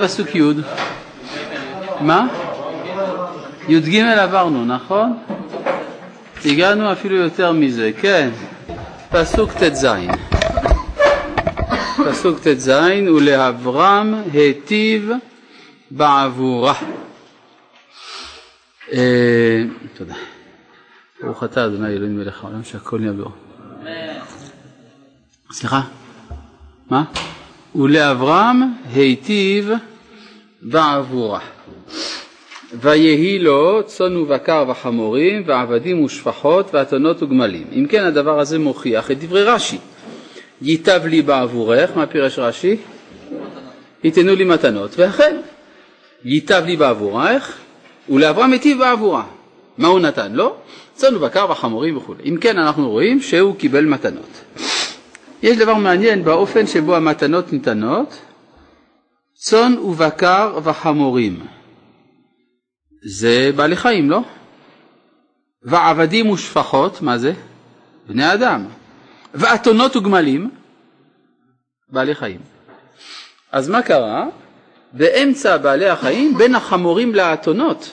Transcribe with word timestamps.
פסוק 0.00 0.34
י' 0.34 0.42
מה? 2.00 2.28
י"ג 3.68 3.96
עברנו, 3.96 4.64
נכון? 4.64 5.18
הגענו 6.44 6.92
אפילו 6.92 7.16
יותר 7.16 7.52
מזה, 7.52 7.90
כן, 8.00 8.30
פסוק 9.10 9.50
ט"ז 9.52 9.86
פסוק 12.10 12.38
ט"ז 12.38 12.70
ולאברהם 13.16 14.14
היטיב 14.32 15.10
בעבורה 15.90 16.74
אה, 18.92 19.62
תודה 19.94 20.14
ברוך 21.22 21.44
אתה 21.44 21.66
אדוני 21.66 21.88
אלוהים 21.88 22.16
מלך 22.16 22.44
העולם 22.44 22.64
שהכל 22.64 22.98
נהיה 22.98 23.12
סליחה? 25.52 25.80
מה? 26.90 27.04
ולאברהם 27.74 28.62
היטיב 28.92 29.70
בעבורה. 30.62 31.40
ויהי 32.80 33.38
לו 33.38 33.82
צאן 33.86 34.16
ובקר 34.16 34.64
וחמורים 34.68 35.42
ועבדים 35.46 36.04
ושפחות 36.04 36.74
ואתונות 36.74 37.22
וגמלים. 37.22 37.64
אם 37.72 37.86
כן 37.86 38.04
הדבר 38.04 38.40
הזה 38.40 38.58
מוכיח 38.58 39.10
את 39.10 39.18
דברי 39.18 39.44
רש"י. 39.44 39.78
ייטב 40.62 41.00
לי 41.06 41.22
בעבורך, 41.22 41.90
מה 41.96 42.06
פירש 42.06 42.38
רש"י? 42.38 42.76
ייתנו 44.04 44.34
לי 44.34 44.44
מתנות, 44.44 44.90
ואכן, 44.96 45.36
ייטב 46.24 46.62
לי 46.66 46.76
בעבורך, 46.76 47.58
ולאברהם 48.08 48.52
היטיב 48.52 48.78
בעבורה. 48.78 49.24
מה 49.78 49.88
הוא 49.88 50.00
נתן 50.00 50.32
לו? 50.32 50.56
צאן 50.94 51.16
ובקר 51.16 51.46
וחמורים 51.50 51.96
וכו'. 51.96 52.14
אם 52.24 52.36
כן 52.40 52.58
אנחנו 52.58 52.90
רואים 52.90 53.20
שהוא 53.20 53.56
קיבל 53.56 53.84
מתנות. 53.84 54.40
יש 55.42 55.56
דבר 55.56 55.74
מעניין 55.74 56.24
באופן 56.24 56.66
שבו 56.66 56.96
המתנות 56.96 57.52
ניתנות, 57.52 58.18
צאן 59.42 59.78
ובקר 59.78 60.58
וחמורים. 60.64 61.46
זה 63.04 63.50
בעלי 63.56 63.76
חיים, 63.76 64.10
לא? 64.10 64.20
ועבדים 65.62 66.30
ושפחות, 66.30 67.02
מה 67.02 67.18
זה? 67.18 67.32
בני 68.06 68.34
אדם. 68.34 68.66
ואתונות 69.34 69.96
וגמלים, 69.96 70.50
בעלי 71.88 72.14
חיים. 72.14 72.40
אז 73.52 73.68
מה 73.68 73.82
קרה? 73.82 74.26
באמצע 74.92 75.56
בעלי 75.56 75.88
החיים, 75.88 76.38
בין 76.38 76.54
החמורים 76.54 77.14
לאתונות, 77.14 77.90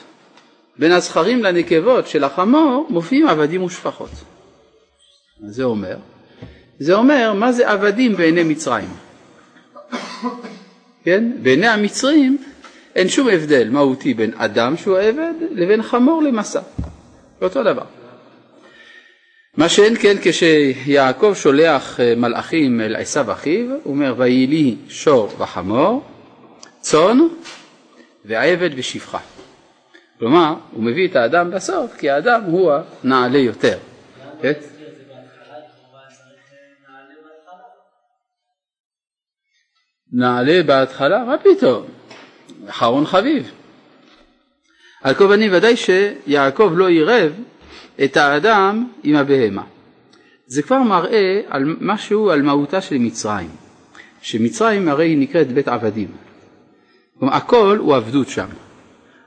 בין 0.78 0.92
הזכרים 0.92 1.42
לנקבות 1.42 2.06
של 2.06 2.24
החמור, 2.24 2.86
מופיעים 2.90 3.28
עבדים 3.28 3.62
ושפחות. 3.62 4.10
מה 5.40 5.50
זה 5.50 5.64
אומר? 5.64 5.96
זה 6.78 6.94
אומר 6.94 7.32
מה 7.32 7.52
זה 7.52 7.70
עבדים 7.70 8.16
בעיני 8.16 8.42
מצרים. 8.42 8.90
כן? 11.08 11.24
בעיני 11.42 11.66
המצרים 11.66 12.38
אין 12.96 13.08
שום 13.08 13.28
הבדל 13.28 13.68
מהותי 13.70 14.14
בין 14.14 14.32
אדם 14.36 14.76
שהוא 14.76 14.98
עבד 14.98 15.32
לבין 15.50 15.82
חמור 15.82 16.22
למסע. 16.22 16.60
אותו 17.42 17.62
דבר. 17.62 17.82
מה 19.56 19.68
שאין 19.68 19.96
כן 19.96 20.16
כשיעקב 20.22 21.32
שולח 21.34 22.00
אה, 22.00 22.14
מלאכים 22.16 22.80
אל 22.80 22.96
עשיו 22.96 23.32
אחיו, 23.32 23.70
הוא 23.70 23.78
אומר 23.84 24.14
ויהי 24.16 24.46
לי 24.46 24.76
שור 24.88 25.28
וחמור, 25.38 26.02
צאן 26.80 27.18
ועבד 28.24 28.70
ושפחה. 28.74 29.18
כלומר, 30.18 30.54
הוא 30.72 30.84
מביא 30.84 31.08
את 31.08 31.16
האדם 31.16 31.50
בסוף, 31.50 31.96
כי 31.98 32.10
האדם 32.10 32.42
הוא 32.42 32.72
הנעלה 33.04 33.38
יותר. 33.38 33.78
כן? 34.42 34.52
נעלה 40.12 40.62
בהתחלה, 40.62 41.24
מה 41.24 41.36
פתאום? 41.38 41.82
אחרון 42.68 43.06
חביב. 43.06 43.50
על 45.02 45.14
כל 45.14 45.28
פנים 45.34 45.50
ודאי 45.54 45.74
שיעקב 45.76 46.72
לא 46.76 46.88
עירב 46.88 47.32
את 48.04 48.16
האדם 48.16 48.86
עם 49.02 49.16
הבהמה. 49.16 49.62
זה 50.46 50.62
כבר 50.62 50.82
מראה 50.82 51.40
על 51.48 51.76
משהו 51.80 52.30
על 52.30 52.42
מהותה 52.42 52.80
של 52.80 52.98
מצרים, 52.98 53.50
שמצרים 54.22 54.88
הרי 54.88 55.08
היא 55.08 55.18
נקראת 55.18 55.52
בית 55.52 55.68
עבדים. 55.68 56.08
כלומר 57.18 57.34
הכל 57.34 57.78
הוא 57.80 57.96
עבדות 57.96 58.28
שם. 58.28 58.48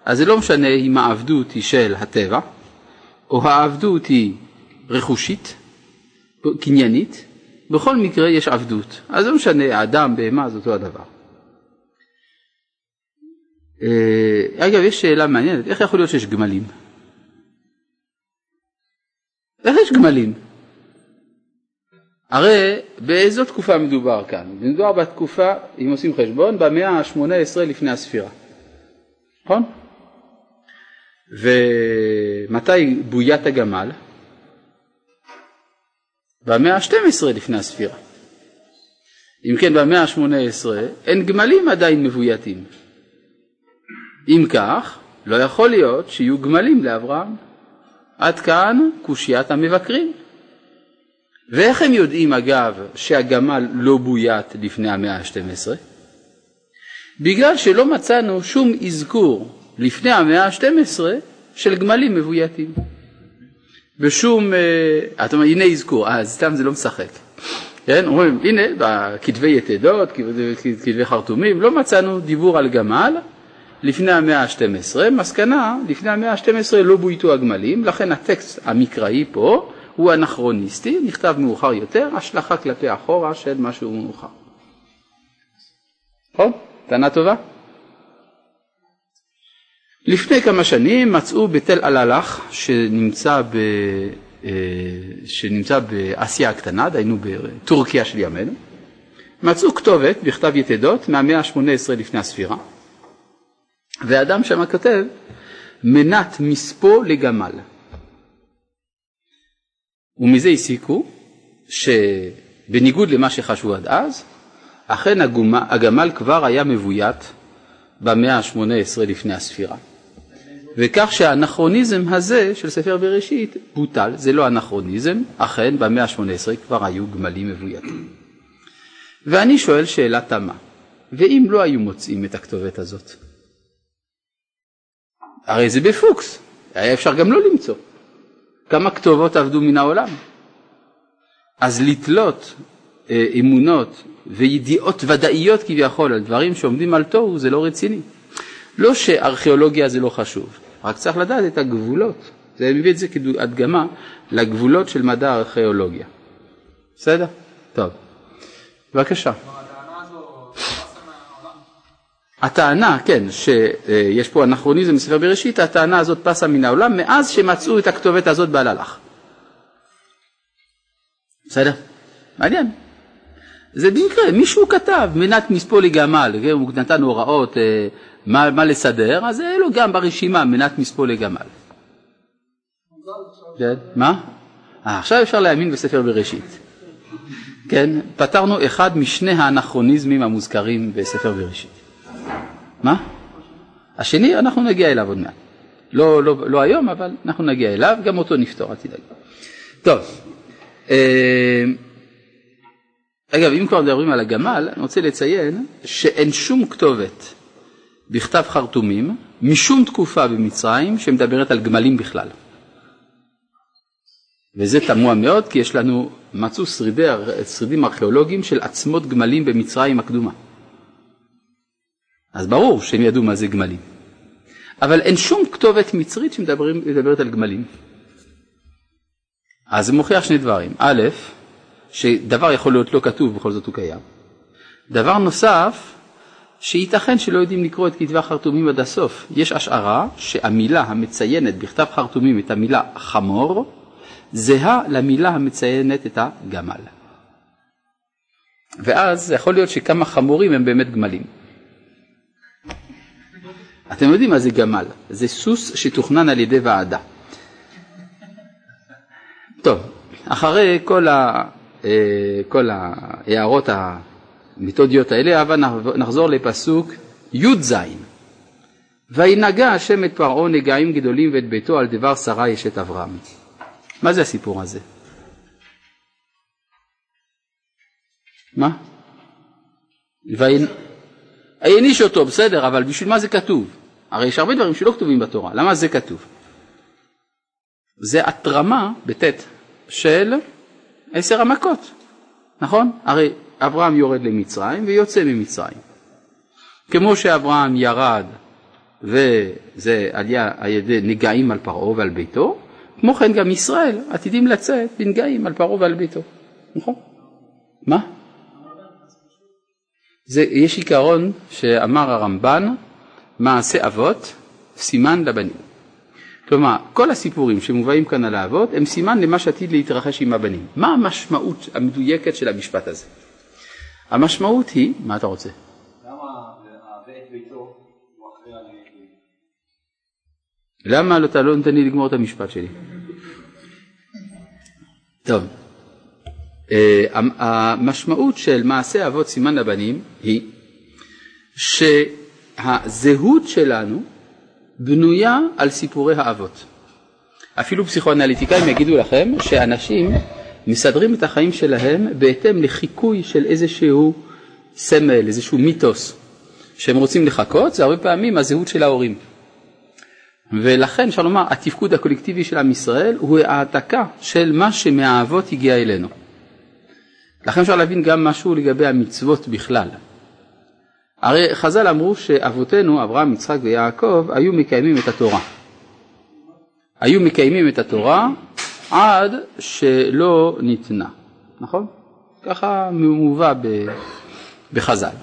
אז 0.06 0.18
זה 0.18 0.25
לא 0.25 0.38
משנה 0.38 0.68
אם 0.68 0.97
העבדות 0.97 1.52
היא 1.52 1.64
של 1.64 1.96
הטבע, 1.97 2.40
או 3.30 3.47
העבדות 3.47 4.06
היא 4.06 4.34
רכושית, 4.90 5.56
קניינית, 6.59 7.25
בכל 7.72 7.96
מקרה 7.96 8.30
יש 8.30 8.48
עבדות. 8.48 9.02
אז 9.09 9.26
לא 9.26 9.36
משנה, 9.36 9.84
אדם, 9.84 10.16
בהמה, 10.16 10.50
זה 10.50 10.58
אותו 10.58 10.74
הדבר. 10.74 11.04
אה, 13.82 14.68
אגב, 14.68 14.82
יש 14.84 15.02
שאלה 15.02 15.28
מעניינת, 15.28 15.68
איך 15.68 15.82
יכול 15.82 16.00
להיות 16.00 16.09
שיש 16.09 16.26
גמלים? 16.26 16.64
איך 19.66 19.76
יש 19.84 19.92
גמלים? 19.92 20.34
הרי 22.30 22.76
באיזו 23.00 23.46
תקופה 23.46 23.78
מדובר 23.78 24.24
כאן? 24.28 24.48
מדובר 24.59 24.92
בתקופה, 24.92 25.53
אם 25.80 25.92
עושים 25.92 26.14
חשבון, 26.16 26.59
במאה 26.59 26.90
ה-18 26.90 27.59
לפני 27.59 27.92
הספירה, 27.92 28.30
נכון? 29.46 29.64
ומתי 31.42 32.96
בוית 33.09 33.46
הגמל? 33.46 33.92
במאה 36.46 36.75
ה-12 36.75 37.25
לפני 37.35 37.57
הספירה. 37.57 37.96
אם 39.46 39.57
כן, 39.57 39.74
במאה 39.74 40.02
ה-18 40.02 40.68
אין 41.06 41.25
גמלים 41.25 41.69
עדיין 41.69 42.03
מבויתים. 42.03 42.63
אם 44.28 44.46
כך, 44.50 45.00
לא 45.25 45.35
יכול 45.35 45.69
להיות 45.69 46.09
שיהיו 46.09 46.38
גמלים 46.38 46.84
לאברהם. 46.84 47.35
עד 48.18 48.40
כאן 48.40 48.90
קושיית 49.02 49.52
המבקרים. 49.52 50.13
ואיך 51.52 51.81
הם 51.81 51.94
יודעים 51.94 52.34
אגב 52.34 52.73
שהגמל 52.96 53.68
לא 53.73 53.97
בוית 53.97 54.46
לפני 54.62 54.90
המאה 54.90 55.18
ה-12? 55.18 55.68
בגלל 57.19 57.58
שלא 57.58 57.85
מצאנו 57.85 58.44
שום 58.44 58.73
אזכור 58.88 59.59
לפני 59.78 60.12
המאה 60.12 60.46
ה-12 60.46 61.00
של 61.56 61.75
גמלים 61.75 62.16
מבויתים. 62.16 62.73
בשום, 64.00 64.53
אה, 64.53 65.25
אתה 65.25 65.35
אומר 65.35 65.46
הנה 65.46 65.66
אזכור, 65.66 66.07
אה 66.07 66.25
סתם 66.25 66.56
זה 66.56 66.63
לא 66.63 66.72
משחק, 66.72 67.09
כן, 67.85 68.07
אומרים 68.07 68.40
הנה 68.44 68.62
בכתבי 68.78 69.57
יתדות, 69.57 70.09
כתבי 70.81 71.06
חרטומים, 71.06 71.62
לא 71.62 71.72
מצאנו 71.72 72.19
דיבור 72.19 72.57
על 72.57 72.69
גמל 72.69 73.18
לפני 73.84 74.12
המאה 74.12 74.41
ה-12, 74.41 75.09
מסקנה 75.12 75.78
לפני 75.88 76.09
המאה 76.09 76.31
ה-12 76.31 76.75
לא 76.84 76.96
בויתו 76.96 77.34
הגמלים, 77.34 77.85
לכן 77.85 78.12
הטקסט 78.12 78.59
המקראי 78.66 79.25
פה 79.31 79.72
הוא 79.96 80.13
אנכרוניסטי, 80.13 81.00
נכתב 81.06 81.35
מאוחר 81.38 81.73
יותר, 81.73 82.09
השלכה 82.16 82.58
כלפי 82.58 82.94
אחורה 82.94 83.34
של 83.34 83.56
משהו 83.59 83.91
מאוחר. 83.91 84.28
נכון? 86.34 86.52
טענה 86.88 87.09
טובה? 87.09 87.35
לפני 90.06 90.42
כמה 90.42 90.64
שנים 90.64 91.14
מצאו 91.14 91.48
בתל 91.48 91.80
אללח 91.86 92.42
שנמצא, 92.52 93.42
ב, 93.42 93.58
אה, 94.44 94.52
שנמצא 95.26 95.80
באסיה 95.80 96.50
הקטנה, 96.50 96.90
דהיינו 96.90 97.18
בטורקיה 97.22 98.06
של 98.06 98.20
ימינו, 98.20 98.54
מצאו 99.44 99.76
כתובת 99.76 100.16
בכתב 100.24 100.56
יתדות 100.56 101.10
מהמאה 101.10 101.40
ה-18 101.40 101.94
לפני 101.98 102.20
הספירה, 102.20 102.58
ואדם 104.08 104.44
שם 104.44 104.66
כותב 104.66 105.04
מנת 105.84 106.40
מספו 106.40 107.04
לגמל. 107.04 107.52
ומזה 110.18 110.50
הסיקו 110.50 111.06
שבניגוד 111.70 113.10
למה 113.10 113.30
שחשבו 113.30 113.76
עד 113.76 113.88
אז, 113.88 114.24
אכן 114.88 115.22
הגמל 115.70 116.12
כבר 116.16 116.46
היה 116.46 116.64
מבוית 116.64 117.34
במאה 118.02 118.38
ה-18 118.38 119.02
לפני 119.08 119.34
הספירה. 119.34 119.78
וכך 120.78 121.09
שהאנכרוניזם 121.12 122.03
הזה 122.08 122.56
של 122.56 122.70
ספר 122.70 122.97
בראשית 122.97 123.56
בוטל, 123.76 124.12
זה 124.16 124.34
לא 124.34 124.47
אנכרוניזם, 124.47 125.22
אכן 125.38 125.79
במאה 125.79 126.03
ה-18 126.03 126.56
כבר 126.68 126.85
היו 126.85 127.08
גמלים 127.08 127.50
מבויתים. 127.50 128.08
ואני 129.26 129.58
שואל 129.58 129.85
שאלה 129.85 130.22
תמה, 130.22 130.53
ואם 131.14 131.46
לא 131.50 131.62
היו 131.62 131.79
מוצאים 131.79 132.26
את 132.26 132.35
הכתובת 132.35 132.79
הזאת? 132.79 133.12
הרי 135.46 135.70
זה 135.70 135.82
בפוקס, 135.82 136.40
היה 136.76 136.94
אפשר 136.94 137.14
גם 137.14 137.32
לא 137.32 137.40
למצוא. 137.52 137.76
כמה 138.70 138.91
כתובות 138.91 139.35
עבדו 139.35 139.62
מן 139.62 139.78
העולם? 139.78 140.08
אז 141.59 141.82
לתלות 141.82 142.53
אה, 143.09 143.26
אמונות 143.40 144.03
וידיעות 144.28 145.03
ודאיות 145.08 145.64
כביכול 145.64 146.14
על 146.14 146.20
דברים 146.20 146.56
שעומדים 146.56 146.94
על 146.94 147.03
תוהו 147.03 147.40
זה 147.40 147.50
לא 147.50 147.66
רציני. 147.66 148.00
לא 148.82 148.94
שארכיאולוגיה 148.94 149.90
זה 149.90 150.00
לא 150.00 150.10
חשוב, 150.10 150.50
רק 150.84 150.98
צריך 150.98 151.18
לדעת 151.18 151.44
את 151.54 151.58
הגבולות. 151.58 152.32
זה 152.58 152.74
מביא 152.74 152.92
את 152.92 152.98
זה 152.98 153.08
כהדגמה 153.08 153.86
לגבולות 154.32 154.90
של 154.90 155.02
מדע 155.02 155.32
הארכיאולוגיה. 155.32 156.06
בסדר? 156.96 157.26
טוב. 157.74 157.90
בבקשה. 158.94 159.32
הטענה, 162.42 162.98
כן, 163.06 163.24
שיש 163.32 164.30
פה 164.30 164.44
אנכרוניזם 164.44 164.96
בספר 164.96 165.18
בראשית, 165.18 165.60
הטענה 165.60 166.00
הזאת 166.00 166.18
פסה 166.24 166.48
מן 166.48 166.66
העולם 166.66 166.98
מאז 166.98 167.30
שמצאו 167.30 167.80
את 167.80 167.88
הכתובת 167.88 168.28
הזאת 168.28 168.50
בעל 168.50 168.68
הלך. 168.68 168.98
בסדר? 171.48 171.72
מעניין. 172.38 172.72
זה 173.74 173.92
במקרה, 173.92 174.32
מישהו 174.32 174.68
כתב 174.68 175.10
מנת 175.16 175.52
מספולי 175.52 175.90
גמל, 175.90 176.40
כן, 176.44 176.50
הוא 176.50 176.72
נתן 176.76 177.02
הוראות 177.02 177.58
אה, 177.58 177.88
מה, 178.26 178.52
מה 178.52 178.66
לסדר, 178.66 179.26
אז 179.26 179.40
היה 179.40 179.58
לו 179.58 179.72
גם 179.72 179.94
ברשימה 179.94 180.46
מנת 180.46 180.79
מספולי 180.79 181.18
גמל. 181.18 181.38
כן, 183.58 183.73
מה? 183.96 184.20
אה, 184.88 185.00
עכשיו 185.00 185.22
אפשר 185.22 185.40
להאמין 185.40 185.72
בספר 185.72 186.02
בראשית. 186.02 186.59
כן, 187.70 187.90
פתרנו 188.16 188.66
אחד 188.66 188.97
משני 188.97 189.32
האנכרוניזמים 189.32 190.22
המוזכרים 190.22 190.94
בספר 190.96 191.32
בראשית. 191.32 191.72
מה? 192.84 193.03
השני, 193.97 194.40
אנחנו 194.40 194.64
נגיע 194.64 194.91
אליו 194.91 195.08
עוד 195.08 195.18
מעט. 195.18 195.34
לא, 195.94 196.23
לא, 196.23 196.50
לא 196.50 196.62
היום, 196.62 196.90
אבל 196.90 197.12
אנחנו 197.26 197.44
נגיע 197.44 197.73
אליו, 197.73 197.97
גם 198.03 198.18
אותו 198.18 198.38
נפתור, 198.38 198.72
אל 198.72 198.76
תדאג. 198.76 199.00
טוב, 199.82 200.00
אה, 200.90 201.64
אגב, 203.32 203.52
אם 203.52 203.68
כבר 203.68 203.82
מדברים 203.82 204.12
על 204.12 204.20
הגמל, 204.20 204.70
אני 204.73 204.82
רוצה 204.82 205.02
לציין 205.02 205.66
שאין 205.85 206.32
שום 206.32 206.66
כתובת 206.66 207.34
בכתב 208.11 208.43
חרטומים 208.47 209.17
משום 209.41 209.85
תקופה 209.85 210.28
במצרים 210.28 210.97
שמדברת 210.97 211.52
על 211.52 211.59
גמלים 211.59 211.97
בכלל. 211.97 212.28
וזה 214.55 214.79
תמוה 214.87 215.16
מאוד 215.16 215.47
כי 215.47 215.59
יש 215.59 215.75
לנו, 215.75 216.11
מצאו 216.34 216.66
שרידי, 216.66 217.08
שרידים 217.58 217.85
ארכיאולוגיים 217.85 218.43
של 218.43 218.59
עצמות 218.61 219.08
גמלים 219.08 219.46
במצרים 219.46 219.99
הקדומה. 219.99 220.31
אז 222.34 222.47
ברור 222.47 222.81
שהם 222.81 223.02
ידעו 223.02 223.23
מה 223.23 223.35
זה 223.35 223.47
גמלים. 223.47 223.79
אבל 224.81 225.02
אין 225.02 225.17
שום 225.17 225.43
כתובת 225.52 225.93
מצרית 225.93 226.34
שמדברת 226.34 227.19
על 227.19 227.29
גמלים. 227.29 227.63
אז 229.67 229.85
זה 229.85 229.93
מוכיח 229.93 230.23
שני 230.23 230.37
דברים. 230.37 230.73
א', 230.78 231.02
שדבר 231.91 232.52
יכול 232.52 232.73
להיות 232.73 232.93
לא 232.93 232.99
כתוב, 232.99 233.35
בכל 233.35 233.52
זאת 233.52 233.66
הוא 233.66 233.73
קיים. 233.73 233.99
דבר 234.91 235.17
נוסף, 235.17 235.96
שייתכן 236.61 237.17
שלא 237.17 237.40
יודעים 237.40 237.63
לקרוא 237.63 237.87
את 237.87 237.96
כתבי 237.96 238.17
החרטומים 238.17 238.67
עד 238.67 238.79
הסוף. 238.79 239.28
יש 239.35 239.52
השערה 239.52 240.08
שהמילה 240.17 240.81
המציינת 240.81 241.55
בכתב 241.55 241.85
חרטומים 241.96 242.40
את 242.40 242.52
המילה 242.52 242.84
חמור, 242.96 243.73
זהה 244.34 244.81
למילה 244.90 245.29
המציינת 245.29 246.05
את 246.05 246.17
הגמל. 246.17 246.81
ואז 248.79 249.31
יכול 249.31 249.53
להיות 249.53 249.69
שכמה 249.69 250.05
חמורים 250.05 250.53
הם 250.53 250.66
באמת 250.66 250.91
גמלים. 250.91 251.23
אתם 253.91 254.09
יודעים 254.09 254.29
מה 254.29 254.40
זה 254.40 254.49
גמל? 254.49 254.85
זה 255.09 255.28
סוס 255.28 255.75
שתוכנן 255.75 256.29
על 256.29 256.39
ידי 256.39 256.60
ועדה. 256.60 257.00
טוב, 259.62 259.79
אחרי 260.25 260.79
כל, 260.84 261.08
ה, 261.08 261.43
אה, 261.86 262.41
כל 262.48 262.69
ההערות 262.69 263.69
המתודיות 264.62 265.12
האלה, 265.12 265.41
אבל 265.41 265.55
נחזור 265.96 266.29
לפסוק 266.29 266.93
י"ז: 267.34 267.75
וינגע 269.10 269.69
השם 269.72 270.03
את 270.03 270.15
פרעה 270.15 270.50
נגעים 270.50 270.93
גדולים 270.93 271.34
ואת 271.34 271.50
ביתו 271.50 271.79
על 271.79 271.88
דבר 271.88 272.15
שרה 272.15 272.53
אשת 272.53 272.77
אברהם. 272.77 273.17
מה 274.03 274.13
זה 274.13 274.22
הסיפור 274.22 274.62
הזה? 274.62 274.79
מה? 278.58 278.77
העניש 281.62 282.01
אותו, 282.01 282.25
בסדר, 282.25 282.67
אבל 282.67 282.84
בשביל 282.84 283.10
מה 283.10 283.19
זה 283.19 283.27
כתוב? 283.27 283.67
הרי 284.12 284.27
יש 284.27 284.39
הרבה 284.39 284.55
דברים 284.55 284.74
שלא 284.74 284.91
כתובים 284.91 285.19
בתורה, 285.19 285.53
למה 285.53 285.75
זה 285.75 285.88
כתוב? 285.88 286.25
זה 288.03 288.27
התרמה, 288.27 288.93
בטית, 289.05 289.46
של 289.89 290.34
עשר 291.13 291.41
המכות, 291.41 291.91
נכון? 292.62 292.91
הרי 293.05 293.34
אברהם 293.62 293.98
יורד 293.98 294.24
למצרים 294.24 294.84
ויוצא 294.88 295.24
ממצרים. 295.24 295.77
כמו 296.91 297.15
שאברהם 297.15 297.75
ירד 297.75 298.25
וזה 299.03 300.10
על 300.58 300.69
ידי 300.69 301.00
נגעים 301.03 301.51
על 301.51 301.60
פרעה 301.63 301.89
ועל 301.89 302.10
ביתו, 302.10 302.58
כמו 303.00 303.13
כן 303.13 303.34
גם 303.34 303.51
ישראל 303.51 303.98
עתידים 304.10 304.48
לצאת 304.48 304.89
בנגעים 305.00 305.48
על 305.48 305.53
פרעה 305.53 305.75
ועל 305.79 305.93
ביתו, 305.93 306.22
נכון? 306.75 306.96
מה? 307.88 308.00
זה, 310.25 310.41
יש 310.41 310.77
עיקרון 310.77 311.31
שאמר 311.50 312.12
הרמב"ן, 312.12 312.75
מעשה 313.39 313.88
אבות, 313.88 314.34
סימן 314.77 315.24
לבנים. 315.24 315.53
כלומר, 316.48 316.75
כל 316.93 317.12
הסיפורים 317.12 317.62
שמובאים 317.62 318.05
כאן 318.05 318.25
על 318.25 318.36
האבות 318.36 318.74
הם 318.74 318.86
סימן 318.86 319.22
למה 319.22 319.39
שעתיד 319.39 319.72
להתרחש 319.72 320.22
עם 320.22 320.34
הבנים. 320.34 320.65
מה 320.75 320.88
המשמעות 320.88 321.69
המדויקת 321.74 322.36
של 322.36 322.48
המשפט 322.48 322.88
הזה? 322.88 323.05
המשמעות 324.12 324.69
היא, 324.69 324.93
מה 325.05 325.15
אתה 325.15 325.27
רוצה? 325.27 325.50
למה 330.86 331.25
אתה 331.25 331.41
לא 331.41 331.55
נותן 331.55 331.75
לי 331.75 331.86
לגמור 331.86 332.08
את 332.08 332.13
המשפט 332.13 332.50
שלי? 332.50 332.67
טוב, 335.24 335.43
אה, 336.72 337.05
המשמעות 337.38 338.38
של 338.38 338.63
מעשה 338.63 339.08
אבות 339.08 339.27
סימן 339.27 339.55
לבנים 339.55 340.01
היא 340.24 340.41
שהזהות 341.55 343.48
שלנו 343.48 344.03
בנויה 344.79 345.39
על 345.58 345.69
סיפורי 345.69 346.15
האבות. 346.15 346.65
אפילו 347.55 347.86
פסיכואנליטיקאים 347.86 348.67
יגידו 348.69 348.98
לכם 348.98 349.31
שאנשים 349.39 350.12
מסדרים 350.67 351.13
את 351.13 351.24
החיים 351.24 351.51
שלהם 351.51 352.08
בהתאם 352.19 352.63
לחיקוי 352.63 353.24
של 353.24 353.46
איזשהו 353.46 354.13
סמל, 354.75 355.27
איזשהו 355.27 355.58
מיתוס 355.58 356.17
שהם 356.77 356.98
רוצים 356.98 357.25
לחכות, 357.25 357.74
זה 357.74 357.84
הרבה 357.84 357.98
פעמים 357.98 358.38
הזהות 358.38 358.67
של 358.67 358.84
ההורים. 358.84 359.15
ולכן 360.53 361.08
אפשר 361.08 361.22
לומר, 361.22 361.46
התפקוד 361.50 361.93
הקולקטיבי 361.93 362.43
של 362.43 362.58
עם 362.58 362.72
ישראל 362.72 363.15
הוא 363.19 363.39
העתקה 363.39 364.05
של 364.22 364.51
מה 364.51 364.72
שמהאבות 364.72 365.51
הגיע 365.51 365.75
אלינו. 365.75 366.08
לכן 367.46 367.62
אפשר 367.62 367.75
להבין 367.75 368.03
גם 368.03 368.24
משהו 368.24 368.55
לגבי 368.55 368.86
המצוות 368.88 369.48
בכלל. 369.48 369.88
הרי 371.22 371.55
חז"ל 371.55 371.88
אמרו 371.88 372.15
שאבותינו, 372.15 373.03
אברהם, 373.03 373.34
יצחק 373.34 373.58
ויעקב, 373.62 374.31
היו 374.31 374.53
מקיימים 374.53 374.98
את 374.98 375.08
התורה. 375.08 375.39
היו 377.00 377.22
מקיימים 377.22 377.68
את 377.68 377.80
התורה 377.80 378.30
עד 378.92 379.32
שלא 379.60 380.58
ניתנה, 380.62 381.10
נכון? 381.62 381.86
ככה 382.44 382.90
מובא 382.92 383.54
בחז"ל. 384.74 385.16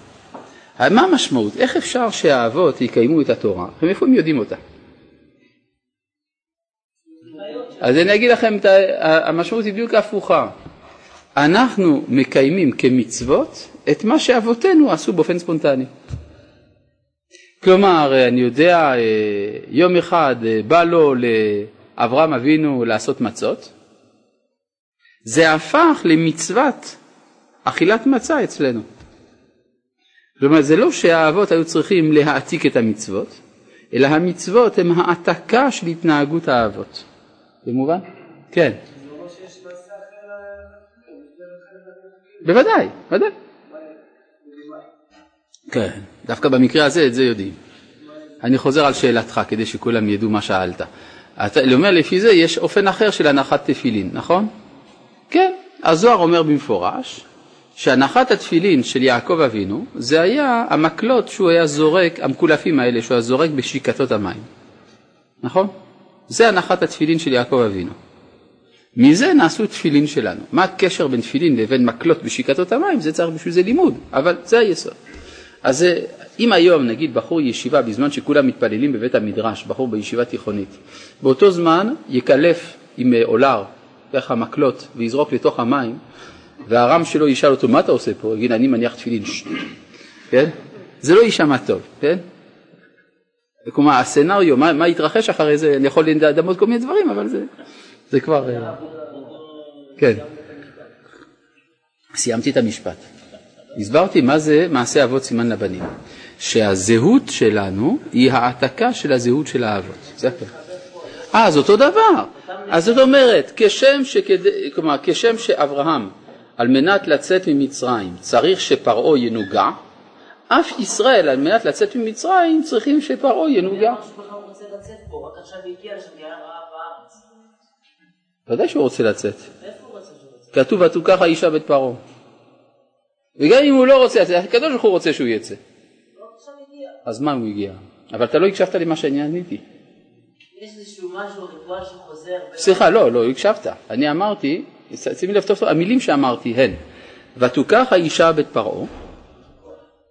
מה 0.91 1.03
המשמעות? 1.03 1.57
איך 1.57 1.77
אפשר 1.77 2.11
שהאבות 2.11 2.81
יקיימו 2.81 3.21
את 3.21 3.31
התורה? 3.31 3.67
ומאיפה 3.83 4.07
הם 4.07 4.15
יודעים 4.15 4.39
אותה? 4.39 4.57
אז 7.81 7.97
אני 7.97 8.15
אגיד 8.15 8.31
לכם, 8.31 8.57
המשמעות 9.01 9.65
היא 9.65 9.73
בדיוק 9.73 9.95
הפוכה. 9.95 10.49
אנחנו 11.37 12.05
מקיימים 12.09 12.73
כמצוות 12.73 13.69
את 13.91 14.05
מה 14.05 14.19
שאבותינו 14.19 14.93
עשו 14.93 15.13
באופן 15.13 15.39
ספונטני. 15.39 15.85
כלומר, 17.65 18.29
אני 18.29 18.41
יודע, 18.41 18.95
אה, 18.95 19.59
יום 19.69 19.97
אחד 19.97 20.37
אה, 20.47 20.61
בא 20.69 20.85
לו 20.85 21.15
לאברהם 21.99 22.33
אבינו 22.33 22.85
לעשות 22.85 23.21
מצות, 23.21 23.73
זה 25.25 25.55
הפך 25.55 26.00
למצוות 26.05 26.97
אכילת 27.64 28.07
מצה 28.07 28.45
אצלנו. 28.45 28.83
כלומר, 30.38 30.62
זה 30.62 30.76
לא 30.76 30.93
שהאבות 30.93 31.52
היו 31.52 31.64
צריכים 31.64 32.12
להעתיק 32.12 32.67
את 32.67 32.76
המצוות, 32.76 33.40
אלא 33.93 34.07
המצוות 34.07 34.78
הן 34.78 34.90
העתקה 34.90 35.71
של 35.71 35.87
התנהגות 35.87 36.49
האבות. 36.49 37.05
זה 37.64 37.73
מובן? 37.73 37.99
כן. 38.52 38.73
בוודאי, 42.47 42.88
בוודאי. 43.09 43.31
כן, 45.71 46.00
דווקא 46.26 46.49
במקרה 46.49 46.85
הזה 46.85 47.07
את 47.07 47.14
זה 47.14 47.25
יודעים. 47.25 47.52
אני 48.43 48.59
חוזר 48.59 48.87
על 48.87 48.95
שאלתך 48.95 49.40
כדי 49.49 49.67
שכולם 49.67 50.09
ידעו 50.09 50.31
מה 50.31 50.43
שאלת. 50.43 50.81
אתה 51.47 51.61
אומר 51.73 51.90
לפי 51.90 52.21
זה 52.21 52.33
יש 52.33 52.59
אופן 52.59 52.88
אחר 52.88 53.11
של 53.11 53.26
הנחת 53.26 53.71
תפילין, 53.71 54.11
נכון? 54.12 54.49
כן, 55.30 55.52
הזוהר 55.83 56.16
אומר 56.16 56.42
במפורש 56.42 57.25
שהנחת 57.75 58.30
התפילין 58.30 58.83
של 58.83 59.02
יעקב 59.02 59.40
אבינו 59.40 59.85
זה 59.95 60.21
היה 60.21 60.64
המקלות 60.71 61.28
שהוא 61.28 61.50
היה 61.50 61.66
זורק, 61.66 62.21
המקולפים 62.21 62.80
האלה 62.80 63.02
שהוא 63.02 63.14
היה 63.14 63.21
זורק 63.21 63.50
בשיקתות 63.50 64.12
המים, 64.12 64.42
נכון? 65.42 65.66
זה 66.28 66.49
הנחת 66.49 66.83
התפילין 66.83 67.18
של 67.18 67.33
יעקב 67.33 67.61
אבינו. 67.66 67.90
מזה 68.97 69.35
נעשו 69.35 69.66
תפילין 69.66 70.07
שלנו. 70.07 70.40
מה 70.52 70.64
הקשר 70.64 71.09
בין 71.09 71.21
תפילין 71.21 71.57
לבין 71.57 71.85
מקלות 71.85 72.23
בשיקתות 72.23 72.73
המים? 72.73 73.00
זה 73.00 73.12
צריך 73.12 73.30
בשביל 73.30 73.54
זה 73.54 73.62
לימוד, 73.62 73.95
אבל 74.12 74.37
זה 74.45 74.59
היסוד. 74.59 74.92
אז 75.62 75.78
זה, 75.78 76.00
אם 76.38 76.52
היום 76.52 76.87
נגיד 76.87 77.14
בחור 77.14 77.40
ישיבה 77.40 77.83
בזמן 77.83 78.11
שכולם 78.11 78.47
מתפללים 78.47 78.92
בבית 78.92 79.14
המדרש, 79.14 79.64
בחור 79.64 79.88
בישיבה 79.88 80.25
תיכונית, 80.25 80.76
באותו 81.23 81.50
זמן 81.50 81.95
יקלף 82.09 82.76
עם 82.97 83.14
אה, 83.14 83.25
אולר, 83.25 83.64
ככה 84.12 84.35
מקלות, 84.35 84.87
ויזרוק 84.97 85.33
לתוך 85.33 85.61
המים, 85.61 85.99
והרם 86.68 87.04
שלו 87.04 87.28
ישאל 87.28 87.50
אותו, 87.50 87.68
מה 87.68 87.80
אתה 87.80 87.92
עושה 87.92 88.11
פה? 88.21 88.35
יגיד, 88.37 88.52
אני 88.52 88.66
מניח 88.66 88.95
תפילין, 88.95 89.23
כן? 90.30 90.50
זה 91.00 91.14
לא 91.14 91.21
יישמע 91.21 91.59
טוב, 91.59 91.80
כן? 92.00 92.18
כלומר, 93.73 93.92
הסצנריו, 93.92 94.57
מה, 94.57 94.73
מה 94.73 94.88
יתרחש 94.88 95.28
אחרי 95.28 95.59
זה, 95.59 95.76
אני 95.76 95.87
יכול 95.87 96.07
לדמות 96.09 96.59
כל 96.59 96.66
מיני 96.66 96.85
דברים, 96.85 97.11
אבל 97.11 97.28
זה, 97.28 97.42
זה 98.11 98.21
כבר... 98.21 98.50
אה, 98.50 98.75
כן. 99.99 100.14
סיימתי 102.14 102.50
את 102.50 102.57
המשפט. 102.57 102.97
הסברתי 103.76 104.21
מה 104.21 104.38
זה 104.38 104.66
מעשה 104.71 105.04
אבות 105.04 105.25
סימן 105.25 105.49
לבנים. 105.49 105.83
שהזהות 106.38 107.23
שלנו 107.28 107.99
היא 108.12 108.33
העתקה 108.33 108.92
של 108.92 109.12
הזהות 109.12 109.47
של 109.47 109.64
האבות. 109.64 109.97
זה 110.16 110.28
הכל. 110.28 110.45
אה, 111.35 111.50
זה 111.50 111.59
אותו 111.59 111.76
דבר. 111.76 112.25
אז 112.71 112.85
זאת 112.85 112.99
אומרת, 112.99 113.52
כשם, 113.57 114.04
שכד... 114.04 114.38
כלומר, 114.75 114.97
כשם 115.02 115.38
שאברהם, 115.38 116.11
על 116.57 116.68
מנת 116.68 117.09
לצאת 117.09 117.42
ממצרים, 117.47 118.16
צריך 118.21 118.61
שפרעה 118.61 119.18
ינוגע, 119.18 119.68
אף 120.49 120.78
ישראל, 120.78 121.28
על 121.28 121.37
מנת 121.37 121.64
לצאת 121.64 121.97
ממצרים, 121.97 122.62
צריכים 122.62 123.00
שפרעה 123.00 123.50
ינוגע. 123.50 123.95
ודאי 128.49 128.68
שהוא 128.68 128.83
רוצה 128.83 129.02
לצאת. 129.02 129.35
כתוב 130.52 130.80
ותוכח 130.80 131.23
האישה 131.23 131.50
בית 131.50 131.66
פרעה. 131.66 131.92
וגם 133.37 133.62
אם 133.62 133.75
הוא 133.75 133.87
לא 133.87 134.02
רוצה 134.02 134.23
לצאת, 134.23 134.45
הקדוש 134.45 134.71
ברוך 134.71 134.83
הוא 134.83 134.90
רוצה 134.90 135.12
שהוא 135.12 135.28
יצא. 135.28 135.54
אז 137.09 137.21
מה 137.21 137.33
הוא 137.33 137.47
הגיע? 137.47 137.73
אבל 138.12 138.25
אתה 138.25 138.38
לא 138.38 138.47
הקשבת 138.47 138.75
למה 138.75 138.97
שאני 138.97 139.23
עניתי. 139.23 139.57
יש 140.61 140.71
איזשהו 140.79 141.09
משהו, 141.09 141.45
ריטואל 141.45 141.85
שחוזר. 141.85 142.38
סליחה, 142.55 142.91
לא, 142.91 143.12
לא 143.12 143.29
הקשבת. 143.29 143.67
אני 143.91 144.11
אמרתי, 144.11 144.65
שימי 144.95 145.33
לב 145.33 145.43
טוב, 145.43 145.65
המילים 145.65 146.00
שאמרתי 146.00 146.55
הן, 146.55 146.75
ותוכח 147.37 147.87
האישה 147.91 148.33
בית 148.33 148.47
פרעה, 148.53 148.87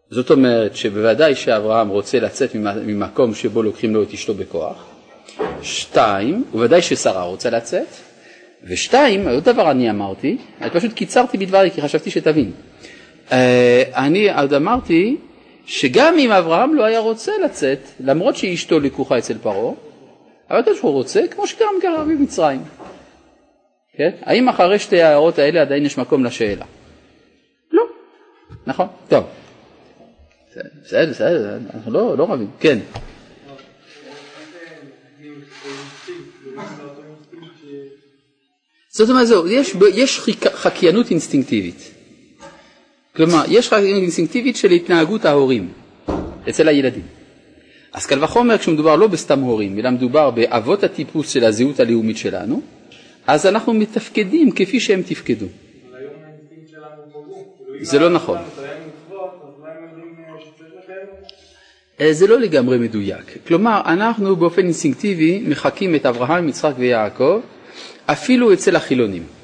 זאת 0.10 0.32
אומרת 0.32 0.76
שבוודאי 0.76 1.36
שאברהם 1.36 1.90
רוצה 1.90 2.20
לצאת 2.20 2.56
ממקום 2.56 3.34
שבו 3.34 3.64
לוקחים 3.64 3.94
לו 3.94 4.04
את 4.04 4.14
אשתו 4.14 4.34
בכוח, 4.34 4.86
שתיים, 5.62 6.44
ובוודאי 6.54 6.82
ששרה 6.82 7.24
רוצה 7.24 7.50
לצאת, 7.50 7.88
ושתיים, 8.64 9.28
עוד 9.28 9.44
דבר 9.44 9.72
אני 9.72 9.90
אמרתי, 9.90 10.38
אני 10.62 10.70
פשוט 10.70 10.94
קיצרתי 10.94 11.38
בדברי 11.38 11.72
כי 11.72 11.82
חשבתי 11.82 12.12
שתבין. 12.12 12.52
אה, 13.32 13.84
אני 13.96 14.34
עוד 14.40 14.54
אמרתי 14.54 15.18
שגם 15.68 16.18
אם 16.20 16.32
אברהם 16.32 16.76
לא 16.76 16.84
היה 16.84 17.00
רוצה 17.00 17.32
לצאת, 17.46 17.80
למרות 18.00 18.36
שאשתו 18.36 18.80
לקוחה 18.80 19.18
אצל 19.18 19.38
פרעה, 19.38 19.74
אבל 20.50 20.60
הקדוש 20.60 20.80
הוא 20.80 20.92
רוצה, 20.92 21.28
כמו 21.32 21.48
שגם 21.48 21.74
קרה 21.82 22.04
במצרים. 22.04 22.64
כן? 23.94 24.10
האם 24.22 24.50
אחרי 24.50 24.80
שתי 24.80 25.02
ההערות 25.02 25.40
האלה 25.40 25.62
עדיין 25.62 25.86
יש 25.86 25.98
מקום 25.98 26.26
לשאלה? 26.26 26.66
לא. 27.72 27.84
נכון, 28.68 28.88
טוב. 29.10 29.24
בסדר, 30.84 31.10
בסדר, 31.10 31.58
אנחנו 31.74 31.92
לא, 31.92 32.18
לא 32.18 32.24
רבים. 32.24 32.48
כן. 32.60 32.80
זאת 38.90 39.10
אומרת, 39.10 39.28
זהו, 39.28 39.48
יש, 39.48 39.76
יש 39.94 40.20
חקיינות 40.54 41.12
אינסטינקטיבית. 41.12 41.92
כלומר, 43.18 43.44
יש 43.48 43.68
חקיינות 43.68 44.02
אינסטינקטיבית 44.02 44.56
של 44.56 44.72
התנהגות 44.72 45.26
ההורים 45.26 45.70
אצל 46.50 46.68
הילדים. 46.68 47.04
אז 47.94 48.06
קל 48.06 48.24
וחומר 48.24 48.58
כשמדובר 48.58 48.96
לא 48.96 49.08
בסתם 49.08 49.40
הורים, 49.40 49.80
אלא 49.80 49.92
מדובר 49.92 50.32
באבות 50.32 50.84
הטיפוס 50.84 51.30
של 51.30 51.44
הזהות 51.44 51.80
הלאומית 51.80 52.18
שלנו, 52.18 52.62
אז 53.28 53.46
אנחנו 53.46 53.74
מתפקדים 53.74 54.52
כפי 54.52 54.80
שהם 54.80 55.02
תפקדו. 55.02 55.46
זה 57.82 58.00
לא 58.00 58.10
נכון. 58.10 58.38
אה, 62.02 62.14
זה 62.14 62.28
לא 62.28 62.40
לגמרי 62.40 62.78
מדויק. 62.78 63.38
כלומר, 63.48 63.82
אנחנו 63.86 64.36
באופן 64.36 64.62
אינסטינקטיבי 64.62 65.44
מחקים 65.48 65.96
את 65.96 66.06
אברהם, 66.06 66.50
יצחק 66.50 66.74
ויעקב, 66.78 67.40
אפילו 68.06 68.54
אצל 68.54 68.76
החילונים. 68.76 69.37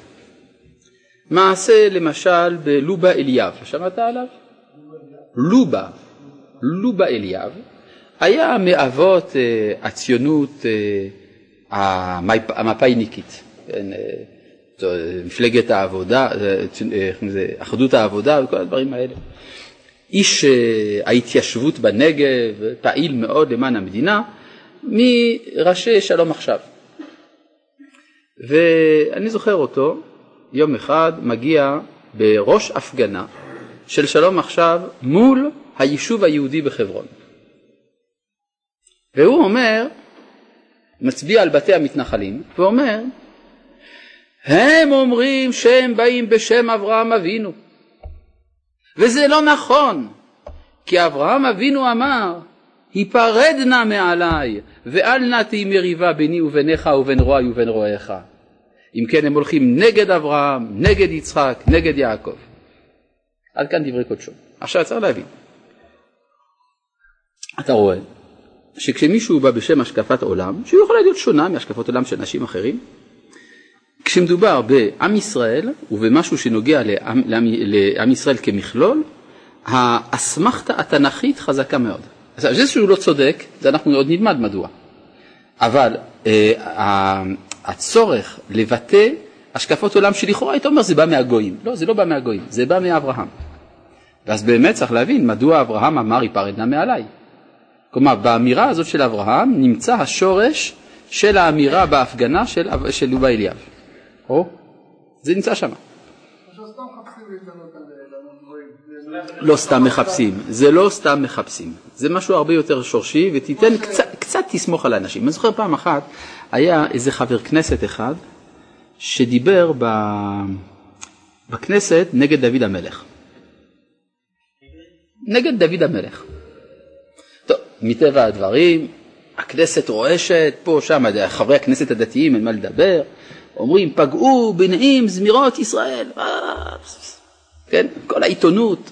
מעשה 1.30 1.88
למשל 1.88 2.56
בלובה 2.56 3.12
אליאב, 3.12 3.52
שמעת 3.64 3.98
עליו? 3.98 4.26
לובה, 5.34 5.86
לובה 6.62 7.06
אליאב, 7.06 7.50
היה 8.20 8.58
מאבות 8.58 9.36
אה, 9.36 9.72
הציונות 9.82 10.50
אה, 10.66 11.08
המפא"יניקית, 12.48 13.42
כן, 13.68 13.86
מפלגת 15.24 15.70
העבודה, 15.70 16.28
אחדות 17.58 17.94
העבודה 17.94 18.40
וכל 18.44 18.56
הדברים 18.56 18.94
האלה. 18.94 19.14
איש 20.12 20.44
ההתיישבות 21.04 21.78
בנגב, 21.78 22.54
פעיל 22.80 23.12
מאוד 23.12 23.52
למען 23.52 23.76
המדינה, 23.76 24.22
מראשי 24.82 26.00
שלום 26.00 26.30
עכשיו. 26.30 26.58
ואני 28.48 29.30
זוכר 29.30 29.54
אותו, 29.54 30.02
יום 30.54 30.74
אחד 30.74 31.12
מגיע 31.22 31.78
בראש 32.14 32.70
הפגנה 32.70 33.26
של 33.86 34.06
שלום 34.06 34.38
עכשיו 34.38 34.80
מול 35.02 35.50
היישוב 35.78 36.24
היהודי 36.24 36.62
בחברון. 36.62 37.06
והוא 39.16 39.44
אומר, 39.44 39.86
מצביע 41.00 41.42
על 41.42 41.48
בתי 41.48 41.74
המתנחלים, 41.74 42.42
ואומר, 42.58 43.00
הם 44.44 44.92
אומרים 44.92 45.52
שהם 45.52 45.96
באים 45.96 46.28
בשם 46.28 46.70
אברהם 46.70 47.12
אבינו. 47.12 47.52
וזה 48.96 49.26
לא 49.28 49.42
נכון, 49.42 50.08
כי 50.86 51.06
אברהם 51.06 51.44
אבינו 51.46 51.90
אמר, 51.92 52.38
היפרד 52.94 53.56
נא 53.66 53.84
מעליי, 53.84 54.60
ואל 54.86 55.18
נא 55.18 55.42
תהי 55.42 55.64
מריבה 55.64 56.12
ביני 56.12 56.40
וביניך 56.40 56.90
ובין 57.00 57.20
רועי 57.20 57.50
ובין 57.50 57.68
רועיך. 57.68 58.12
אם 58.94 59.06
כן 59.10 59.26
הם 59.26 59.34
הולכים 59.34 59.76
נגד 59.76 60.10
אברהם, 60.10 60.66
נגד 60.82 61.10
יצחק, 61.10 61.64
נגד 61.66 61.98
יעקב. 61.98 62.36
עד 63.54 63.66
כאן 63.70 63.90
דברי 63.90 64.04
קודשו. 64.04 64.32
עכשיו 64.60 64.84
צריך 64.84 65.02
להבין. 65.02 65.24
אתה 67.60 67.72
רואה 67.72 67.96
שכשמישהו 68.78 69.40
בא 69.40 69.50
בשם 69.50 69.80
השקפת 69.80 70.22
עולם, 70.22 70.62
שהיא 70.64 70.80
יכולה 70.84 71.00
להיות 71.00 71.16
שונה 71.16 71.48
מהשקפות 71.48 71.88
עולם 71.88 72.04
של 72.04 72.16
אנשים 72.18 72.42
אחרים, 72.42 72.80
כשמדובר 74.04 74.62
בעם 74.62 75.16
ישראל 75.16 75.72
ובמשהו 75.90 76.38
שנוגע 76.38 76.82
לעם, 76.82 77.22
לעם, 77.26 77.44
לעם 77.46 78.12
ישראל 78.12 78.36
כמכלול, 78.42 79.02
האסמכתה 79.64 80.74
התנ"כית 80.80 81.38
חזקה 81.38 81.78
מאוד. 81.78 82.00
אז 82.36 82.42
זה 82.42 82.66
שהוא 82.66 82.88
לא 82.88 82.96
צודק, 82.96 83.44
זה 83.60 83.68
אנחנו 83.68 83.96
עוד 83.96 84.06
נלמד 84.08 84.40
מדוע. 84.40 84.68
אבל 85.60 85.96
אה, 86.26 87.22
הצורך 87.64 88.40
לבטא 88.50 89.08
השקפות 89.54 89.94
עולם 89.94 90.14
שלכאורה 90.14 90.52
היית 90.52 90.66
אומר 90.66 90.82
זה 90.82 90.94
בא 90.94 91.06
מהגויים. 91.06 91.56
לא, 91.64 91.76
זה 91.76 91.86
לא 91.86 91.94
בא 91.94 92.04
מהגויים, 92.04 92.40
זה 92.48 92.66
בא 92.66 92.78
מאברהם. 92.78 93.28
ואז 94.26 94.42
באמת 94.42 94.74
צריך 94.74 94.92
להבין 94.92 95.26
מדוע 95.26 95.60
אברהם 95.60 95.98
אמר 95.98 96.22
ייפרד 96.22 96.58
נא 96.58 96.64
מעליי. 96.64 97.04
כלומר, 97.90 98.14
באמירה 98.14 98.68
הזאת 98.68 98.86
של 98.86 99.02
אברהם 99.02 99.60
נמצא 99.60 99.94
השורש 99.94 100.74
של 101.10 101.36
האמירה 101.36 101.86
בהפגנה 101.86 102.46
של, 102.46 102.68
של 102.90 103.06
לובה 103.06 103.28
אליאב. 103.28 103.56
או, 104.28 104.48
זה 105.22 105.34
נמצא 105.34 105.54
שם. 105.54 105.70
לא 109.40 109.56
סתם 109.56 109.84
מחפשים, 109.84 110.38
זה 110.48 110.70
לא 110.70 110.88
סתם 110.90 111.22
מחפשים, 111.22 111.72
זה 111.96 112.08
משהו 112.08 112.34
הרבה 112.34 112.54
יותר 112.54 112.82
שורשי 112.82 113.30
ותיתן 113.34 113.76
קצת, 113.78 114.06
קצת 114.18 114.40
תסמוך 114.48 114.86
על 114.86 114.92
האנשים. 114.92 115.22
אני 115.22 115.32
זוכר 115.32 115.52
פעם 115.52 115.74
אחת 115.74 116.02
היה 116.54 116.86
איזה 116.92 117.12
חבר 117.12 117.38
כנסת 117.38 117.84
אחד 117.84 118.14
שדיבר 118.98 119.72
ב... 119.78 119.84
בכנסת 121.50 122.06
נגד 122.12 122.46
דוד 122.46 122.62
המלך. 122.62 123.04
נגד 125.26 125.58
דוד 125.64 125.82
המלך. 125.82 126.22
טוב, 127.46 127.56
מטבע 127.82 128.24
הדברים, 128.24 128.86
הכנסת 129.38 129.88
רועשת, 129.88 130.54
פה, 130.64 130.78
שם, 130.82 131.04
חברי 131.28 131.56
הכנסת 131.56 131.90
הדתיים, 131.90 132.34
אין 132.34 132.44
מה 132.44 132.52
לדבר, 132.52 133.02
אומרים, 133.56 133.92
פגעו 133.94 134.54
בנעים 134.56 135.08
זמירות 135.08 135.58
ישראל. 135.58 136.06
כן, 137.70 137.86
כל 138.06 138.22
העיתונות. 138.22 138.90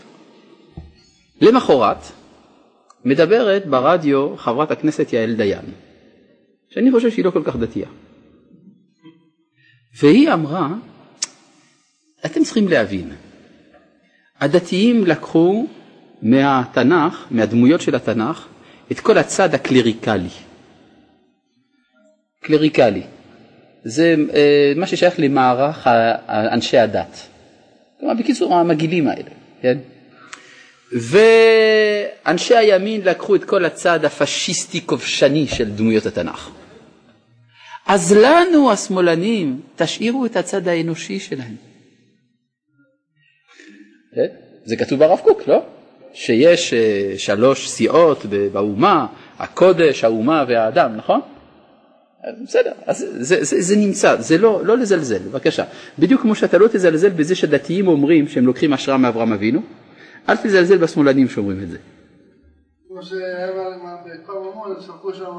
למחרת 1.41 1.99
מדברת 3.05 3.67
ברדיו 3.67 4.37
חברת 4.37 4.71
הכנסת 4.71 5.13
יעל 5.13 5.35
דיין, 5.35 5.65
שאני 6.75 6.91
חושב 6.91 7.11
שהיא 7.11 7.25
לא 7.25 7.31
כל 7.31 7.43
כך 7.45 7.57
דתייה. 7.57 7.89
והיא 10.01 10.33
אמרה, 10.33 10.69
אתם 12.27 12.45
צריכים 12.45 12.69
להבין, 12.69 13.11
הדתיים 14.41 15.07
לקחו 15.07 15.67
מהתנ"ך, 16.23 17.27
מהדמויות 17.31 17.81
של 17.81 17.95
התנ"ך, 17.95 18.47
את 18.93 19.01
כל 19.01 19.19
הצד 19.19 19.55
הקלריקלי. 19.55 20.29
קלריקלי. 22.41 23.03
זה 23.85 24.15
אה, 24.35 24.73
מה 24.77 24.87
ששייך 24.87 25.15
למערך 25.19 25.87
אנשי 26.29 26.79
הדת. 26.79 27.27
כלומר, 28.01 28.15
בקיצור, 28.15 28.55
המגעילים 28.55 29.09
האלה, 29.09 29.31
כן? 29.63 29.79
ואנשי 30.93 32.57
הימין 32.57 33.01
לקחו 33.01 33.35
את 33.35 33.45
כל 33.45 33.65
הצד 33.65 34.05
הפשיסטי-כובשני 34.05 35.47
של 35.47 35.71
דמויות 35.71 36.07
התנ"ך. 36.07 36.51
אז 37.87 38.13
לנו, 38.13 38.71
השמאלנים, 38.73 39.61
תשאירו 39.77 40.27
את 40.27 40.37
הצד 40.37 40.69
האנושי 40.69 41.19
שלהם. 41.19 41.55
כן? 44.15 44.27
זה 44.65 44.77
כתוב 44.77 44.99
ברב 44.99 45.19
קוק, 45.19 45.49
לא? 45.49 45.63
שיש 46.13 46.75
אה, 46.75 47.15
שלוש 47.19 47.69
סיעות 47.69 48.27
באומה, 48.53 49.07
הקודש, 49.39 50.05
האומה 50.05 50.45
והאדם, 50.49 50.97
נכון? 50.97 51.21
בסדר, 52.45 52.73
אז 52.87 53.07
זה, 53.19 53.45
זה, 53.45 53.61
זה 53.61 53.77
נמצא, 53.77 54.17
זה 54.21 54.39
לא, 54.39 54.65
לא 54.65 54.79
לזלזל, 54.79 55.19
בבקשה. 55.19 55.65
בדיוק 55.99 56.23
כמו 56.23 56.35
שאתה 56.35 56.59
לא 56.59 56.69
תזלזל 56.69 57.09
בזה 57.09 57.35
שדתיים 57.35 57.89
אומרים 57.89 58.29
שהם 58.29 58.47
לוקחים 58.47 58.73
השראה 58.73 58.97
מאברהם 58.97 59.33
אבינו, 59.33 59.61
אל 60.29 60.37
תזלזל 60.37 60.79
בשמאלנים 60.79 61.29
שאומרים 61.29 61.63
את 61.63 61.69
זה. 61.69 61.79
כמו 62.89 63.03
שהיה 63.03 63.47
בכפר 64.07 64.41
ממון, 64.41 64.77
שלחו 64.81 65.15
שם 65.15 65.39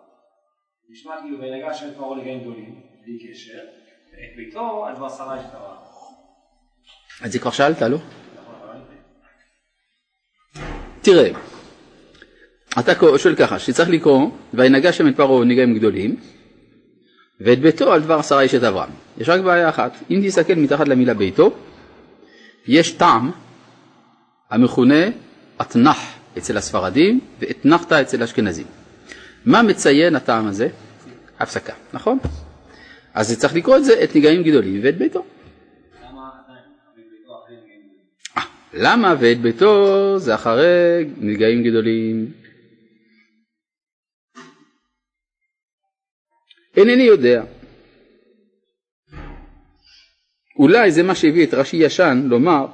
נשמע 0.91 1.13
כאילו 1.21 1.39
וינגע 1.39 1.67
השם 1.67 1.87
את 1.87 1.97
פרעה 1.97 2.17
לגעים 2.17 2.41
גדולים, 2.41 2.81
בלי 3.05 3.17
קשר, 3.19 3.59
את 4.13 4.35
ביתו 4.37 4.85
על 4.85 4.95
דבר 4.95 5.09
שרה 5.09 5.39
אשתרה. 5.41 5.75
את 7.25 7.31
זה 7.31 7.39
כבר 7.39 7.51
שאלת, 7.51 7.81
לא? 7.81 7.97
תראה, 11.01 11.31
אתה 12.79 12.91
שואל 13.17 13.35
ככה, 13.35 13.59
שצריך 13.59 13.89
לקרוא, 13.89 14.29
וינגע 14.53 14.93
שם 14.93 15.07
את 15.07 15.15
פרעה 15.15 15.45
נגעים 15.45 15.73
גדולים, 15.73 16.15
ואת 17.39 17.59
ביתו 17.59 17.93
על 17.93 18.01
דבר 18.01 18.19
עשרה 18.19 18.41
איש 18.41 18.55
את 18.55 18.63
אברהם. 18.63 18.89
יש 19.17 19.29
רק 19.29 19.41
בעיה 19.41 19.69
אחת, 19.69 19.93
אם 20.09 20.21
תסתכל 20.25 20.53
מתחת 20.53 20.87
למילה 20.87 21.13
ביתו, 21.13 21.51
יש 22.67 22.91
טעם 22.91 23.31
המכונה 24.49 25.05
אתנח 25.61 25.97
אצל 26.37 26.57
הספרדים 26.57 27.19
ואתנחתא 27.39 28.01
אצל 28.01 28.21
האשכנזים. 28.21 28.80
מה 29.45 29.63
מציין 29.63 30.15
הטעם 30.15 30.47
הזה? 30.47 30.67
הפסקה, 31.39 31.73
נכון? 31.93 32.19
אז 33.13 33.39
צריך 33.39 33.55
לקרוא 33.55 33.77
את 33.77 33.85
זה, 33.85 34.03
את 34.03 34.15
נגעים 34.15 34.43
גדולים 34.43 34.79
ואת 34.83 34.97
ביתו. 34.97 35.25
למה 38.73 39.15
ואת 39.19 39.41
ביתו 39.41 40.19
זה 40.19 40.35
אחרי 40.35 41.05
נגעים 41.17 41.63
גדולים? 41.63 42.33
אינני 46.77 47.03
יודע. 47.03 47.43
אולי 50.59 50.91
זה 50.91 51.03
מה 51.03 51.15
שהביא 51.15 51.47
את 51.47 51.53
רש"י 51.53 51.77
ישן 51.77 52.23
לומר 52.25 52.65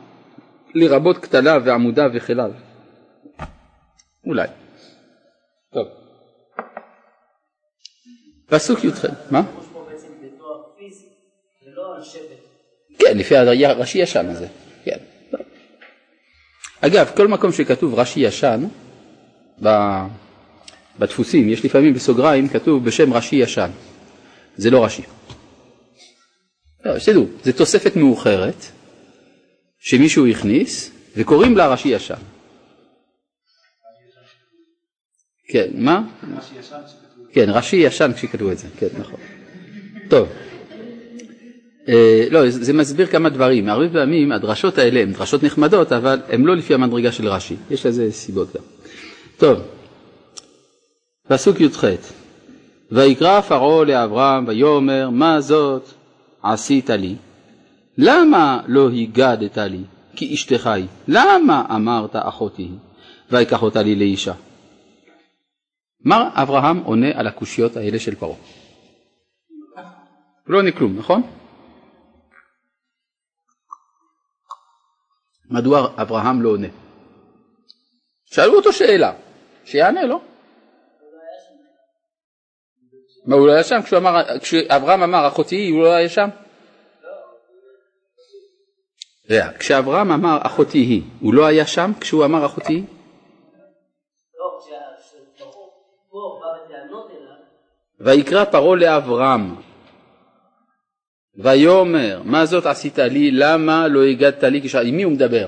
לרבות 0.74 1.18
כתליו 1.18 1.62
ועמודיו 1.66 2.10
וכליו. 2.14 2.52
אולי. 4.26 4.48
טוב. 5.74 6.07
פסוק 8.50 8.84
י"ח, 8.84 9.06
מה? 9.32 9.42
כן, 13.00 13.18
לפי 13.18 13.38
הרש"י 13.38 13.98
ישן 13.98 14.26
הזה, 14.26 14.48
כן. 14.84 14.98
אגב, 16.82 17.12
כל 17.16 17.28
מקום 17.28 17.52
שכתוב 17.52 18.00
רש"י 18.00 18.20
ישן, 18.20 18.64
בדפוסים, 21.00 21.50
יש 21.50 21.66
לפעמים 21.66 21.94
בסוגריים 21.94 22.48
כתוב 22.48 22.86
בשם 22.86 23.14
רש"י 23.14 23.36
ישן, 23.36 23.70
זה 24.58 24.70
לא 24.70 24.86
רש"י. 24.86 25.02
לא, 26.86 27.00
שתדעו, 27.00 27.26
זו 27.44 27.52
תוספת 27.52 27.96
מאוחרת 27.96 28.66
שמישהו 29.80 30.28
הכניס 30.28 30.92
וקוראים 31.16 31.58
לה 31.58 31.68
רש"י 31.68 31.90
ישן. 31.90 32.16
כן, 35.50 35.70
מה? 35.74 36.02
רש"י 36.38 36.60
ישן 36.60 37.07
כן, 37.38 37.50
רש"י 37.50 37.76
ישן 37.76 38.12
כשכתבו 38.16 38.52
את 38.52 38.58
זה, 38.58 38.68
כן, 38.78 38.88
נכון. 39.00 39.20
טוב. 40.10 40.28
אה, 41.90 42.28
לא, 42.32 42.50
זה 42.50 42.74
מסביר 42.74 43.08
כמה 43.08 43.30
דברים. 43.30 43.70
הרבה 43.70 43.90
פעמים 43.90 44.32
הדרשות 44.32 44.78
האלה 44.78 45.00
הן 45.00 45.12
דרשות 45.12 45.44
נחמדות, 45.44 45.92
אבל 45.92 46.20
הן 46.30 46.42
לא 46.42 46.56
לפי 46.56 46.74
המדרגה 46.74 47.12
של 47.12 47.28
רש"י. 47.28 47.56
יש 47.72 47.86
לזה 47.86 48.12
סיבות 48.12 48.48
גם. 48.56 48.62
טוב, 49.38 49.60
פסוק 51.28 51.62
י"ח: 51.62 51.84
ויקרא 52.92 53.42
פרעה 53.42 53.86
לאברהם 53.86 54.48
ויאמר 54.48 55.10
מה 55.10 55.42
זאת 55.42 55.90
עשית 56.44 56.90
לי? 56.90 57.16
למה 57.98 58.60
לא 58.68 58.90
הגדת 58.90 59.58
לי 59.58 59.82
כי 60.16 60.34
אשתך 60.34 60.68
היא? 60.68 60.86
למה 61.08 61.64
אמרת 61.76 62.12
אחותי 62.14 62.70
ויקח 63.32 63.64
אותה 63.64 63.82
לי 63.82 63.96
לאישה? 63.96 64.34
מר 66.08 66.30
אברהם 66.34 66.78
עונה 66.78 67.08
על 67.16 67.28
הקושיות 67.28 67.78
האלה 67.78 68.00
של 68.00 68.16
פרעה. 68.16 68.38
הוא 70.46 70.54
לא 70.54 70.58
עונה 70.58 70.72
כלום, 70.72 70.98
נכון? 70.98 71.22
מדוע 75.50 75.88
אברהם 76.02 76.42
לא 76.42 76.50
עונה? 76.50 76.68
שאלו 78.26 78.56
אותו 78.56 78.74
שאלה, 78.74 79.14
שיענה, 79.66 80.06
לא? 80.06 80.22
מה, 83.26 83.36
הוא 83.36 83.48
לא 83.48 83.52
היה 83.52 83.64
שם? 83.64 83.80
כשאברהם 84.42 85.04
אמר 85.04 85.28
אחותי, 85.28 85.70
הוא 85.70 85.84
לא 85.84 85.94
היה 85.94 86.10
שם? 86.10 86.30
כשאברהם 89.60 90.12
אמר 90.12 90.40
אחותי 90.42 90.78
היא, 90.78 91.04
הוא 91.20 91.34
לא 91.34 91.46
היה 91.46 91.68
שם 91.68 91.92
כשהוא 92.00 92.26
אמר 92.26 92.46
אחותי 92.46 92.74
היא? 92.74 92.97
ויקרא 98.00 98.46
פרעה 98.46 98.76
לאברהם 98.76 99.56
ויאמר 101.36 102.22
מה 102.26 102.46
זאת 102.46 102.66
עשית 102.66 103.00
לי 103.00 103.32
למה 103.32 103.88
לא 103.88 104.04
הגדת 104.04 104.44
לי 104.44 104.62
כש... 104.62 104.76
עם 104.76 104.98
מי 104.98 105.04
הוא 105.04 105.14
מדבר? 105.14 105.48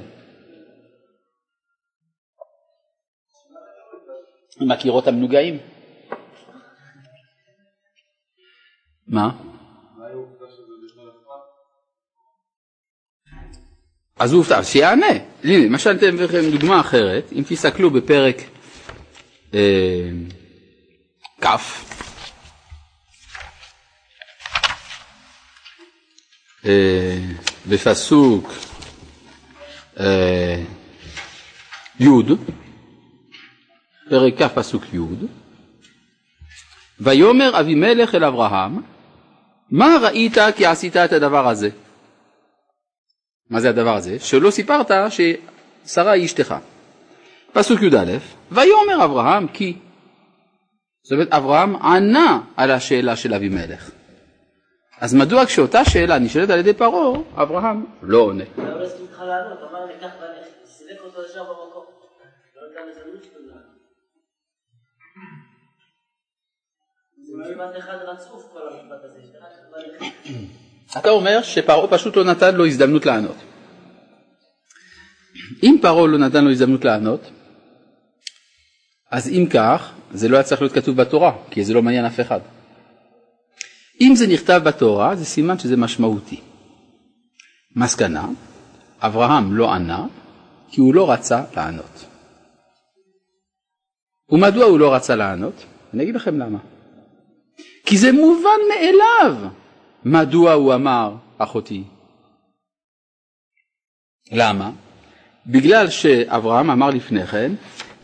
עם 4.61 4.71
הקירות 4.71 5.07
המנוגעים? 5.07 5.57
מה? 9.07 9.29
אז 14.19 14.33
הוא 14.33 14.39
הופתע, 14.39 14.63
שיענה. 14.63 15.05
הנה, 15.43 15.65
למשל 15.65 15.91
אתן 15.91 16.15
לכם 16.15 16.51
דוגמה 16.51 16.79
אחרת, 16.79 17.31
אם 17.31 17.43
תסתכלו 17.47 17.89
בפרק 17.89 18.35
אה, 19.53 20.09
כ', 21.41 21.45
אה, 21.45 21.88
בפסוק 27.67 28.53
אה, 29.99 30.63
י', 31.99 32.07
פרק 34.09 34.41
כ' 34.41 34.53
פסוק 34.53 34.83
י', 34.93 34.99
ויאמר 36.99 37.59
אבימלך 37.59 38.15
אל 38.15 38.23
אברהם, 38.23 38.81
מה 39.71 39.97
ראית 40.01 40.37
כי 40.55 40.65
עשית 40.65 40.97
את 40.97 41.13
הדבר 41.13 41.47
הזה? 41.47 41.69
מה 43.49 43.59
זה 43.59 43.69
הדבר 43.69 43.95
הזה? 43.95 44.19
שלא 44.19 44.51
סיפרת 44.51 44.91
ששרה 45.09 46.11
היא 46.11 46.25
אשתך. 46.25 46.55
פסוק 47.53 47.81
י"א, 47.81 48.17
ויאמר 48.51 49.05
אברהם 49.05 49.47
כי. 49.47 49.77
זאת 51.03 51.11
אומרת, 51.11 51.31
אברהם 51.31 51.75
ענה 51.75 52.41
על 52.57 52.71
השאלה 52.71 53.15
של 53.15 53.33
אבימלך. 53.33 53.91
אז 55.01 55.13
מדוע 55.13 55.45
כשאותה 55.45 55.85
שאלה 55.85 56.19
נשאלת 56.19 56.49
על 56.49 56.59
ידי 56.59 56.73
פרעה, 56.73 57.19
אברהם 57.35 57.85
לא 58.01 58.17
עונה? 58.17 58.43
אתה 70.97 71.09
אומר 71.09 71.41
שפרעה 71.41 71.87
פשוט 71.87 72.15
לא 72.15 72.23
נתן 72.23 72.55
לו 72.55 72.65
הזדמנות 72.65 73.05
לענות. 73.05 73.35
אם 75.63 75.77
פרעה 75.81 76.07
לא 76.07 76.17
נתן 76.17 76.43
לו 76.45 76.51
הזדמנות 76.51 76.85
לענות, 76.85 77.21
אז 79.11 79.27
אם 79.27 79.45
כך, 79.53 79.91
זה 80.11 80.29
לא 80.29 80.37
היה 80.37 80.43
צריך 80.43 80.61
להיות 80.61 80.73
כתוב 80.73 80.97
בתורה, 80.97 81.31
כי 81.51 81.63
זה 81.63 81.73
לא 81.73 81.81
מעניין 81.81 82.05
אף 82.05 82.19
אחד. 82.19 82.39
אם 84.01 84.15
זה 84.15 84.27
נכתב 84.27 84.61
בתורה, 84.65 85.15
זה 85.15 85.25
סימן 85.25 85.59
שזה 85.59 85.77
משמעותי. 85.77 86.41
מסקנה, 87.75 88.27
אברהם 88.99 89.53
לא 89.53 89.73
ענה, 89.73 90.05
כי 90.71 90.81
הוא 90.81 90.95
לא 90.95 91.11
רצה 91.11 91.43
לענות. 91.55 92.05
ומדוע 94.29 94.65
הוא 94.65 94.79
לא 94.79 94.93
רצה 94.93 95.15
לענות? 95.15 95.65
אני 95.93 96.03
אגיד 96.03 96.15
לכם 96.15 96.39
למה. 96.39 96.59
כי 97.85 97.97
זה 97.97 98.11
מובן 98.11 98.59
מאליו. 98.69 99.49
מדוע 100.05 100.53
הוא 100.53 100.73
אמר 100.73 101.15
אחותי? 101.37 101.83
למה? 104.31 104.71
בגלל 105.47 105.89
שאברהם 105.89 106.69
אמר 106.69 106.89
לפני 106.89 107.27
כן, 107.27 107.51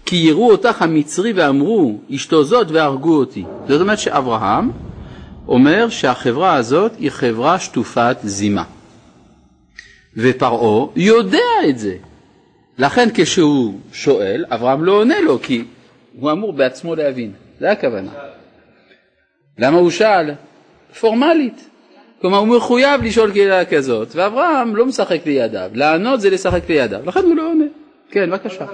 כי 0.05 0.15
יראו 0.15 0.51
אותך 0.51 0.81
המצרי 0.81 1.33
ואמרו 1.33 1.99
אשתו 2.15 2.43
זאת 2.43 2.67
והרגו 2.71 3.17
אותי. 3.17 3.43
זאת 3.67 3.81
אומרת 3.81 3.99
שאברהם 3.99 4.71
אומר 5.47 5.89
שהחברה 5.89 6.55
הזאת 6.55 6.91
היא 6.99 7.09
חברה 7.09 7.59
שטופת 7.59 8.17
זימה. 8.23 8.63
ופרעה 10.17 10.87
יודע 10.95 11.69
את 11.69 11.79
זה. 11.79 11.95
לכן 12.77 13.09
כשהוא 13.13 13.79
שואל, 13.93 14.45
אברהם 14.49 14.83
לא 14.83 14.91
עונה 14.91 15.21
לו, 15.21 15.41
כי 15.41 15.63
הוא 16.19 16.31
אמור 16.31 16.53
בעצמו 16.53 16.95
להבין. 16.95 17.31
זה 17.59 17.71
הכוונה. 17.71 18.11
למה 19.57 19.77
הוא 19.77 19.91
שאל? 19.91 20.31
פורמלית. 20.99 21.69
כלומר, 22.21 22.37
הוא 22.37 22.57
מחויב 22.57 23.03
לשאול 23.03 23.33
שאלה 23.33 23.65
כזאת, 23.65 24.15
ואברהם 24.15 24.75
לא 24.75 24.85
משחק 24.85 25.25
לידיו. 25.25 25.69
לענות 25.73 26.21
זה 26.21 26.29
לשחק 26.29 26.69
לידיו, 26.69 26.99
לכן 27.05 27.19
הוא 27.19 27.35
לא 27.35 27.49
עונה. 27.49 27.65
כן, 28.11 28.29
בבקשה. 28.29 28.65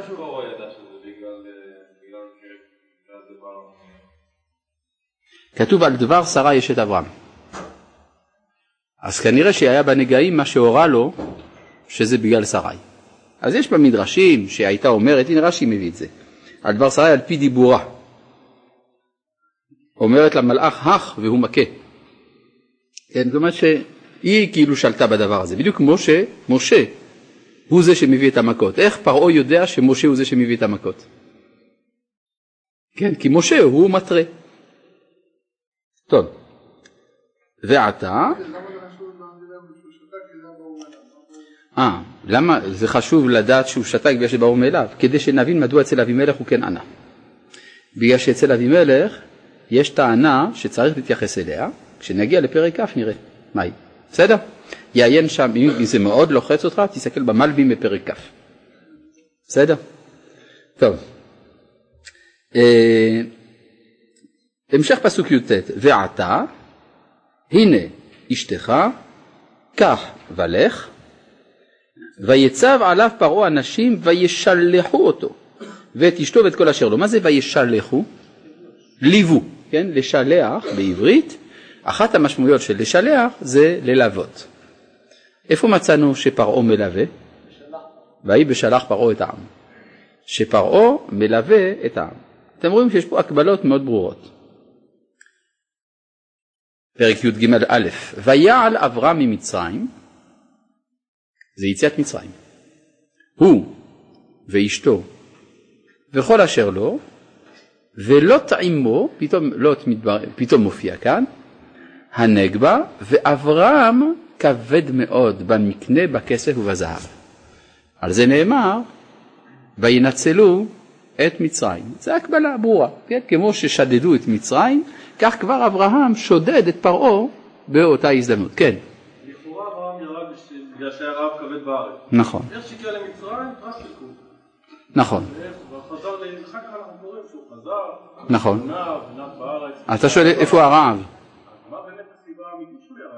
כתוב 5.56 5.84
על 5.84 5.96
דבר 5.96 6.24
שרה 6.26 6.56
יש 6.56 6.72
את 6.72 6.78
אברהם. 6.78 7.06
אז 9.02 9.20
כנראה 9.20 9.54
שהיה 9.54 9.84
בנגעים 9.84 10.38
מה 10.38 10.46
שהורה 10.46 10.88
לו, 10.88 11.14
שזה 11.88 12.18
בגלל 12.18 12.46
שרי. 12.46 12.76
אז 13.42 13.56
יש 13.56 13.68
במדרשים 13.68 14.50
שהייתה 14.50 14.88
אומרת, 14.88 15.30
הנה 15.30 15.42
רש"י 15.42 15.66
מביא 15.66 15.90
את 15.90 15.96
זה, 15.96 16.08
על 16.64 16.76
דבר 16.76 16.90
שרי 16.90 17.10
על 17.12 17.20
פי 17.28 17.38
דיבורה. 17.38 17.86
אומרת 20.00 20.36
למלאך 20.36 20.88
הך 20.88 21.16
והוא 21.22 21.40
מכה. 21.40 21.62
כן, 23.14 23.24
זאת 23.26 23.36
אומרת 23.36 23.54
שהיא 23.54 24.54
כאילו 24.54 24.76
שלטה 24.76 25.08
בדבר 25.08 25.42
הזה, 25.42 25.56
בדיוק 25.56 25.76
כמו 25.76 25.96
שמשה 25.98 26.84
הוא 27.68 27.84
זה 27.84 27.96
שמביא 27.96 28.30
את 28.30 28.38
המכות. 28.38 28.80
איך 28.80 28.98
פרעה 28.98 29.32
יודע 29.32 29.68
שמשה 29.68 30.08
הוא 30.08 30.16
זה 30.16 30.26
שמביא 30.26 30.58
את 30.58 30.64
המכות? 30.64 31.06
כן, 32.98 33.16
כי 33.16 33.30
משה 33.30 33.62
הוא 33.62 33.90
מתרה. 33.90 34.22
טוב, 36.12 36.26
ועתה... 37.64 38.30
אה, 41.78 42.02
למה 42.26 42.60
זה 42.72 42.88
חשוב 42.88 43.30
לדעת 43.30 43.68
שהוא 43.68 43.84
שתק 43.84 44.12
בגלל 44.16 44.28
שברור 44.28 44.58
מאליו? 44.58 44.88
כדי 45.00 45.20
שנבין 45.20 45.60
מדוע 45.60 45.82
אצל 45.82 46.02
אבימלך 46.02 46.36
הוא 46.36 46.48
כן 46.48 46.64
ענה. 46.64 46.80
בגלל 47.98 48.18
שאצל 48.18 48.52
אבימלך 48.52 49.18
יש 49.72 49.90
טענה 49.90 50.50
שצריך 50.54 50.98
להתייחס 50.98 51.38
אליה, 51.38 51.70
כשנגיע 52.00 52.42
לפרק 52.42 52.80
כ' 52.80 52.98
נראה 52.98 53.14
מה 53.54 53.62
היא. 53.62 53.72
בסדר? 54.12 54.36
יעיין 54.96 55.30
שם, 55.30 55.52
אם 55.56 55.86
זה 55.86 56.00
מאוד 56.00 56.32
לוחץ 56.32 56.66
אותך, 56.66 56.82
תסתכל 56.92 57.22
במלבים 57.22 57.70
בפרק 57.70 58.10
כ'. 58.10 58.20
בסדר? 59.48 59.76
טוב. 60.78 60.96
המשך 64.72 65.00
פסוק 65.00 65.32
י"ט, 65.32 65.52
ועתה, 65.78 66.44
הנה 67.52 67.78
אשתך, 68.32 68.74
קח 69.76 70.06
ולך, 70.36 70.88
ויצב 72.20 72.80
עליו 72.84 73.10
פרעה 73.18 73.48
אנשים 73.48 74.00
וישלחו 74.02 75.08
אותו, 75.08 75.30
ואת 75.96 76.20
אשתו 76.20 76.44
ואת 76.44 76.56
כל 76.56 76.70
אשר 76.70 76.90
לו. 76.90 76.98
מה 76.98 77.08
זה 77.08 77.20
וישלחו? 77.22 78.04
ליוו, 79.02 79.44
כן? 79.72 79.88
לשלח 79.94 80.66
בעברית, 80.76 81.38
אחת 81.84 82.16
המשמעויות 82.16 82.62
של 82.62 82.76
לשלח 82.80 83.32
זה 83.42 83.80
ללוות. 83.84 84.48
איפה 85.50 85.68
מצאנו 85.68 86.16
שפרעה 86.16 86.62
מלווה? 86.62 87.04
ויהי 88.26 88.46
בשלח 88.46 88.84
פרעה 88.88 89.12
את 89.12 89.22
העם. 89.22 89.38
שפרעה 90.26 90.96
מלווה 91.10 91.72
את 91.86 91.98
העם. 91.98 92.16
אתם 92.60 92.72
רואים 92.72 92.90
שיש 92.90 93.06
פה 93.06 93.20
הקבלות 93.20 93.66
מאוד 93.66 93.86
ברורות. 93.86 94.31
פרק 96.98 97.24
י"ג 97.24 97.54
א', 97.68 97.90
ויעל 98.24 98.78
אברהם 98.78 99.20
ממצרים, 99.20 99.88
זה 101.58 101.68
יציאת 101.68 102.00
מצרים, 102.00 102.32
הוא 103.36 103.76
ואשתו 104.48 105.04
וכל 106.14 106.42
אשר 106.42 106.70
לו, 106.70 107.00
ולוט 107.98 108.54
עמו, 108.54 109.10
פתאום 109.18 109.54
לוט 109.54 109.88
מדבר, 109.88 110.20
פתאום 110.36 110.62
מופיע 110.62 110.98
כאן, 110.98 111.24
הנגבה, 112.14 112.80
ואברהם 113.02 114.14
כבד 114.40 114.92
מאוד 114.92 115.48
במקנה, 115.48 116.08
בכסף 116.08 116.58
ובזהב. 116.58 117.02
על 118.02 118.12
זה 118.12 118.26
נאמר, 118.26 118.80
וינצלו 119.78 120.66
את 121.16 121.42
מצרים. 121.42 121.84
זו 122.00 122.16
הקבלה 122.16 122.58
ברורה, 122.58 122.90
כן? 123.08 123.20
כמו 123.28 123.54
ששדדו 123.54 124.16
את 124.16 124.28
מצרים, 124.28 124.84
כך 125.22 125.40
כבר 125.40 125.66
אברהם 125.68 126.16
שודד 126.16 126.68
את 126.68 126.76
פרעה 126.82 127.28
באותה 127.68 128.10
הזדמנות. 128.10 128.52
כן. 128.56 128.76
לכאורה 129.28 129.68
אברהם 129.68 130.04
ירד 130.04 130.28
בגלל 130.76 130.92
שהיה 130.92 131.12
רעב 131.12 131.40
כבד 131.40 131.66
בארץ. 131.66 131.96
נכון. 132.12 132.42
איך 132.52 132.68
שהגיע 132.68 132.92
למצרים, 132.92 133.48
רק 133.64 133.76
חיכו. 133.76 134.06
נכון. 134.96 135.24
נכון. 138.30 138.70
אתה 139.96 140.10
שואל 140.10 140.26
איפה 140.28 140.64
הרעב? 140.64 140.98
מה 141.70 141.78
באמת 141.86 142.06
הסיבה 142.22 142.44
האמיתית 142.54 142.80
שהוא 142.88 142.98
ירד? 143.00 143.14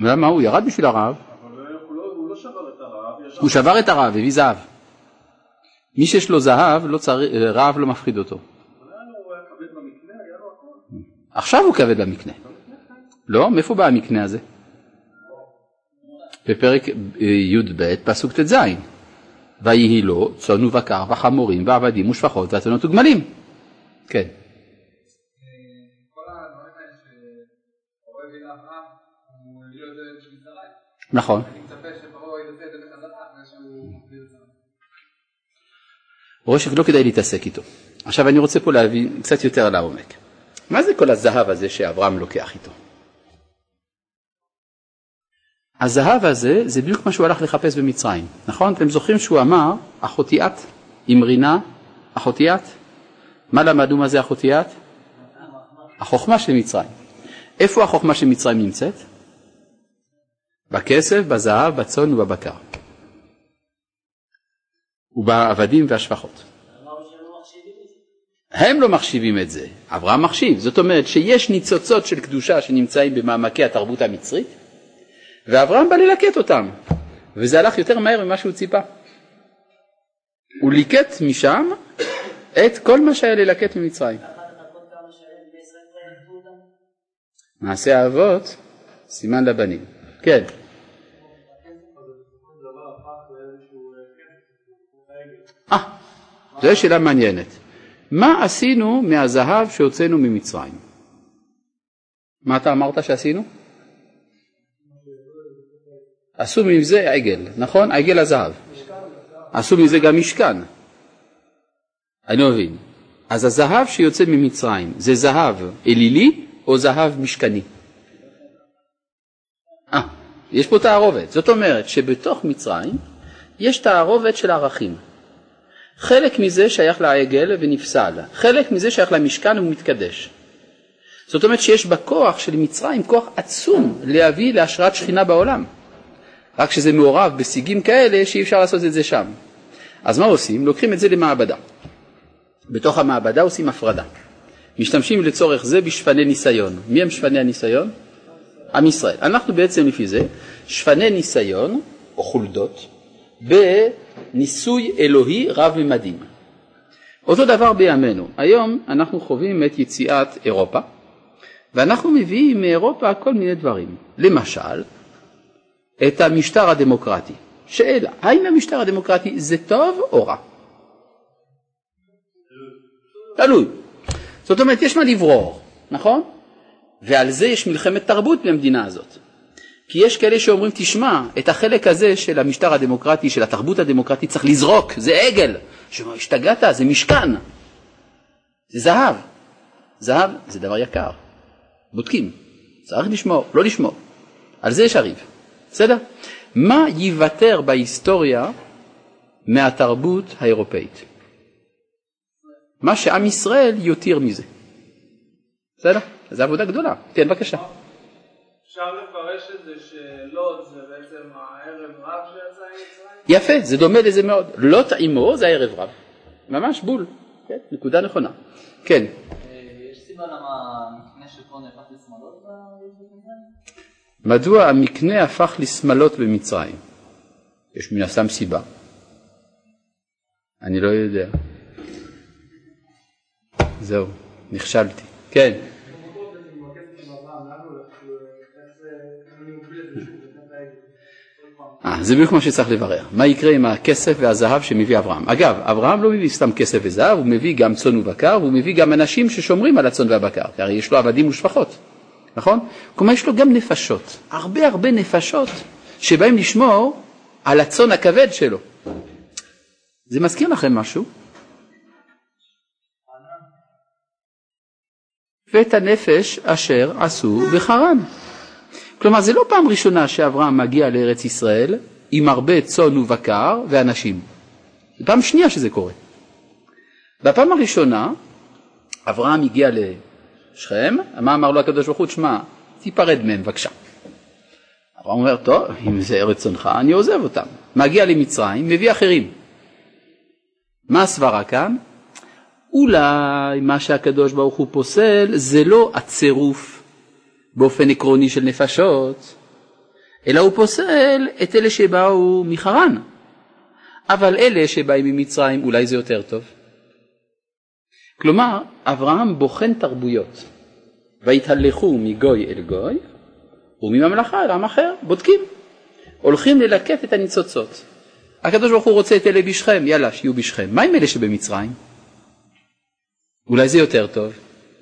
לא. 0.00 0.10
למה 0.12 0.26
הוא 0.26 0.42
ירד 0.42 0.64
בשביל 0.66 0.86
הרעב? 0.86 1.14
הוא 1.42 1.96
לא- 1.96 2.28
לא 2.28 2.36
שבר 2.36 2.68
את 2.76 2.80
הרעב, 2.80 3.14
ישר 3.26 3.40
הוא 3.40 3.48
שבר 3.48 3.78
את 3.78 3.88
הרעב, 3.88 4.08
הביא 4.12 4.30
זהב. 4.30 4.56
מי 5.98 6.06
שיש 6.06 6.30
לו 6.30 6.40
זהב, 6.40 6.82
רעב 7.54 7.78
לא 7.78 7.86
מפחיד 7.86 8.18
אותו. 8.18 8.36
אולי 8.36 8.94
הוא 9.24 9.34
היה 9.34 9.42
כבד 9.48 9.74
במקנה, 9.74 10.12
היה 10.26 10.36
לו 10.40 10.46
הכל. 10.58 10.96
עכשיו 11.34 11.64
הוא 11.64 11.74
כבד 11.74 12.00
במקנה. 12.00 12.32
לא? 13.28 13.50
מאיפה 13.50 13.74
בא 13.74 13.86
המקנה 13.86 14.24
הזה? 14.24 14.38
בפרק 16.46 16.88
אה, 16.88 17.26
י"ב, 17.26 17.94
פסוק 18.04 18.32
ט"ז: 18.32 18.54
ויהי 19.62 20.02
לו 20.02 20.34
צאן 20.38 20.64
ובקר 20.64 21.04
וחמורים 21.08 21.66
ועבדים 21.66 22.10
ושפחות 22.10 22.52
ואתונות 22.52 22.84
וגמלים. 22.84 23.24
כן. 24.08 24.28
הוא. 28.04 28.22
נכון. 31.12 31.42
זה. 34.10 34.36
רואה 36.44 36.58
שלא 36.58 36.82
כדאי 36.82 37.04
להתעסק 37.04 37.46
איתו. 37.46 37.62
עכשיו 38.04 38.28
אני 38.28 38.38
רוצה 38.38 38.60
פה 38.60 38.72
להבין 38.72 39.22
קצת 39.22 39.44
יותר 39.44 39.70
לעומק. 39.70 40.14
מה 40.70 40.82
זה 40.82 40.94
כל 40.94 41.10
הזהב 41.10 41.48
הזה 41.50 41.68
שאברהם 41.68 42.18
לוקח 42.18 42.54
איתו? 42.54 42.70
הזהב 45.80 46.24
הזה 46.24 46.62
זה 46.66 46.82
בדיוק 46.82 47.06
מה 47.06 47.12
שהוא 47.12 47.26
הלך 47.26 47.42
לחפש 47.42 47.78
במצרים, 47.78 48.26
נכון? 48.48 48.72
אתם 48.72 48.88
זוכרים 48.90 49.18
שהוא 49.18 49.40
אמר 49.40 49.72
אחותי 50.00 50.46
את, 50.46 50.52
אמרינה, 51.12 51.58
אחותי 52.14 52.54
את? 52.54 52.62
מה 53.52 53.62
למדנו 53.62 53.96
מה 53.96 54.08
זה 54.08 54.20
אחותי 54.20 54.60
את? 54.60 54.66
החוכמה 56.00 56.38
של 56.38 56.52
מצרים. 56.52 56.88
איפה 57.60 57.84
החוכמה 57.84 58.14
של 58.14 58.26
מצרים 58.26 58.58
נמצאת? 58.58 58.94
בכסף, 60.70 61.22
בזהב, 61.28 61.80
בצאן 61.80 62.14
ובבקר. 62.14 62.54
ובעבדים 65.12 65.86
והשפחות. 65.88 66.44
אמרנו 66.82 67.10
שהם 67.10 67.20
לא 67.24 67.40
מחשיבים 67.40 67.74
את 67.82 67.88
זה. 67.88 67.94
הם 68.52 68.80
לא 68.80 68.88
מחשיבים 68.88 69.38
את 69.38 69.50
זה, 69.50 69.66
אברהם 69.88 70.22
מחשיב. 70.22 70.58
זאת 70.58 70.78
אומרת 70.78 71.06
שיש 71.06 71.50
ניצוצות 71.50 72.06
של 72.06 72.20
קדושה 72.20 72.60
שנמצאים 72.60 73.14
במעמקי 73.14 73.64
התרבות 73.64 74.02
המצרית, 74.02 74.46
ואברהם 75.46 75.88
בא 75.88 75.96
ללקט 75.96 76.36
אותם, 76.36 76.68
וזה 77.36 77.58
הלך 77.60 77.78
יותר 77.78 77.98
מהר 77.98 78.24
ממה 78.24 78.36
שהוא 78.36 78.52
ציפה. 78.52 78.78
הוא 80.60 80.72
ליקט 80.72 81.20
משם 81.20 81.70
את 82.52 82.78
כל 82.78 83.00
מה 83.00 83.14
שהיה 83.14 83.34
ללקט 83.34 83.76
ממצרים. 83.76 84.18
מעשה 87.60 88.02
האבות, 88.02 88.56
סימן 89.08 89.44
לבנים. 89.44 89.84
כן. 90.22 90.44
אה, 95.72 95.78
זו 96.62 96.76
שאלה 96.76 96.98
מעניינת. 96.98 97.59
מה 98.10 98.44
עשינו 98.44 99.02
מהזהב 99.02 99.70
שהוצאנו 99.70 100.18
ממצרים? 100.18 100.78
מה 102.42 102.56
אתה 102.56 102.72
אמרת 102.72 103.04
שעשינו? 103.04 103.44
עשו 106.38 106.64
מזה 106.64 107.10
עגל, 107.10 107.40
נכון? 107.56 107.92
עגל 107.92 108.18
הזהב. 108.18 108.52
עשו 109.52 109.76
מזה 109.76 109.98
גם 109.98 110.16
משכן. 110.16 110.56
אני 112.28 112.50
מבין. 112.50 112.76
אז 113.30 113.44
הזהב 113.44 113.86
שיוצא 113.86 114.24
ממצרים 114.24 114.92
זה 114.98 115.14
זהב 115.14 115.56
אלילי 115.86 116.46
או 116.66 116.78
זהב 116.78 117.20
משכני? 117.20 117.62
אה, 119.94 120.00
יש 120.52 120.66
פה 120.66 120.78
תערובת. 120.78 121.30
זאת 121.30 121.48
אומרת 121.48 121.88
שבתוך 121.88 122.44
מצרים 122.44 122.98
יש 123.58 123.78
תערובת 123.78 124.36
של 124.36 124.50
ערכים. 124.50 124.96
חלק 126.00 126.38
מזה 126.38 126.70
שייך 126.70 127.00
לעגל 127.00 127.56
ונפסל, 127.60 128.12
חלק 128.34 128.72
מזה 128.72 128.90
שייך 128.90 129.12
למשכן 129.12 129.58
ומתקדש. 129.58 130.30
זאת 131.26 131.44
אומרת 131.44 131.60
שיש 131.60 131.86
בכוח 131.86 132.38
של 132.38 132.56
מצרים 132.56 133.02
כוח 133.02 133.28
עצום 133.36 134.00
להביא 134.04 134.54
להשראת 134.54 134.94
שכינה 134.94 135.24
בעולם. 135.24 135.64
רק 136.58 136.70
שזה 136.70 136.92
מעורב 136.92 137.32
בשיגים 137.36 137.82
כאלה 137.82 138.26
שאי 138.26 138.42
אפשר 138.42 138.60
לעשות 138.60 138.84
את 138.84 138.92
זה 138.92 139.04
שם. 139.04 139.24
אז 140.04 140.18
מה 140.18 140.26
עושים? 140.26 140.66
לוקחים 140.66 140.92
את 140.92 140.98
זה 140.98 141.08
למעבדה. 141.08 141.56
בתוך 142.70 142.98
המעבדה 142.98 143.42
עושים 143.42 143.68
הפרדה. 143.68 144.04
משתמשים 144.78 145.22
לצורך 145.22 145.64
זה 145.64 145.80
בשפני 145.80 146.24
ניסיון. 146.24 146.80
מי 146.88 147.02
הם 147.02 147.10
שפני 147.10 147.38
הניסיון? 147.38 147.90
עם 148.74 148.86
ישראל. 148.86 149.16
אנחנו 149.22 149.54
בעצם 149.54 149.86
לפי 149.86 150.06
זה 150.06 150.20
שפני 150.66 151.10
ניסיון, 151.10 151.80
או 152.16 152.22
חולדות, 152.22 152.86
בניסוי 153.40 154.92
אלוהי 154.98 155.48
רב-ממדים. 155.50 156.18
אותו 157.26 157.44
דבר 157.44 157.72
בימינו. 157.72 158.28
היום 158.36 158.78
אנחנו 158.88 159.20
חווים 159.20 159.64
את 159.64 159.78
יציאת 159.78 160.28
אירופה, 160.46 160.78
ואנחנו 161.74 162.10
מביאים 162.10 162.60
מאירופה 162.60 163.14
כל 163.14 163.34
מיני 163.34 163.54
דברים. 163.54 163.96
למשל, 164.18 164.82
את 166.06 166.20
המשטר 166.20 166.68
הדמוקרטי. 166.70 167.32
שאלה, 167.66 168.10
האם 168.22 168.46
המשטר 168.46 168.80
הדמוקרטי 168.80 169.40
זה 169.40 169.56
טוב 169.66 170.00
או 170.12 170.26
רע? 170.26 170.36
תלוי. 173.36 173.64
זאת 174.44 174.60
אומרת, 174.60 174.82
יש 174.82 174.96
מה 174.96 175.04
לברור, 175.04 175.60
נכון? 175.90 176.22
ועל 177.02 177.30
זה 177.30 177.46
יש 177.46 177.66
מלחמת 177.66 178.06
תרבות 178.06 178.38
במדינה 178.44 178.84
הזאת. 178.84 179.18
כי 179.90 179.98
יש 179.98 180.16
כאלה 180.16 180.38
שאומרים, 180.38 180.72
תשמע, 180.74 181.22
את 181.38 181.48
החלק 181.48 181.86
הזה 181.86 182.16
של 182.16 182.38
המשטר 182.38 182.72
הדמוקרטי, 182.72 183.30
של 183.30 183.42
התרבות 183.42 183.78
הדמוקרטית, 183.78 184.30
צריך 184.30 184.44
לזרוק, 184.44 184.92
זה 184.96 185.14
עגל. 185.14 185.56
השתגעת, 186.14 186.64
זה 186.70 186.84
משכן, 186.84 187.30
זה 188.68 188.80
זהב. 188.80 189.14
זהב 190.00 190.30
זה 190.48 190.60
דבר 190.60 190.78
יקר, 190.78 191.10
בודקים, 191.92 192.30
צריך 192.84 193.08
לשמור, 193.10 193.46
לא 193.54 193.64
לשמור. 193.64 193.94
על 194.62 194.72
זה 194.72 194.84
יש 194.84 194.96
הריב, 194.96 195.18
בסדר? 195.72 195.96
מה 196.54 196.86
ייוותר 196.96 197.60
בהיסטוריה 197.60 198.50
מהתרבות 199.46 200.24
האירופאית? 200.40 201.04
מה 202.80 202.96
שעם 202.96 203.26
ישראל 203.26 203.74
יותיר 203.78 204.18
מזה. 204.18 204.42
בסדר? 205.78 205.98
זו 206.30 206.42
עבודה 206.42 206.64
גדולה. 206.64 206.94
כן, 207.14 207.28
בבקשה. 207.28 207.58
אפשר 208.70 208.94
לפרש 208.94 209.50
את 209.54 209.64
זה 209.64 209.72
שלוט 209.80 210.66
זה 210.74 210.80
בעצם 210.88 211.30
הערב 211.34 211.90
רב 212.00 212.24
שיצא 212.26 212.62
עם 212.64 212.72
מצרים? 212.72 213.36
יפה, 213.42 213.66
זה 213.66 213.76
דומה 213.76 214.00
לזה 214.00 214.22
מאוד. 214.22 214.46
לוט 214.56 214.86
עמו 214.98 215.36
זה 215.36 215.46
הערב 215.46 215.80
רב. 215.80 215.88
ממש 216.48 216.80
בול. 216.80 217.06
כן, 217.48 217.58
נקודה 217.72 218.00
נכונה. 218.00 218.30
כן. 218.84 219.04
יש 219.90 219.98
סיבה 219.98 220.26
למה 220.26 220.48
המקנה 220.88 221.28
של 221.28 221.42
פה 221.50 221.58
נהפך 221.58 221.90
לשמאלות 221.90 222.42
במצרים? 222.42 223.40
מדוע 224.24 224.64
המקנה 224.64 225.22
הפך 225.22 225.56
לשמלות 225.58 226.18
במצרים? 226.18 226.76
יש 227.74 227.92
מן 227.92 228.02
הסתם 228.02 228.28
סיבה. 228.28 228.60
אני 230.62 230.80
לא 230.80 230.88
יודע. 230.88 231.26
זהו, 233.80 234.06
נכשלתי. 234.52 235.02
כן. 235.30 235.69
אה, 241.84 241.98
זה 242.02 242.14
בדיוק 242.14 242.32
מה 242.32 242.40
שצריך 242.40 242.70
לברר. 242.70 243.04
מה 243.12 243.26
יקרה 243.26 243.52
עם 243.52 243.66
הכסף 243.66 244.16
והזהב 244.20 244.62
שמביא 244.62 244.98
אברהם? 244.98 245.28
אגב, 245.28 245.56
אברהם 245.60 246.02
לא 246.02 246.10
מביא 246.10 246.28
סתם 246.28 246.52
כסף 246.52 246.78
וזהב, 246.82 247.18
הוא 247.18 247.26
מביא 247.26 247.56
גם 247.56 247.74
צאן 247.74 247.96
ובקר, 247.96 248.38
והוא 248.40 248.52
מביא 248.52 248.74
גם 248.74 248.92
אנשים 248.92 249.30
ששומרים 249.30 249.78
על 249.78 249.86
הצאן 249.86 250.10
והבקר, 250.10 250.44
כי 250.56 250.62
הרי 250.62 250.72
יש 250.72 250.90
לו 250.90 250.98
עבדים 250.98 251.28
ושפחות, 251.28 251.76
נכון? 252.36 252.58
כלומר, 252.96 253.12
יש 253.12 253.26
לו 253.26 253.36
גם 253.36 253.52
נפשות, 253.52 254.16
הרבה 254.30 254.66
הרבה 254.66 254.90
נפשות 254.90 255.48
שבאים 256.00 256.36
לשמור 256.36 257.02
על 257.44 257.60
הצאן 257.60 257.92
הכבד 257.92 258.32
שלו. 258.32 258.58
זה 260.06 260.20
מזכיר 260.20 260.48
לכם 260.48 260.74
משהו? 260.74 261.04
ואת 265.54 265.74
הנפש 265.74 266.38
אשר 266.38 266.92
עשו 266.98 267.40
בחרן. 267.54 267.98
כלומר, 269.00 269.20
זה 269.20 269.32
לא 269.32 269.44
פעם 269.48 269.68
ראשונה 269.68 270.08
שאברהם 270.08 270.56
מגיע 270.56 270.90
לארץ 270.90 271.24
ישראל 271.24 271.74
עם 272.10 272.28
הרבה 272.28 272.60
צאן 272.60 272.96
ובקר 272.96 273.60
ואנשים. 273.68 274.20
זו 274.98 275.04
פעם 275.06 275.22
שנייה 275.22 275.50
שזה 275.50 275.70
קורה. 275.70 275.92
בפעם 277.22 277.52
הראשונה, 277.52 278.12
אברהם 279.06 279.42
הגיע 279.42 279.70
לשכם, 279.72 280.96
מה 281.20 281.34
אמר 281.34 281.50
לו 281.50 281.60
הקדוש 281.60 281.86
ברוך 281.86 281.98
הוא? 281.98 282.06
שמע, 282.06 282.38
תיפרד 282.82 283.18
מהם 283.24 283.42
בבקשה. 283.42 283.68
אברהם 285.00 285.18
אומר, 285.18 285.36
טוב, 285.36 285.64
אם 285.86 286.00
זה 286.00 286.16
ארץ 286.16 286.38
צונך, 286.38 286.70
אני 286.74 286.92
עוזב 286.92 287.20
אותם. 287.22 287.46
מגיע 287.76 288.06
למצרים, 288.06 288.68
מביא 288.68 288.90
אחרים. 288.90 289.30
מה 290.88 291.02
הסברה 291.02 291.44
כאן? 291.44 291.76
אולי 292.72 293.60
מה 293.62 293.80
שהקדוש 293.80 294.32
ברוך 294.32 294.54
הוא 294.54 294.66
פוסל 294.70 295.28
זה 295.32 295.64
לא 295.64 295.90
הצירוף 295.94 296.79
באופן 297.54 297.90
עקרוני 297.90 298.28
של 298.28 298.40
נפשות, 298.40 299.34
אלא 300.26 300.40
הוא 300.40 300.52
פוסל 300.54 301.28
את 301.42 301.54
אלה 301.54 301.70
שבאו 301.70 302.44
מחרן. 302.44 302.96
אבל 304.08 304.36
אלה 304.36 304.68
שבאים 304.68 305.04
ממצרים 305.04 305.64
אולי 305.64 305.86
זה 305.86 305.96
יותר 305.96 306.22
טוב. 306.22 306.44
כלומר, 308.20 308.62
אברהם 308.86 309.38
בוחן 309.38 309.74
תרבויות. 309.74 310.44
ויתהלכו 311.22 311.98
מגוי 311.98 312.46
אל 312.46 312.60
גוי 312.60 312.98
ומממלכה 313.82 314.44
אל 314.44 314.50
עם 314.50 314.64
אחר, 314.64 314.94
בודקים. 315.02 315.40
הולכים 316.20 316.60
ללקט 316.60 317.04
את 317.04 317.12
הניצוצות. 317.12 317.84
הקדוש 318.42 318.70
ברוך 318.70 318.84
הוא 318.84 318.94
רוצה 318.94 319.16
את 319.16 319.26
אלה 319.26 319.42
בשכם, 319.42 319.86
יאללה, 319.86 320.12
שיהיו 320.12 320.34
בשכם. 320.34 320.68
מה 320.72 320.82
עם 320.82 320.94
אלה 320.94 321.06
שבמצרים? 321.06 321.72
אולי 323.46 323.68
זה 323.68 323.78
יותר 323.78 324.06
טוב, 324.06 324.32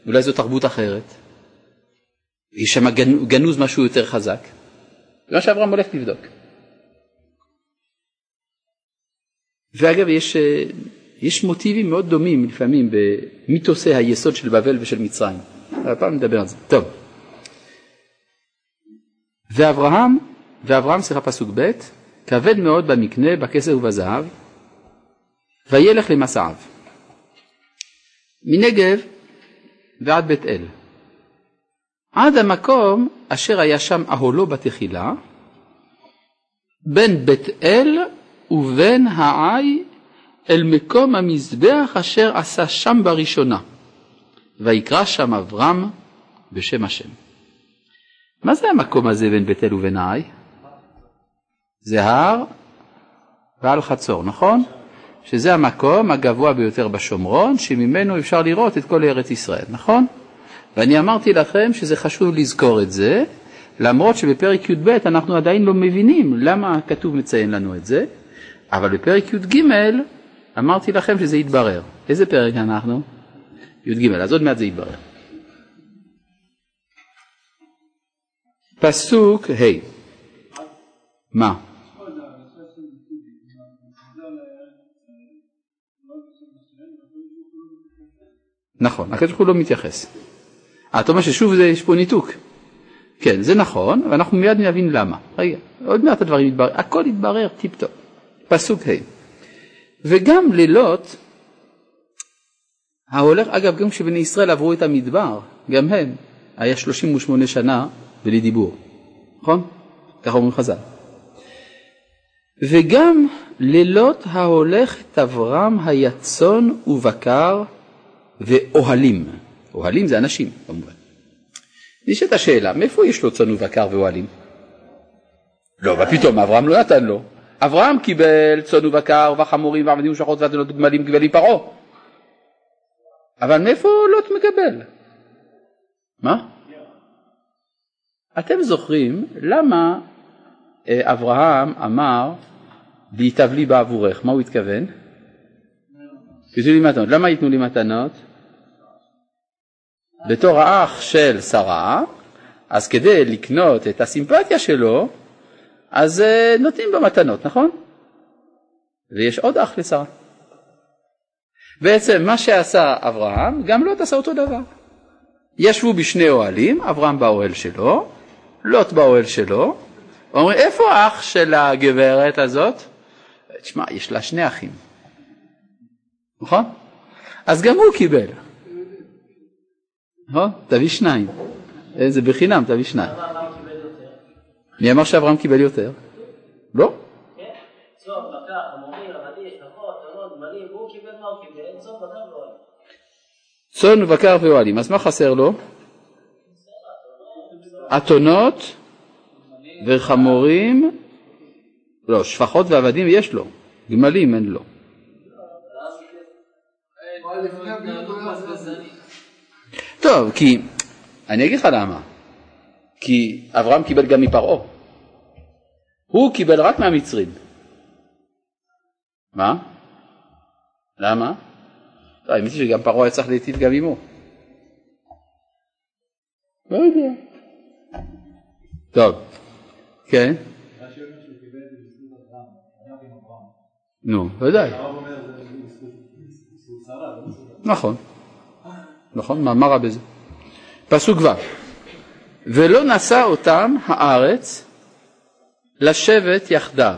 אולי 0.06 0.22
זו 0.22 0.32
תרבות 0.32 0.64
אחרת. 0.64 1.02
יש 2.52 2.74
שם 2.74 2.90
גנוז 3.26 3.58
משהו 3.58 3.82
יותר 3.82 4.06
חזק. 4.06 4.40
זה 5.28 5.34
מה 5.34 5.40
שאברהם 5.40 5.70
הולך 5.70 5.86
לבדוק. 5.94 6.18
ואגב, 9.74 10.08
יש, 10.08 10.36
אה, 10.36 10.64
יש 11.20 11.44
מוטיבים 11.44 11.90
מאוד 11.90 12.10
דומים 12.10 12.44
לפעמים 12.44 12.90
במיתוסי 12.90 13.94
היסוד 13.94 14.36
של 14.36 14.48
בבל 14.48 14.78
ושל 14.80 14.98
מצרים. 14.98 15.38
הפעם 15.72 16.14
נדבר 16.14 16.40
על 16.40 16.46
זה. 16.46 16.56
טוב. 16.68 16.84
ואברהם, 19.50 20.18
ואברהם, 20.64 21.00
סליחה 21.00 21.20
פסוק 21.20 21.48
ב', 21.54 21.70
כבד 22.26 22.58
מאוד 22.58 22.86
במקנה, 22.86 23.36
בכסף 23.36 23.72
ובזהב, 23.72 24.24
וילך 25.70 26.10
למסעיו. 26.10 26.54
מנגב 28.44 29.00
ועד 30.00 30.28
בית 30.28 30.46
אל. 30.46 30.64
עד 32.12 32.36
המקום 32.36 33.08
אשר 33.28 33.60
היה 33.60 33.78
שם 33.78 34.02
אהולו 34.10 34.46
בתחילה, 34.46 35.12
בין 36.86 37.26
בית 37.26 37.62
אל 37.62 37.98
ובין 38.50 39.06
העי 39.06 39.82
אל 40.50 40.62
מקום 40.62 41.14
המזבח 41.14 41.90
אשר 41.94 42.36
עשה 42.36 42.68
שם 42.68 43.00
בראשונה, 43.04 43.58
ויקרא 44.60 45.04
שם 45.04 45.34
אברהם 45.34 45.84
בשם 46.52 46.84
השם. 46.84 47.08
מה 48.44 48.54
זה 48.54 48.70
המקום 48.70 49.06
הזה 49.06 49.30
בין 49.30 49.46
בית 49.46 49.64
אל 49.64 49.74
ובין 49.74 49.96
העי? 49.96 50.22
זה 51.80 52.04
הר 52.04 52.44
ועל 53.62 53.82
חצור, 53.82 54.24
נכון? 54.24 54.64
שזה 55.24 55.54
המקום 55.54 56.10
הגבוה 56.10 56.52
ביותר 56.52 56.88
בשומרון, 56.88 57.58
שממנו 57.58 58.18
אפשר 58.18 58.42
לראות 58.42 58.78
את 58.78 58.84
כל 58.84 59.04
ארץ 59.04 59.30
ישראל, 59.30 59.64
נכון? 59.70 60.06
ואני 60.76 60.98
אמרתי 60.98 61.32
לכם 61.32 61.72
שזה 61.72 61.96
חשוב 61.96 62.34
לזכור 62.34 62.82
את 62.82 62.92
זה, 62.92 63.24
למרות 63.80 64.16
שבפרק 64.16 64.70
י"ב 64.70 64.88
אנחנו 65.06 65.36
עדיין 65.36 65.64
לא 65.64 65.74
מבינים 65.74 66.36
למה 66.36 66.74
הכתוב 66.76 67.16
מציין 67.16 67.50
לנו 67.50 67.76
את 67.76 67.86
זה, 67.86 68.04
אבל 68.72 68.96
בפרק 68.96 69.32
י"ג 69.32 69.62
אמרתי 70.58 70.92
לכם 70.92 71.18
שזה 71.18 71.36
יתברר. 71.36 71.82
איזה 72.08 72.26
פרק 72.26 72.54
אנחנו? 72.54 73.02
י"ג, 73.86 74.12
אז 74.12 74.32
עוד 74.32 74.42
מעט 74.42 74.58
זה 74.58 74.64
יתברר. 74.64 74.94
פסוק 78.80 79.50
ה' 79.50 79.98
מה? 81.32 81.54
נכון, 88.80 89.12
הקדוש 89.12 89.30
ברוך 89.30 89.40
הוא 89.40 89.46
לא 89.46 89.54
מתייחס. 89.54 90.27
אתה 91.00 91.12
אומר 91.12 91.22
ששוב 91.22 91.54
זה, 91.54 91.66
יש 91.66 91.82
פה 91.82 91.94
ניתוק. 91.94 92.30
כן, 93.20 93.42
זה 93.42 93.54
נכון, 93.54 94.02
ואנחנו 94.10 94.38
מיד 94.38 94.60
נבין 94.60 94.92
למה. 94.92 95.16
רגע, 95.38 95.56
עוד 95.86 96.04
מעט 96.04 96.22
הדברים 96.22 96.48
יתברר, 96.48 96.70
הכל 96.74 97.04
יתברר 97.06 97.48
טיפ-טופ. 97.48 97.90
פסוק 98.48 98.80
ה' 98.88 98.92
וגם 100.04 100.52
ללוט 100.52 101.16
ההולך, 103.10 103.48
אגב, 103.48 103.76
גם 103.76 103.90
כשבני 103.90 104.18
ישראל 104.18 104.50
עברו 104.50 104.72
את 104.72 104.82
המדבר, 104.82 105.40
גם 105.70 105.92
הם, 105.92 106.14
היה 106.56 106.76
38 106.76 107.46
שנה 107.46 107.86
בלי 108.24 108.40
דיבור, 108.40 108.76
נכון? 109.42 109.66
ככה 110.22 110.36
אומרים 110.36 110.52
חז"ל. 110.52 110.76
וגם 112.62 113.26
לילות 113.60 114.22
ההולך 114.26 114.96
היה 115.84 116.10
צאן 116.20 116.70
ובקר 116.86 117.62
ואוהלים. 118.40 119.26
אוהלים 119.78 120.06
זה 120.06 120.18
אנשים 120.18 120.50
כמובן. 120.66 120.92
נשאלת 122.08 122.32
השאלה, 122.32 122.72
מאיפה 122.72 123.06
יש 123.06 123.22
לו 123.22 123.30
צאן 123.30 123.50
ובקר 123.50 123.88
ואוהלים? 123.90 124.26
לא, 125.82 125.96
מה 125.96 126.06
פתאום, 126.06 126.38
אברהם 126.38 126.68
לא 126.68 126.80
נתן 126.80 127.04
לו. 127.04 127.22
אברהם 127.60 127.98
קיבל 127.98 128.60
צאן 128.64 128.86
ובקר 128.86 129.34
וחמורים 129.38 129.86
ועבדים 129.86 130.12
ושחות 130.12 130.40
ואדונות 130.40 130.76
גמלים 130.76 131.04
גמלים 131.04 131.30
פרעה. 131.30 131.58
אבל 133.40 133.62
מאיפה 133.62 133.88
לוט 134.10 134.30
מקבל? 134.36 134.82
מה? 136.22 136.46
אתם 138.38 138.62
זוכרים 138.62 139.26
למה 139.40 140.00
אה, 140.88 141.12
אברהם 141.12 141.72
אמר 141.84 142.32
וייטב 143.12 143.52
לי 143.52 143.66
בעבורך, 143.66 144.24
מה 144.24 144.32
הוא 144.32 144.40
התכוון? 144.40 144.86
ייתנו 146.56 146.72
לי 146.72 146.80
מתנות. 146.80 147.08
למה 147.08 147.28
ייתנו 147.28 147.48
לי 147.48 147.56
מתנות? 147.56 148.12
בתור 150.28 150.60
האח 150.60 151.00
של 151.00 151.40
שרה, 151.40 152.02
אז 152.70 152.88
כדי 152.88 153.24
לקנות 153.24 153.86
את 153.86 154.00
הסימפתיה 154.00 154.58
שלו, 154.58 155.08
אז 155.90 156.20
uh, 156.20 156.60
נותנים 156.62 156.88
לו 156.92 157.00
מתנות, 157.00 157.46
נכון? 157.46 157.70
ויש 159.16 159.38
עוד 159.38 159.58
אח 159.58 159.78
לשרה. 159.78 160.04
בעצם 161.80 162.22
מה 162.22 162.38
שעשה 162.38 162.96
אברהם, 163.00 163.62
גם 163.62 163.84
לוט 163.84 164.00
עשה 164.00 164.16
אותו 164.16 164.32
דבר. 164.32 164.58
ישבו 165.58 165.92
בשני 165.92 166.28
אוהלים, 166.28 166.80
אברהם 166.80 167.18
באוהל 167.18 167.54
שלו, 167.54 168.08
לוט 168.64 168.92
באוהל 168.92 169.24
שלו, 169.24 169.76
אומרים, 170.34 170.58
איפה 170.58 170.92
האח 170.92 171.22
של 171.22 171.54
הגברת 171.54 172.38
הזאת? 172.38 172.74
תשמע, 173.62 173.84
יש 173.90 174.12
לה 174.12 174.22
שני 174.22 174.46
אחים, 174.46 174.70
נכון? 176.42 176.64
אז 177.46 177.62
גם 177.62 177.76
הוא 177.76 177.94
קיבל. 177.96 178.26
תביא 180.68 180.88
שניים. 180.88 181.26
זה 182.08 182.22
בחינם, 182.22 182.64
תביא 182.66 182.84
שניים. 182.84 183.10
מי 184.80 184.92
אמר 184.92 185.04
שאברהם 185.04 185.36
קיבל 185.36 185.60
יותר? 185.60 185.90
לא. 186.74 186.92
צאן 193.70 194.02
ובקר 194.02 194.36
ואוהלים. 194.40 194.78
אז 194.78 194.90
מה 194.90 194.98
חסר 194.98 195.34
לו? 195.34 195.52
אתונות 197.96 198.76
וחמורים, 199.86 200.98
לא, 202.08 202.24
שפחות 202.24 202.66
ועבדים 202.68 203.06
יש 203.08 203.32
לו, 203.32 203.44
גמלים 203.90 204.34
אין 204.34 204.44
לו. 204.44 204.60
טוב, 210.02 210.32
כי, 210.32 210.62
אני 211.28 211.46
אגיד 211.46 211.58
לך 211.58 211.68
למה. 211.72 212.02
כי 213.00 213.48
אברהם 213.52 213.82
קיבל 213.82 214.06
גם 214.06 214.20
מפרעה. 214.20 214.66
הוא 216.06 216.34
קיבל 216.34 216.60
רק 216.60 216.78
מהמצרים. 216.78 217.32
מה? 219.34 219.58
למה? 220.98 221.34
לא, 222.24 222.34
האמת 222.34 222.52
היא 222.52 222.66
שגם 222.66 222.82
פרעה 222.82 223.02
היה 223.02 223.10
צריך 223.10 223.28
להיטיב 223.28 223.58
גם 223.58 223.72
עמו. 223.72 223.96
לא 226.70 226.76
יודע. 226.76 227.10
טוב, 228.90 229.14
כן? 230.06 230.34
נו, 234.04 234.28
ודאי. 234.38 234.70
נכון, 237.64 237.96
נכון, 239.14 239.44
מה 239.44 239.66
רע 239.66 239.78
בזה? 239.78 240.00
פסוק 240.88 241.18
ו' 241.18 241.58
ולא 242.46 242.84
נשא 242.84 243.22
אותם 243.24 243.74
הארץ 243.86 244.64
לשבת 245.80 246.50
יחדיו, 246.50 246.96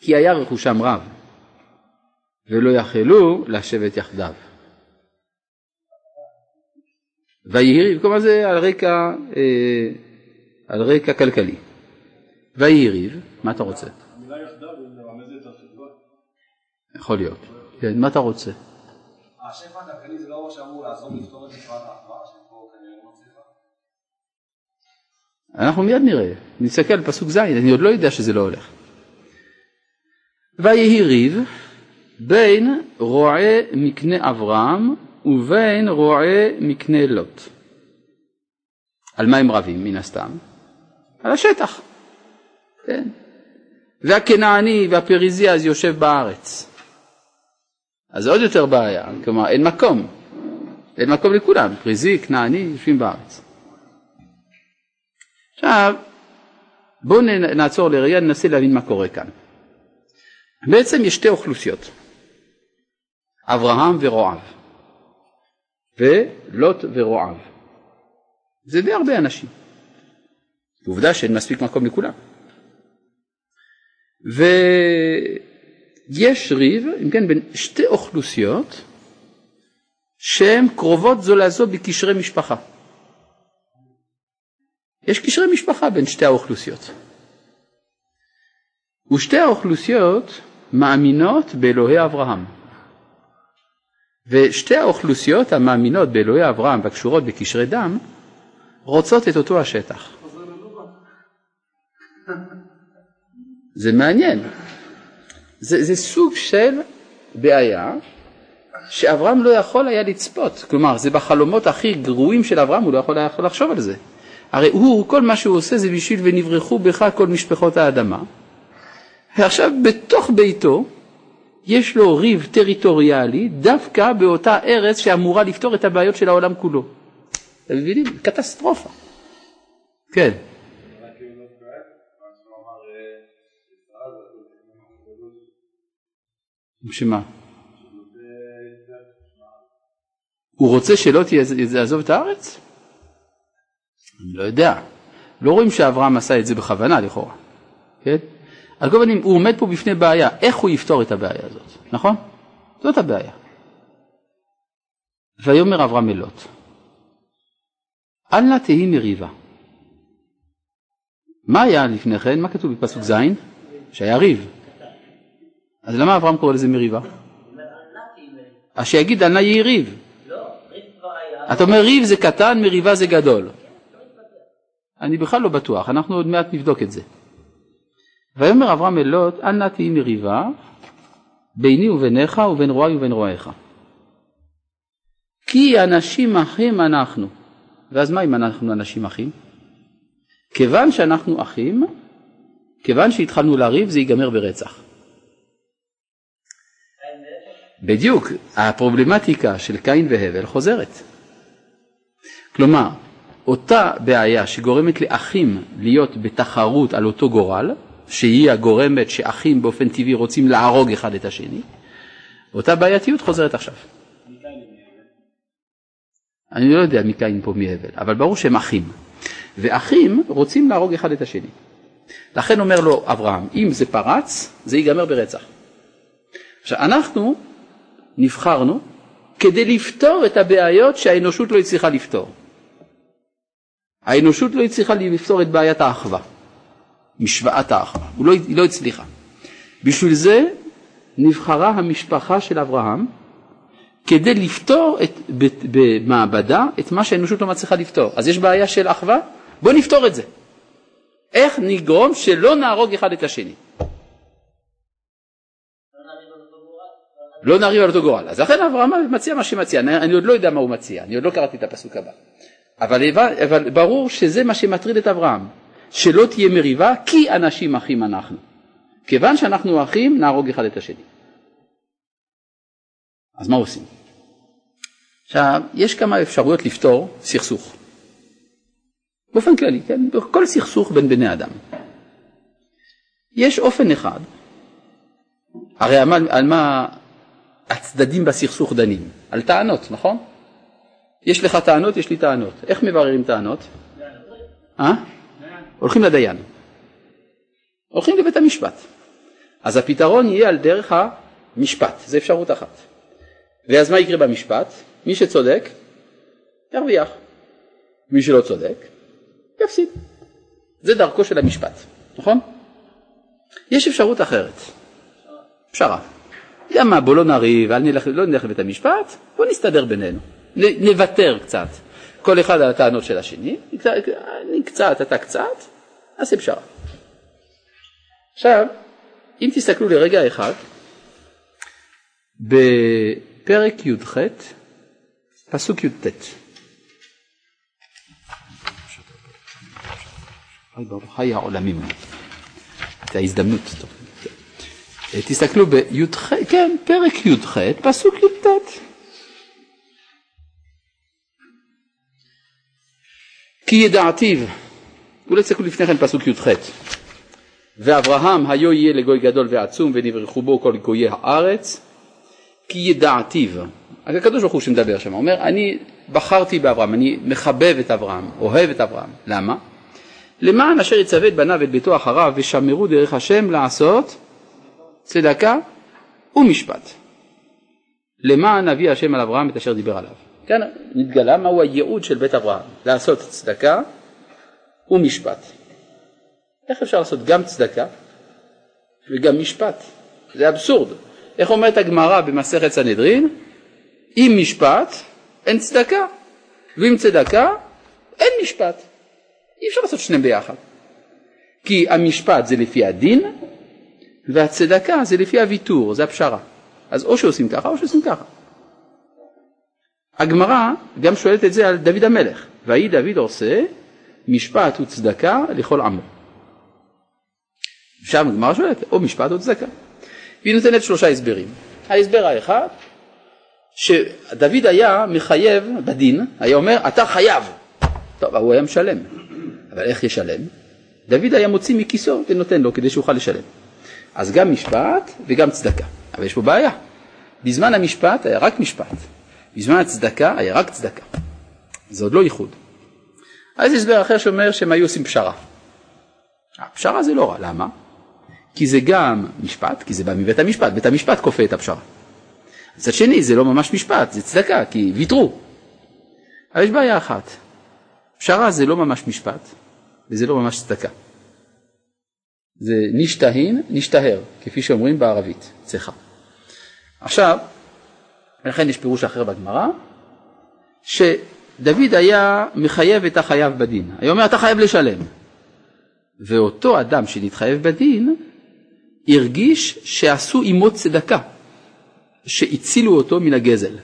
כי 0.00 0.16
היה 0.16 0.32
רכושם 0.32 0.82
רב, 0.82 1.08
ולא 2.50 2.70
יכלו 2.70 3.44
לשבת 3.48 3.96
יחדיו. 3.96 4.32
ויהי 7.46 8.00
כלומר 8.00 8.18
זה 8.18 8.48
על 8.48 8.58
רקע, 8.58 9.12
אה, 9.36 9.88
על 10.68 10.82
רקע 10.82 11.12
כלכלי. 11.12 11.56
ויהי 12.56 12.88
ריב, 12.88 13.20
מה 13.44 13.50
אתה 13.50 13.62
רוצה? 13.62 13.86
המילה 14.16 14.36
יחדיו 14.42 14.68
מרמזת 14.96 15.46
על 15.46 15.52
חברה. 15.52 15.86
יכול 16.96 17.16
להיות. 17.16 17.38
כן, 17.80 18.00
מה 18.00 18.08
אתה 18.08 18.18
רוצה? 18.18 18.50
השפע 19.52 19.80
הכלכלי 19.80 20.18
זה 20.18 20.28
לא 20.28 20.48
שאמור 20.50 20.84
לעזור 20.84 21.10
לפתור 21.14 21.46
את 21.46 21.50
מפרט 21.52 21.82
האחווה, 21.82 22.16
שפה 22.26 22.70
כנראה 22.72 22.96
לא 23.04 23.10
מצליחה. 23.10 23.40
אנחנו 25.58 25.82
מיד 25.82 26.02
נראה, 26.02 26.32
נסתכל 26.60 26.94
על 26.94 27.04
פסוק 27.04 27.28
ז', 27.28 27.36
אני 27.36 27.70
עוד 27.70 27.80
לא 27.80 27.88
יודע 27.88 28.10
שזה 28.10 28.32
לא 28.32 28.40
הולך. 28.40 28.68
ויהי 30.58 31.02
ריב 31.02 31.38
בין 32.20 32.82
רועה 32.98 33.60
מקנה 33.72 34.30
אברהם 34.30 34.94
ובין 35.24 35.88
רועה 35.88 36.48
מקנה 36.60 37.06
לוט. 37.06 37.40
על 39.16 39.26
מה 39.26 39.36
הם 39.36 39.52
רבים 39.52 39.84
מן 39.84 39.96
הסתם? 39.96 40.30
על 41.22 41.32
השטח, 41.32 41.80
כן. 42.86 43.08
והכנעני 44.02 44.86
והפריזי 44.90 45.50
אז 45.50 45.66
יושב 45.66 45.98
בארץ. 45.98 46.71
אז 48.12 48.24
זה 48.24 48.30
עוד 48.30 48.40
יותר 48.40 48.66
בעיה, 48.66 49.08
כלומר 49.24 49.48
אין 49.48 49.64
מקום, 49.64 50.06
אין 50.98 51.10
מקום 51.10 51.34
לכולם, 51.34 51.74
פריזי, 51.82 52.18
כנעני, 52.18 52.58
יושבים 52.58 52.98
בארץ. 52.98 53.40
עכשיו, 55.54 55.94
בואו 57.02 57.20
נעצור 57.56 57.88
לרגע, 57.90 58.20
ננסה 58.20 58.48
להבין 58.48 58.74
מה 58.74 58.82
קורה 58.82 59.08
כאן. 59.08 59.28
בעצם 60.70 61.04
יש 61.04 61.14
שתי 61.14 61.28
אוכלוסיות, 61.28 61.90
אברהם 63.46 63.96
ורועב, 64.00 64.38
ולוט 65.98 66.76
ורועב. 66.94 67.36
זה 68.64 68.82
די 68.82 68.92
הרבה 68.92 69.18
אנשים. 69.18 69.48
עובדה 70.86 71.14
שאין 71.14 71.34
מספיק 71.34 71.62
מקום 71.62 71.86
לכולם. 71.86 72.12
ויש 76.10 76.52
ריב, 76.52 76.86
אם 77.02 77.10
כן, 77.10 77.28
בין 77.28 77.40
שתי 77.54 77.86
אוכלוסיות 77.86 78.80
שהן 80.18 80.68
קרובות 80.76 81.22
זו 81.22 81.36
לזו 81.36 81.66
בקשרי 81.66 82.14
משפחה. 82.14 82.56
יש 85.06 85.18
קשרי 85.18 85.52
משפחה 85.52 85.90
בין 85.90 86.06
שתי 86.06 86.24
האוכלוסיות. 86.24 86.90
ושתי 89.12 89.38
האוכלוסיות 89.38 90.40
מאמינות 90.72 91.54
באלוהי 91.54 92.04
אברהם. 92.04 92.44
ושתי 94.26 94.76
האוכלוסיות 94.76 95.52
המאמינות 95.52 96.08
באלוהי 96.12 96.48
אברהם 96.48 96.80
והקשורות 96.84 97.24
בקשרי 97.24 97.66
דם 97.66 97.98
רוצות 98.84 99.28
את 99.28 99.36
אותו 99.36 99.60
השטח. 99.60 100.10
זה 103.74 103.92
מעניין. 103.92 104.42
זה, 105.62 105.84
זה 105.84 105.96
סוג 105.96 106.34
של 106.34 106.80
בעיה 107.34 107.92
שאברהם 108.90 109.42
לא 109.42 109.50
יכול 109.50 109.88
היה 109.88 110.02
לצפות, 110.02 110.64
כלומר 110.70 110.98
זה 110.98 111.10
בחלומות 111.10 111.66
הכי 111.66 111.92
גרועים 111.94 112.44
של 112.44 112.58
אברהם, 112.58 112.82
הוא 112.82 112.92
לא 112.92 112.98
יכול 112.98 113.18
היה 113.18 113.28
לחשוב 113.38 113.70
על 113.70 113.80
זה. 113.80 113.94
הרי 114.52 114.70
הוא, 114.72 115.08
כל 115.08 115.20
מה 115.20 115.36
שהוא 115.36 115.56
עושה 115.56 115.78
זה 115.78 115.88
בשביל 115.88 116.20
ונברחו 116.22 116.78
בך 116.78 117.08
כל 117.14 117.26
משפחות 117.26 117.76
האדמה. 117.76 118.22
ועכשיו 119.38 119.70
בתוך 119.82 120.30
ביתו 120.34 120.84
יש 121.66 121.96
לו 121.96 122.16
ריב 122.16 122.48
טריטוריאלי 122.50 123.48
דווקא 123.48 124.12
באותה 124.12 124.58
ארץ 124.64 124.98
שאמורה 124.98 125.42
לפתור 125.42 125.74
את 125.74 125.84
הבעיות 125.84 126.16
של 126.16 126.28
העולם 126.28 126.54
כולו. 126.54 126.84
אתם 127.66 127.76
מבינים? 127.76 128.04
קטסטרופה. 128.22 128.88
כן. 130.12 130.30
שמה? 136.90 137.22
הוא 140.50 140.68
רוצה 140.68 140.96
שלא 140.96 141.20
יעזוב 141.74 142.00
את 142.00 142.10
הארץ? 142.10 142.60
אני 144.20 144.32
לא 144.32 144.42
יודע. 144.42 144.82
לא 145.40 145.52
רואים 145.52 145.70
שאברהם 145.70 146.16
עשה 146.16 146.38
את 146.38 146.46
זה 146.46 146.54
בכוונה 146.54 147.00
לכאורה, 147.00 147.34
כן? 148.04 148.16
על 148.80 148.90
כל 148.90 148.98
פנים, 149.04 149.22
הוא 149.22 149.34
עומד 149.34 149.58
פה 149.58 149.66
בפני 149.66 149.94
בעיה, 149.94 150.28
איך 150.38 150.56
הוא 150.56 150.70
יפתור 150.70 151.02
את 151.02 151.12
הבעיה 151.12 151.46
הזאת, 151.46 151.92
נכון? 151.92 152.14
זאת 152.82 152.98
הבעיה. 152.98 153.32
ויאמר 155.44 155.84
אברהם 155.84 156.08
אלות, 156.08 156.48
אל 158.32 158.40
נא 158.40 158.58
תהי 158.58 158.86
מריבה. 158.86 159.28
מה 161.48 161.62
היה 161.62 161.86
לפני 161.86 162.18
כן? 162.18 162.40
מה 162.40 162.48
כתוב 162.48 162.72
בפסוק 162.72 163.02
ז'? 163.02 163.12
שהיה 163.92 164.16
ריב. 164.16 164.48
אז 165.84 165.98
למה 165.98 166.16
אברהם 166.16 166.36
קורא 166.36 166.52
לזה 166.52 166.68
מריבה? 166.68 167.00
אז 168.74 168.86
שיגיד 168.86 169.22
אל 169.22 169.28
נא 169.28 169.38
יהי 169.38 169.62
ריב. 169.62 169.98
אתה 171.52 171.64
אומר 171.64 171.80
ריב 171.80 172.04
זה 172.04 172.16
קטן, 172.16 172.62
מריבה 172.62 172.94
זה 172.94 173.06
גדול. 173.06 173.48
אני 175.00 175.16
בכלל 175.16 175.40
לא 175.40 175.48
בטוח, 175.48 175.88
אנחנו 175.88 176.14
עוד 176.16 176.26
מעט 176.26 176.46
נבדוק 176.52 176.82
את 176.82 176.92
זה. 176.92 177.00
ויאמר 178.36 178.72
אברהם 178.72 178.98
אל 178.98 179.06
לוט, 179.06 179.34
אל 179.44 179.52
נא 179.52 179.68
תהי 179.68 179.90
מריבה 179.90 180.48
ביני 181.56 181.88
וביניך 181.88 182.38
ובין 182.52 182.70
רועי 182.70 182.96
ובין 182.96 183.12
רועיך. 183.12 183.50
כי 185.46 185.80
אנשים 185.80 186.36
אחים 186.36 186.80
אנחנו. 186.80 187.28
ואז 187.92 188.10
מה 188.10 188.20
אם 188.24 188.34
אנחנו 188.34 188.72
אנשים 188.72 189.04
אחים? 189.04 189.30
כיוון 190.54 190.92
שאנחנו 190.92 191.42
אחים, 191.42 191.86
כיוון 192.84 193.10
שהתחלנו 193.10 193.56
לריב 193.56 193.88
זה 193.88 193.98
ייגמר 193.98 194.30
ברצח. 194.30 194.82
בדיוק, 197.82 198.28
הפרובלמטיקה 198.56 199.58
של 199.58 199.76
קין 199.76 200.06
והבל 200.10 200.46
חוזרת. 200.46 200.88
כלומר, 202.56 202.88
אותה 203.46 203.92
בעיה 204.04 204.46
שגורמת 204.46 205.00
לאחים 205.00 205.62
להיות 205.78 206.16
בתחרות 206.16 206.94
על 206.94 207.06
אותו 207.06 207.30
גורל, 207.30 207.70
שהיא 208.08 208.50
הגורמת 208.50 209.10
שאחים 209.10 209.62
באופן 209.62 209.88
טבעי 209.88 210.14
רוצים 210.14 210.48
להרוג 210.48 210.92
אחד 210.92 211.14
את 211.14 211.24
השני, 211.24 211.60
אותה 212.54 212.74
בעייתיות 212.74 213.20
חוזרת 213.20 213.54
עכשיו. 213.54 213.74
אני 216.52 216.74
לא 216.74 216.80
יודע 216.80 217.02
מי 217.02 217.12
קין 217.12 217.40
פה 217.44 217.52
מי 217.56 217.72
הבל, 217.72 217.90
אבל 217.96 218.14
ברור 218.14 218.36
שהם 218.36 218.56
אחים. 218.56 218.88
ואחים 219.58 220.22
רוצים 220.28 220.68
להרוג 220.70 220.94
אחד 220.94 221.12
את 221.12 221.22
השני. 221.22 221.46
לכן 222.36 222.60
אומר 222.60 222.80
לו 222.80 223.04
אברהם, 223.06 223.48
אם 223.54 223.70
זה 223.70 223.86
פרץ, 223.86 224.52
זה 224.66 224.76
ייגמר 224.76 225.04
ברצח. 225.04 225.44
עכשיו, 226.62 226.78
אנחנו 226.78 227.34
נבחרנו 228.18 228.80
כדי 229.38 229.64
לפתור 229.64 230.22
את 230.26 230.36
הבעיות 230.36 230.96
שהאנושות 230.96 231.52
לא 231.52 231.58
הצליחה 231.58 231.88
לפתור. 231.88 232.28
האנושות 234.04 234.54
לא 234.54 234.62
הצליחה 234.62 234.94
לפתור 234.94 235.42
את 235.42 235.48
בעיית 235.48 235.80
האחווה, 235.80 236.18
משוואת 237.20 237.72
האחווה, 237.72 238.06
לא, 238.20 238.32
היא 238.32 238.56
לא 238.56 238.64
הצליחה. 238.64 239.02
בשביל 239.84 240.14
זה 240.14 240.44
נבחרה 241.18 241.68
המשפחה 241.68 242.40
של 242.40 242.58
אברהם 242.58 243.06
כדי 244.06 244.34
לפתור 244.34 244.98
את, 245.02 245.10
במעבדה 245.70 246.66
את 246.80 246.92
מה 246.92 247.04
שהאנושות 247.04 247.40
לא 247.40 247.46
מצליחה 247.46 247.74
לפתור. 247.74 248.12
אז 248.16 248.28
יש 248.28 248.38
בעיה 248.38 248.66
של 248.66 248.88
אחווה? 248.88 249.18
בואו 249.62 249.74
נפתור 249.74 250.06
את 250.06 250.14
זה. 250.14 250.22
איך 251.32 251.58
נגרום 251.58 252.14
שלא 252.14 252.56
נהרוג 252.56 252.94
אחד 252.94 253.12
את 253.12 253.22
השני? 253.22 253.52
לא 257.42 257.58
נריב 257.58 257.82
על 257.82 257.88
אותו 257.88 258.02
גורל. 258.02 258.28
אז 258.28 258.40
לכן 258.40 258.62
אברהם 258.62 258.90
מציע 259.10 259.34
מה 259.34 259.44
שמציע, 259.44 259.80
אני, 259.80 259.96
אני 259.96 260.12
עוד 260.12 260.24
לא 260.24 260.32
יודע 260.32 260.50
מה 260.50 260.60
הוא 260.60 260.70
מציע, 260.70 261.02
אני 261.02 261.14
עוד 261.14 261.24
לא 261.24 261.30
קראתי 261.30 261.56
את 261.56 261.62
הפסוק 261.62 261.96
הבא. 261.96 262.10
אבל, 262.80 263.18
אבל 263.44 263.70
ברור 263.70 264.10
שזה 264.10 264.44
מה 264.44 264.54
שמטריד 264.54 264.96
את 264.96 265.06
אברהם, 265.06 265.48
שלא 265.90 266.26
תהיה 266.26 266.48
מריבה 266.48 266.94
כי 267.06 267.30
אנשים 267.30 267.74
אחים 267.74 268.02
אנחנו. 268.02 268.36
כיוון 269.06 269.36
שאנחנו 269.36 269.82
אחים 269.82 270.18
נהרוג 270.18 270.48
אחד 270.48 270.64
את 270.64 270.76
השני. 270.76 271.02
אז 273.38 273.48
מה 273.48 273.56
עושים? 273.56 273.82
עכשיו, 275.24 275.62
יש 275.74 275.94
כמה 275.94 276.22
אפשרויות 276.22 276.64
לפתור 276.66 277.16
סכסוך. 277.20 277.76
באופן 279.32 279.56
כללי, 279.56 279.80
כן? 279.86 280.00
כל 280.30 280.46
סכסוך 280.46 280.92
בין 280.92 281.08
בני 281.08 281.32
אדם. 281.32 281.50
יש 283.36 283.58
אופן 283.58 283.90
אחד, 283.90 284.20
הרי 285.78 285.96
על 285.96 286.08
מה, 286.08 286.16
על 286.28 286.46
מה 286.46 286.88
הצדדים 287.72 288.24
בסכסוך 288.24 288.72
דנים? 288.72 289.08
על 289.30 289.42
טענות, 289.42 289.90
נכון? 289.90 290.18
יש 291.22 291.44
לך 291.44 291.58
טענות, 291.64 291.96
יש 291.96 292.10
לי 292.10 292.16
טענות. 292.16 292.54
איך 292.68 292.82
מבררים 292.82 293.24
טענות? 293.24 293.58
אה? 294.80 294.92
הולכים 295.78 296.02
לדיין. 296.02 296.36
הולכים 297.88 298.18
לבית 298.18 298.36
המשפט. 298.36 298.74
אז 299.62 299.76
הפתרון 299.76 300.28
יהיה 300.28 300.48
על 300.48 300.56
דרך 300.56 300.94
המשפט, 301.56 301.94
זו 302.06 302.16
אפשרות 302.16 302.50
אחת. 302.50 302.76
ואז 303.68 303.90
מה 303.90 303.98
יקרה 303.98 304.16
במשפט? 304.16 304.66
מי 305.06 305.14
שצודק, 305.14 305.68
ירוויח. 306.74 307.08
מי 308.10 308.22
שלא 308.22 308.40
צודק, 308.40 308.76
יפסיד. 309.64 309.88
זה 310.82 310.94
דרכו 310.94 311.24
של 311.24 311.38
המשפט, 311.38 311.72
נכון? 312.18 312.40
יש 313.70 313.88
אפשרות 313.88 314.20
אחרת, 314.20 314.60
פשרה. 315.70 316.00
יודע 316.70 316.84
מה, 316.84 317.00
בוא 317.00 317.16
לא 317.16 317.24
נריב, 317.24 317.72
נלך, 317.72 318.06
לא 318.06 318.26
נלך 318.26 318.44
לבית 318.44 318.58
המשפט, 318.58 319.16
בוא 319.36 319.46
נסתדר 319.50 319.84
בינינו, 319.84 320.18
נוותר 320.56 321.38
קצת. 321.42 321.68
כל 322.22 322.40
אחד 322.40 322.60
על 322.60 322.70
הטענות 322.70 323.04
של 323.04 323.18
השני, 323.18 323.56
אני 323.72 324.62
קצת, 324.64 325.00
אתה 325.00 325.18
קצת, 325.18 325.42
נעשה 326.18 326.36
פשרה. 326.36 326.62
עכשיו, 328.34 328.66
אם 329.42 329.50
תסתכלו 329.54 329.88
לרגע 329.88 330.26
אחד, 330.26 330.52
בפרק 332.40 333.86
י"ח, 333.86 334.16
פסוק 335.50 335.84
י"ט. 335.84 336.06
היה 341.16 341.36
העולמים. 341.36 341.80
את 343.04 343.16
ההזדמנות. 343.16 343.60
תסתכלו 345.20 345.66
בי"ח, 345.66 346.32
כן, 346.48 346.76
פרק 346.84 347.26
י"ח, 347.26 347.58
פסוק 347.82 348.14
י"ט. 348.14 348.46
כי 353.66 353.76
ידעתיו, 353.76 354.38
אולי 355.30 355.42
תסתכלו 355.42 355.66
לפני 355.66 355.86
כן 355.86 355.96
פסוק 355.96 356.26
י"ח. 356.26 356.48
ואברהם 357.78 358.50
היו 358.50 358.72
יהיה 358.72 358.92
לגוי 358.92 359.18
גדול 359.18 359.46
ועצום 359.50 359.92
ונברכו 359.94 360.42
בו 360.42 360.60
כל 360.60 360.76
גויי 360.76 361.08
הארץ 361.08 361.80
כי 362.68 362.78
ידעתיו. 362.78 363.50
הקדוש 364.06 364.40
ברוך 364.40 364.52
הוא 364.52 364.60
שמדבר 364.60 364.98
שם, 364.98 365.14
אומר 365.14 365.34
אני 365.34 365.78
בחרתי 366.12 366.58
באברהם, 366.58 366.94
אני 366.94 367.18
מחבב 367.24 367.76
את 367.80 367.90
אברהם, 367.90 368.30
אוהב 368.40 368.70
את 368.70 368.80
אברהם. 368.80 369.10
למה? 369.26 369.56
למען 370.40 370.80
אשר 370.80 370.96
יצווה 370.96 371.28
את 371.28 371.34
בניו 371.34 371.56
ואת 371.60 371.70
ביתו 371.70 371.96
אחריו 371.96 372.32
ושמרו 372.36 372.86
דרך 372.86 373.14
השם 373.14 373.50
לעשות 373.50 374.16
צדקה 375.02 375.58
ומשפט. 376.36 376.90
למען 378.24 378.68
אביא 378.68 378.90
השם 378.90 379.14
על 379.14 379.20
אברהם 379.20 379.50
את 379.50 379.56
אשר 379.56 379.72
דיבר 379.72 379.96
עליו. 379.96 380.12
כאן 380.46 380.60
נתגלה 380.94 381.36
מהו 381.36 381.62
הייעוד 381.62 382.04
של 382.04 382.14
בית 382.14 382.34
אברהם, 382.34 382.66
לעשות 382.86 383.18
צדקה 383.18 383.82
ומשפט. 384.90 385.38
איך 386.68 386.82
אפשר 386.82 386.98
לעשות 386.98 387.24
גם 387.24 387.44
צדקה 387.44 387.86
וגם 389.10 389.40
משפט? 389.40 389.82
זה 390.34 390.48
אבסורד. 390.48 390.88
איך 391.38 391.50
אומרת 391.50 391.76
הגמרא 391.76 392.20
במסכת 392.20 392.72
סנהדרין? 392.72 393.28
אם 394.16 394.36
משפט 394.40 394.94
אין 395.46 395.58
צדקה, 395.58 396.06
ואם 396.78 396.96
צדקה 396.96 397.50
אין 398.20 398.32
משפט. 398.42 398.82
אי 399.62 399.68
אפשר 399.68 399.80
לעשות 399.80 400.00
שניהם 400.00 400.22
ביחד. 400.22 400.54
כי 401.64 401.86
המשפט 401.88 402.46
זה 402.46 402.56
לפי 402.56 402.84
הדין, 402.84 403.22
והצדקה 404.28 405.04
זה 405.04 405.16
לפי 405.16 405.40
הוויתור, 405.40 405.94
זה 405.94 406.04
הפשרה. 406.04 406.38
אז 406.90 407.04
או 407.04 407.18
שעושים 407.18 407.48
ככה 407.48 407.68
או 407.68 407.78
שעושים 407.78 408.02
ככה. 408.02 408.24
הגמרא 410.18 410.70
גם 411.00 411.16
שואלת 411.16 411.44
את 411.44 411.52
זה 411.52 411.68
על 411.68 411.76
דוד 411.76 412.04
המלך, 412.04 412.46
ויהי 412.66 412.88
דוד 412.88 413.16
עושה 413.16 413.64
משפט 414.28 414.80
וצדקה 414.80 415.44
לכל 415.56 415.80
עמו. 415.80 416.00
שם 418.04 418.28
הגמרא 418.28 418.54
שואלת, 418.54 418.84
או 418.92 419.00
משפט 419.00 419.32
או 419.32 419.38
צדקה. 419.38 419.66
והיא 420.42 420.54
נותנת 420.54 420.82
שלושה 420.82 421.08
הסברים. 421.08 421.46
ההסבר 421.88 422.26
האחד, 422.26 422.68
שדוד 423.74 424.66
היה 424.66 425.06
מחייב 425.08 425.64
בדין, 425.84 426.26
היה 426.40 426.56
אומר, 426.56 426.78
אתה 426.88 427.06
חייב. 427.06 427.44
טוב, 428.18 428.36
הוא 428.36 428.52
היה 428.52 428.62
משלם. 428.62 428.98
אבל 429.72 429.82
איך 429.82 430.04
ישלם? 430.04 430.40
דוד 431.08 431.34
היה 431.34 431.48
מוציא 431.48 431.74
מכיסו 431.74 432.24
ונותן 432.28 432.62
לו 432.62 432.72
כדי 432.72 432.90
שיוכל 432.90 433.12
לשלם. 433.12 433.42
אז 434.14 434.32
גם 434.32 434.52
משפט 434.52 435.10
וגם 435.26 435.50
צדקה. 435.50 435.84
אבל 436.14 436.24
יש 436.24 436.34
פה 436.34 436.42
בעיה. 436.42 436.70
בזמן 437.44 437.74
המשפט 437.74 438.26
היה 438.26 438.38
רק 438.38 438.60
משפט, 438.60 438.96
בזמן 439.56 439.76
הצדקה 439.76 440.38
היה 440.38 440.54
רק 440.54 440.70
צדקה. 440.70 441.02
זה 441.90 442.04
עוד 442.04 442.12
לא 442.12 442.22
ייחוד. 442.22 442.48
אז 443.56 443.72
הסבר 443.72 444.02
אחר 444.02 444.18
שאומר 444.18 444.50
שהם 444.50 444.72
היו 444.72 444.84
עושים 444.84 445.04
פשרה. 445.04 445.32
הפשרה 446.58 447.02
זה 447.02 447.14
לא 447.14 447.30
רע, 447.30 447.38
למה? 447.40 447.68
כי 448.54 448.66
זה 448.66 448.80
גם 448.80 449.26
משפט, 449.42 449.82
כי 449.82 449.94
זה 449.94 450.04
בא 450.04 450.14
מבית 450.14 450.38
המשפט, 450.38 450.72
בית 450.72 450.86
המשפט 450.86 451.20
כופה 451.20 451.44
את 451.44 451.52
הפשרה. 451.52 451.80
מצד 452.76 452.92
שני 452.92 453.22
זה 453.22 453.34
לא 453.34 453.44
ממש 453.44 453.74
משפט, 453.74 454.12
זה 454.12 454.22
צדקה, 454.22 454.64
כי 454.64 454.92
ויתרו. 454.94 455.32
אבל 456.54 456.64
יש 456.64 456.70
בעיה 456.70 456.96
אחת, 456.96 457.30
פשרה 458.18 458.50
זה 458.50 458.66
לא 458.66 458.76
ממש 458.76 459.02
משפט, 459.06 459.48
וזה 460.10 460.26
לא 460.26 460.36
ממש 460.36 460.62
צדקה. 460.62 460.88
זה 462.62 462.74
נשתהין, 462.92 463.62
נשתהר, 463.70 464.20
כפי 464.44 464.62
שאומרים 464.62 464.98
בערבית, 464.98 465.52
צחה. 465.64 465.92
עכשיו, 467.00 467.38
ולכן 468.44 468.68
יש 468.68 468.78
פירוש 468.78 469.04
אחר 469.04 469.24
בגמרא, 469.24 469.66
שדוד 470.82 471.94
היה 471.94 472.46
מחייב 472.54 473.04
את 473.04 473.16
החייב 473.16 473.58
בדין. 473.58 473.90
היה 473.98 474.10
אומר, 474.10 474.24
אתה 474.24 474.38
חייב 474.38 474.58
לשלם. 474.58 474.98
ואותו 476.20 476.80
אדם 476.80 477.06
שנתחייב 477.06 477.62
בדין, 477.62 478.16
הרגיש 479.08 479.78
שעשו 479.84 480.42
עמו 480.42 480.70
צדקה, 480.70 481.18
שהצילו 482.26 482.96
אותו 482.96 483.20
מן 483.20 483.34
הגזל. 483.34 483.76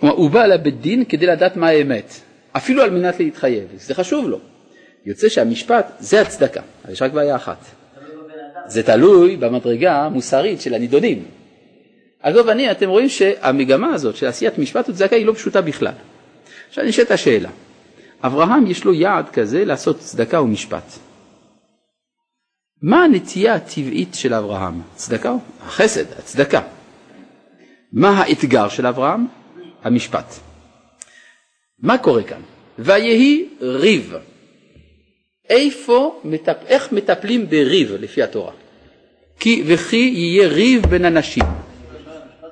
כלומר, 0.00 0.14
הוא 0.14 0.30
בא 0.30 0.46
לבית 0.46 0.80
דין 0.80 1.04
כדי 1.04 1.26
לדעת 1.26 1.56
מה 1.56 1.68
האמת, 1.68 2.14
אפילו 2.52 2.82
על 2.82 2.90
מנת 2.90 3.20
להתחייב, 3.20 3.64
זה 3.76 3.94
חשוב 3.94 4.28
לו. 4.28 4.40
יוצא 5.06 5.28
שהמשפט 5.28 5.86
זה 5.98 6.20
הצדקה, 6.20 6.60
אבל 6.84 6.92
יש 6.92 7.02
רק 7.02 7.12
בעיה 7.12 7.36
אחת. 7.36 7.58
זה 8.66 8.82
תלוי 8.82 9.36
במדרגה 9.36 9.96
המוסרית 9.96 10.60
של 10.60 10.74
הנידונים. 10.74 11.24
על 12.22 12.42
פנים, 12.42 12.70
אתם 12.70 12.88
רואים 12.88 13.08
שהמגמה 13.08 13.94
הזאת 13.94 14.16
של 14.16 14.26
עשיית 14.26 14.58
משפט 14.58 14.88
וצדקה 14.88 15.16
היא 15.16 15.26
לא 15.26 15.32
פשוטה 15.32 15.60
בכלל. 15.60 15.92
עכשיו 16.68 16.84
נשאלת 16.84 17.10
השאלה, 17.10 17.48
אברהם 18.22 18.66
יש 18.66 18.84
לו 18.84 18.92
יעד 18.94 19.28
כזה 19.28 19.64
לעשות 19.64 19.98
צדקה 19.98 20.40
ומשפט. 20.40 20.84
מה 22.82 23.04
הנטייה 23.04 23.54
הטבעית 23.54 24.14
של 24.14 24.34
אברהם? 24.34 24.80
צדקה? 24.94 25.34
החסד, 25.60 26.12
הצדקה. 26.18 26.62
מה 27.92 28.10
האתגר 28.10 28.68
של 28.68 28.86
אברהם? 28.86 29.26
המשפט. 29.82 30.34
מה 31.78 31.98
קורה 31.98 32.22
כאן? 32.22 32.40
ויהי 32.78 33.48
ריב. 33.60 34.14
איפה, 35.50 36.22
איך 36.66 36.92
מטפלים 36.92 37.50
בריב 37.50 37.92
לפי 37.92 38.22
התורה? 38.22 38.52
כי 39.40 39.62
וכי 39.66 40.12
יהיה 40.14 40.48
ריב 40.48 40.86
בין 40.86 41.04
אנשים 41.04 41.44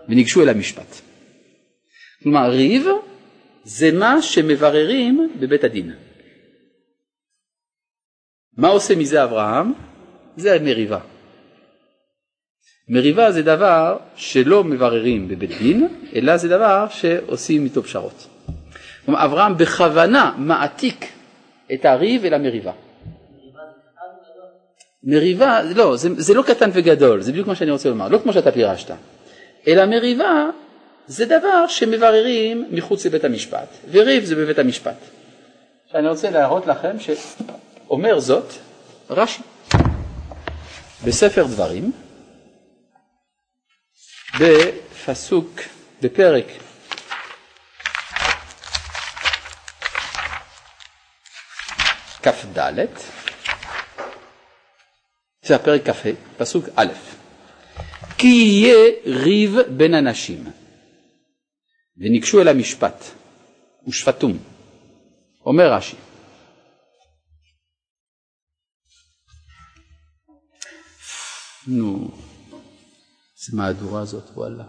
וניגשו 0.09 0.43
אל 0.43 0.49
המשפט. 0.49 1.01
כלומר 2.23 2.51
ריב 2.51 2.87
זה 3.65 3.93
מה 3.93 4.23
שמבררים 4.23 5.33
בבית 5.41 5.65
הדין. 5.65 5.95
מה 8.57 8.69
עושה 8.69 8.97
מזה 8.97 9.25
אברהם? 9.25 9.73
זה 10.37 10.59
מריבה. 10.59 10.99
מריבה 12.89 13.33
זה 13.33 13.43
דבר 13.43 13.97
שלא 14.17 14.65
מבררים 14.65 15.29
בבית 15.29 15.59
דין, 15.59 15.89
אלא 16.15 16.37
זה 16.37 16.49
דבר 16.49 16.87
שעושים 16.91 17.65
איתו 17.65 17.83
פשרות. 17.83 18.27
כלומר, 19.05 19.25
אברהם 19.25 19.57
בכוונה 19.57 20.35
מעתיק 20.39 21.05
את 21.75 21.85
הריב 21.85 22.25
אל 22.25 22.35
המריבה. 22.35 22.73
מריבה, 25.03 25.63
לא, 25.63 25.97
זה, 25.97 26.09
זה 26.17 26.35
לא 26.35 26.43
קטן 26.43 26.71
וגדול, 26.73 27.23
זה 27.23 27.33
בדיוק 27.33 27.49
מה 27.49 27.55
שאני 27.55 27.71
רוצה 27.71 27.89
לומר, 27.89 28.09
לא 28.09 28.19
כמו 28.19 28.33
שאתה 28.33 28.53
פירשת, 28.53 28.91
אלא 29.69 29.87
מריבה 29.87 30.51
זה 31.07 31.25
דבר 31.25 31.67
שמבררים 31.67 32.69
מחוץ 32.71 33.07
לבית 33.07 33.25
המשפט, 33.25 33.69
וריב 33.91 34.25
זה 34.25 34.35
בבית 34.37 34.59
המשפט. 34.59 34.97
עכשיו 35.87 36.01
אני 36.01 36.09
רוצה 36.09 36.31
להראות 36.31 36.67
לכם 36.67 36.97
שאומר 36.99 38.21
זאת 38.21 38.53
רש"י. 39.11 39.43
בספר 41.05 41.45
דברים, 41.45 41.93
בפסוק, 44.41 45.61
בפרק 46.03 46.47
כ"ד, 52.23 52.87
זה 55.49 55.57
הפרק 55.57 55.91
כ"ה, 55.91 56.11
פסוק 56.39 56.65
א', 56.77 56.93
כי 58.19 58.27
יהיה 58.27 58.91
ריב 59.07 59.57
בין 59.77 59.95
אנשים, 59.95 60.45
וניגשו 61.97 62.41
אל 62.41 62.49
המשפט, 62.49 63.05
ושפטום. 63.89 64.39
אומר 65.47 65.73
רש"י, 65.73 65.97
נו, 71.67 72.11
איזה 73.37 73.57
מהדורה 73.57 74.05
זאת, 74.05 74.31
וואלה. 74.35 74.65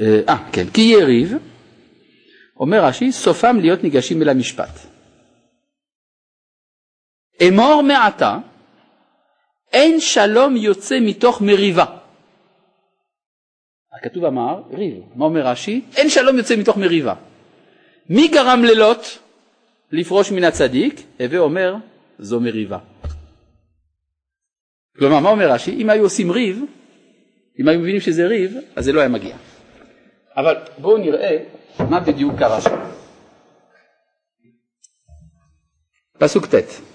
אה, 0.00 0.50
כן, 0.52 0.70
כי 0.70 0.80
יריב, 0.80 1.32
אומר 2.56 2.84
רש"י, 2.84 3.12
סופם 3.12 3.56
להיות 3.60 3.82
ניגשים 3.82 4.22
אל 4.22 4.28
המשפט. 4.28 4.89
אמור 7.48 7.82
מעתה, 7.82 8.38
אין 9.72 10.00
שלום 10.00 10.56
יוצא 10.56 10.98
מתוך 11.00 11.40
מריבה. 11.40 11.84
הכתוב 13.92 14.24
אמר, 14.24 14.62
ריב, 14.70 15.02
מה 15.14 15.24
אומר 15.24 15.46
רש"י? 15.46 15.84
אין 15.96 16.10
שלום 16.10 16.36
יוצא 16.36 16.56
מתוך 16.56 16.76
מריבה. 16.76 17.14
מי 18.08 18.28
גרם 18.28 18.64
ללוט? 18.64 19.06
לפרוש 19.92 20.32
מן 20.32 20.44
הצדיק, 20.44 21.02
הווה 21.20 21.38
אומר, 21.38 21.74
זו 22.18 22.40
מריבה. 22.40 22.78
כלומר, 24.98 25.20
מה 25.20 25.28
אומר 25.28 25.52
רש"י? 25.52 25.74
אם 25.82 25.90
היו 25.90 26.02
עושים 26.02 26.30
ריב, 26.30 26.64
אם 27.60 27.68
היו 27.68 27.80
מבינים 27.80 28.00
שזה 28.00 28.26
ריב, 28.26 28.54
אז 28.76 28.84
זה 28.84 28.92
לא 28.92 29.00
היה 29.00 29.08
מגיע. 29.08 29.36
אבל 30.36 30.56
בואו 30.78 30.98
נראה 30.98 31.36
מה 31.90 32.00
בדיוק 32.00 32.38
קרה 32.38 32.60
שם. 32.60 32.76
פסוק 36.18 36.46
ט' 36.46 36.89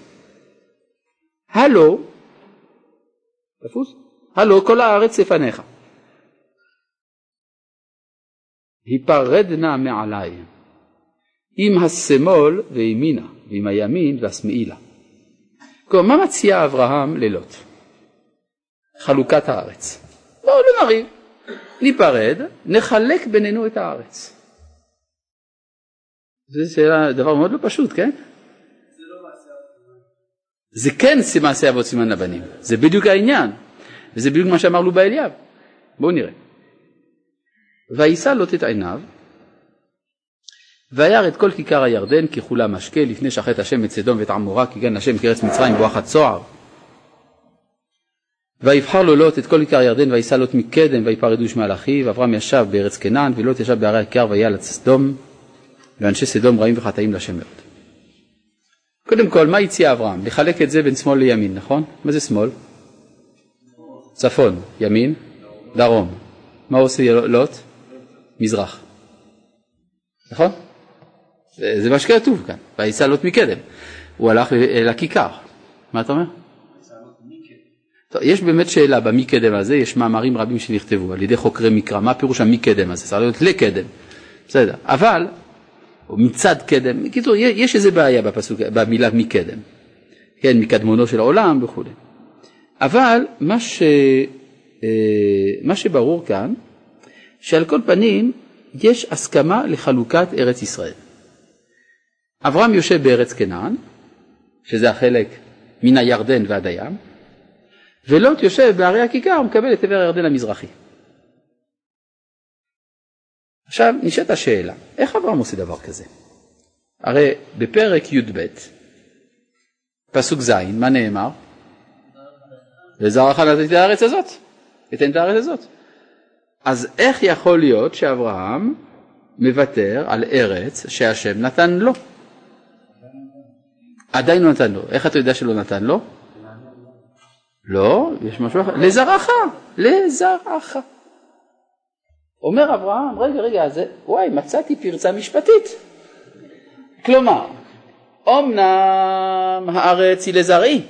הלו, 1.48 1.98
תפוס? 3.68 3.94
הלו 4.36 4.64
כל 4.64 4.80
הארץ 4.80 5.18
לפניך. 5.20 5.62
היפרד 8.84 9.46
נא 9.58 9.76
מעליי. 9.76 10.30
עם 11.56 11.84
השמאל 11.84 12.62
וימינה, 12.70 13.26
ועם 13.48 13.66
הימין 13.66 14.18
והשמאילה. 14.20 14.76
כלומר, 15.84 16.16
מה 16.16 16.24
מציע 16.24 16.64
אברהם 16.64 17.16
ללוט? 17.16 17.54
חלוקת 18.98 19.48
הארץ. 19.48 20.02
בואו 20.44 20.56
לא 20.56 20.84
נריב, 20.84 21.06
ניפרד, 21.82 22.36
נחלק 22.66 23.26
בינינו 23.26 23.66
את 23.66 23.76
הארץ. 23.76 24.36
זה 26.48 26.84
דבר 27.16 27.34
מאוד 27.34 27.52
לא 27.52 27.58
פשוט, 27.62 27.92
כן? 27.96 28.10
זה 30.76 30.90
כן 30.90 31.18
מעשה 31.42 31.68
אבות 31.68 31.86
סימן 31.86 32.08
לבנים, 32.08 32.42
זה 32.60 32.76
בדיוק 32.76 33.06
העניין, 33.06 33.50
וזה 34.16 34.30
בדיוק 34.30 34.48
מה 34.48 34.58
שאמר 34.58 34.80
לו 34.80 34.92
באליאב. 34.92 35.30
בואו 35.98 36.10
נראה. 36.10 36.32
ויישא 37.96 38.28
לוט 38.28 38.54
את 38.54 38.62
עיניו 38.62 39.00
וירא 40.92 41.28
את 41.28 41.36
כל 41.36 41.50
כיכר 41.50 41.82
הירדן 41.82 42.26
ככולה 42.26 42.66
משקה 42.66 43.00
לפני 43.00 43.30
שחט 43.30 43.58
השם 43.58 43.84
את 43.84 43.90
סדום 43.90 44.18
ואת 44.18 44.30
עמורה 44.30 44.66
כי 44.66 44.80
גן 44.80 44.96
השם 44.96 45.18
כארץ 45.18 45.42
מצרים 45.42 45.74
בואחת 45.74 46.04
צוהר. 46.04 46.40
ויבחר 48.60 49.02
לו 49.02 49.16
לוט 49.16 49.38
את 49.38 49.46
כל 49.46 49.60
כיכר 49.60 49.78
הירדן 49.78 50.12
ויישא 50.12 50.34
לוט 50.34 50.54
מקדם 50.54 51.06
ויפרדו 51.06 51.48
שמעל 51.48 51.72
אחיו 51.72 52.10
אברהם 52.10 52.34
ישב 52.34 52.66
בארץ 52.70 52.96
כנען 52.96 53.32
ולוט 53.36 53.60
ישב 53.60 53.80
בערי 53.80 53.98
הכיכר 53.98 54.26
ויהיה 54.30 54.46
על 54.46 54.60
סדום 54.60 55.16
ואנשי 56.00 56.26
סדום 56.26 56.60
רעים 56.60 56.74
וחטאים 56.78 57.12
לשם 57.12 57.34
מאוד. 57.34 57.65
קודם 59.06 59.30
כל 59.30 59.46
מה 59.46 59.58
הציע 59.58 59.92
אברהם? 59.92 60.26
לחלק 60.26 60.62
את 60.62 60.70
זה 60.70 60.82
בין 60.82 60.96
שמאל 60.96 61.18
לימין 61.18 61.54
נכון? 61.54 61.84
מה 62.04 62.12
זה 62.12 62.20
שמאל? 62.20 62.50
צפון, 64.12 64.60
ימין? 64.80 65.14
דרום. 65.76 66.14
מה 66.70 66.78
עושה 66.78 67.12
לוט? 67.12 67.50
מזרח. 68.40 68.80
נכון? 70.32 70.50
זה, 71.56 71.90
מה 71.90 71.98
שכתוב 71.98 72.42
כאן, 72.46 72.56
ויצא 72.78 73.06
לוט 73.06 73.24
מקדם. 73.24 73.58
הוא 74.16 74.30
הלך 74.30 74.52
אל 74.52 74.88
הכיכר. 74.88 75.28
מה 75.92 76.00
אתה 76.00 76.12
אומר? 76.12 76.24
יש 78.20 78.42
באמת 78.42 78.68
שאלה 78.68 79.00
במי 79.00 79.24
קדם 79.24 79.54
הזה, 79.54 79.76
יש 79.76 79.96
מאמרים 79.96 80.38
רבים 80.38 80.58
שנכתבו 80.58 81.12
על 81.12 81.22
ידי 81.22 81.36
חוקרי 81.36 81.70
מקרא, 81.70 82.00
מה 82.00 82.14
פירוש 82.14 82.40
המי 82.40 82.58
קדם 82.58 82.90
הזה? 82.90 83.04
צריך 83.04 83.20
להיות 83.20 83.42
לקדם, 83.42 83.84
בסדר, 84.48 84.74
אבל, 84.84 85.26
או 86.08 86.16
מצד 86.16 86.56
קדם, 86.66 87.02
בקיצור, 87.04 87.36
יש 87.36 87.74
איזה 87.74 87.90
בעיה 87.90 88.22
בפסוק, 88.22 88.60
במילה 88.60 89.10
מי 89.10 89.24
קדם, 89.24 89.58
כן, 90.40 90.58
מקדמונו 90.58 91.06
של 91.06 91.18
העולם 91.18 91.62
וכו'. 91.62 91.82
אבל 92.80 93.26
מה, 93.40 93.60
ש, 93.60 93.82
אה, 94.84 94.88
מה 95.62 95.76
שברור 95.76 96.26
כאן, 96.26 96.54
שעל 97.40 97.64
כל 97.64 97.80
פנים 97.86 98.32
יש 98.74 99.06
הסכמה 99.10 99.66
לחלוקת 99.66 100.28
ארץ 100.38 100.62
ישראל. 100.62 100.92
אברהם 102.44 102.74
יושב 102.74 103.02
בארץ 103.02 103.32
כנען, 103.32 103.76
שזה 104.64 104.90
החלק 104.90 105.28
מן 105.82 105.96
הירדן 105.96 106.42
ועד 106.48 106.66
הים, 106.66 106.96
ולוט 108.08 108.42
יושב 108.42 108.74
בערי 108.76 109.00
הכיכר 109.00 109.38
ומקבל 109.40 109.72
את 109.72 109.84
עבר 109.84 109.94
הירדן 109.94 110.24
המזרחי. 110.24 110.66
עכשיו 113.66 113.94
נשאלת 114.02 114.30
השאלה, 114.30 114.74
איך 114.98 115.16
אברהם 115.16 115.38
עושה 115.38 115.56
דבר 115.56 115.78
כזה? 115.78 116.04
הרי 117.02 117.34
בפרק 117.58 118.12
י"ב, 118.12 118.46
פסוק 120.12 120.40
ז', 120.40 120.52
מה 120.72 120.88
נאמר? 120.88 121.28
וזרעך 123.00 123.38
נתתי 123.38 123.66
את 123.66 123.72
הארץ 123.72 124.02
הזאת, 124.02 124.24
אתן 124.94 125.10
את 125.10 125.16
הארץ 125.16 125.36
הזאת. 125.36 125.60
אז 126.64 126.88
איך 126.98 127.22
יכול 127.22 127.60
להיות 127.60 127.94
שאברהם 127.94 128.74
מוותר 129.38 130.04
על 130.06 130.24
ארץ 130.24 130.86
שהשם 130.88 131.40
נתן 131.40 131.70
לו? 131.70 131.92
עדיין 134.12 134.42
לא 134.42 134.50
נתן 134.50 134.72
לו. 134.72 134.80
איך 134.90 135.06
אתה 135.06 135.18
יודע 135.18 135.34
שלא 135.34 135.54
נתן 135.54 135.84
לו? 135.84 136.00
לא, 137.64 138.10
יש 138.22 138.40
משהו 138.40 138.60
אחר. 138.60 138.76
לזרעך, 138.76 139.28
לזרעך. 139.78 140.76
אומר 142.42 142.74
אברהם, 142.74 143.18
רגע, 143.18 143.40
רגע, 143.40 143.68
זה, 143.68 143.86
וואי, 144.06 144.28
מצאתי 144.28 144.76
פרצה 144.76 145.12
משפטית. 145.12 145.76
כלומר, 147.04 147.46
אמנם 148.28 149.68
הארץ 149.74 150.26
היא 150.26 150.34
לזרעי, 150.34 150.82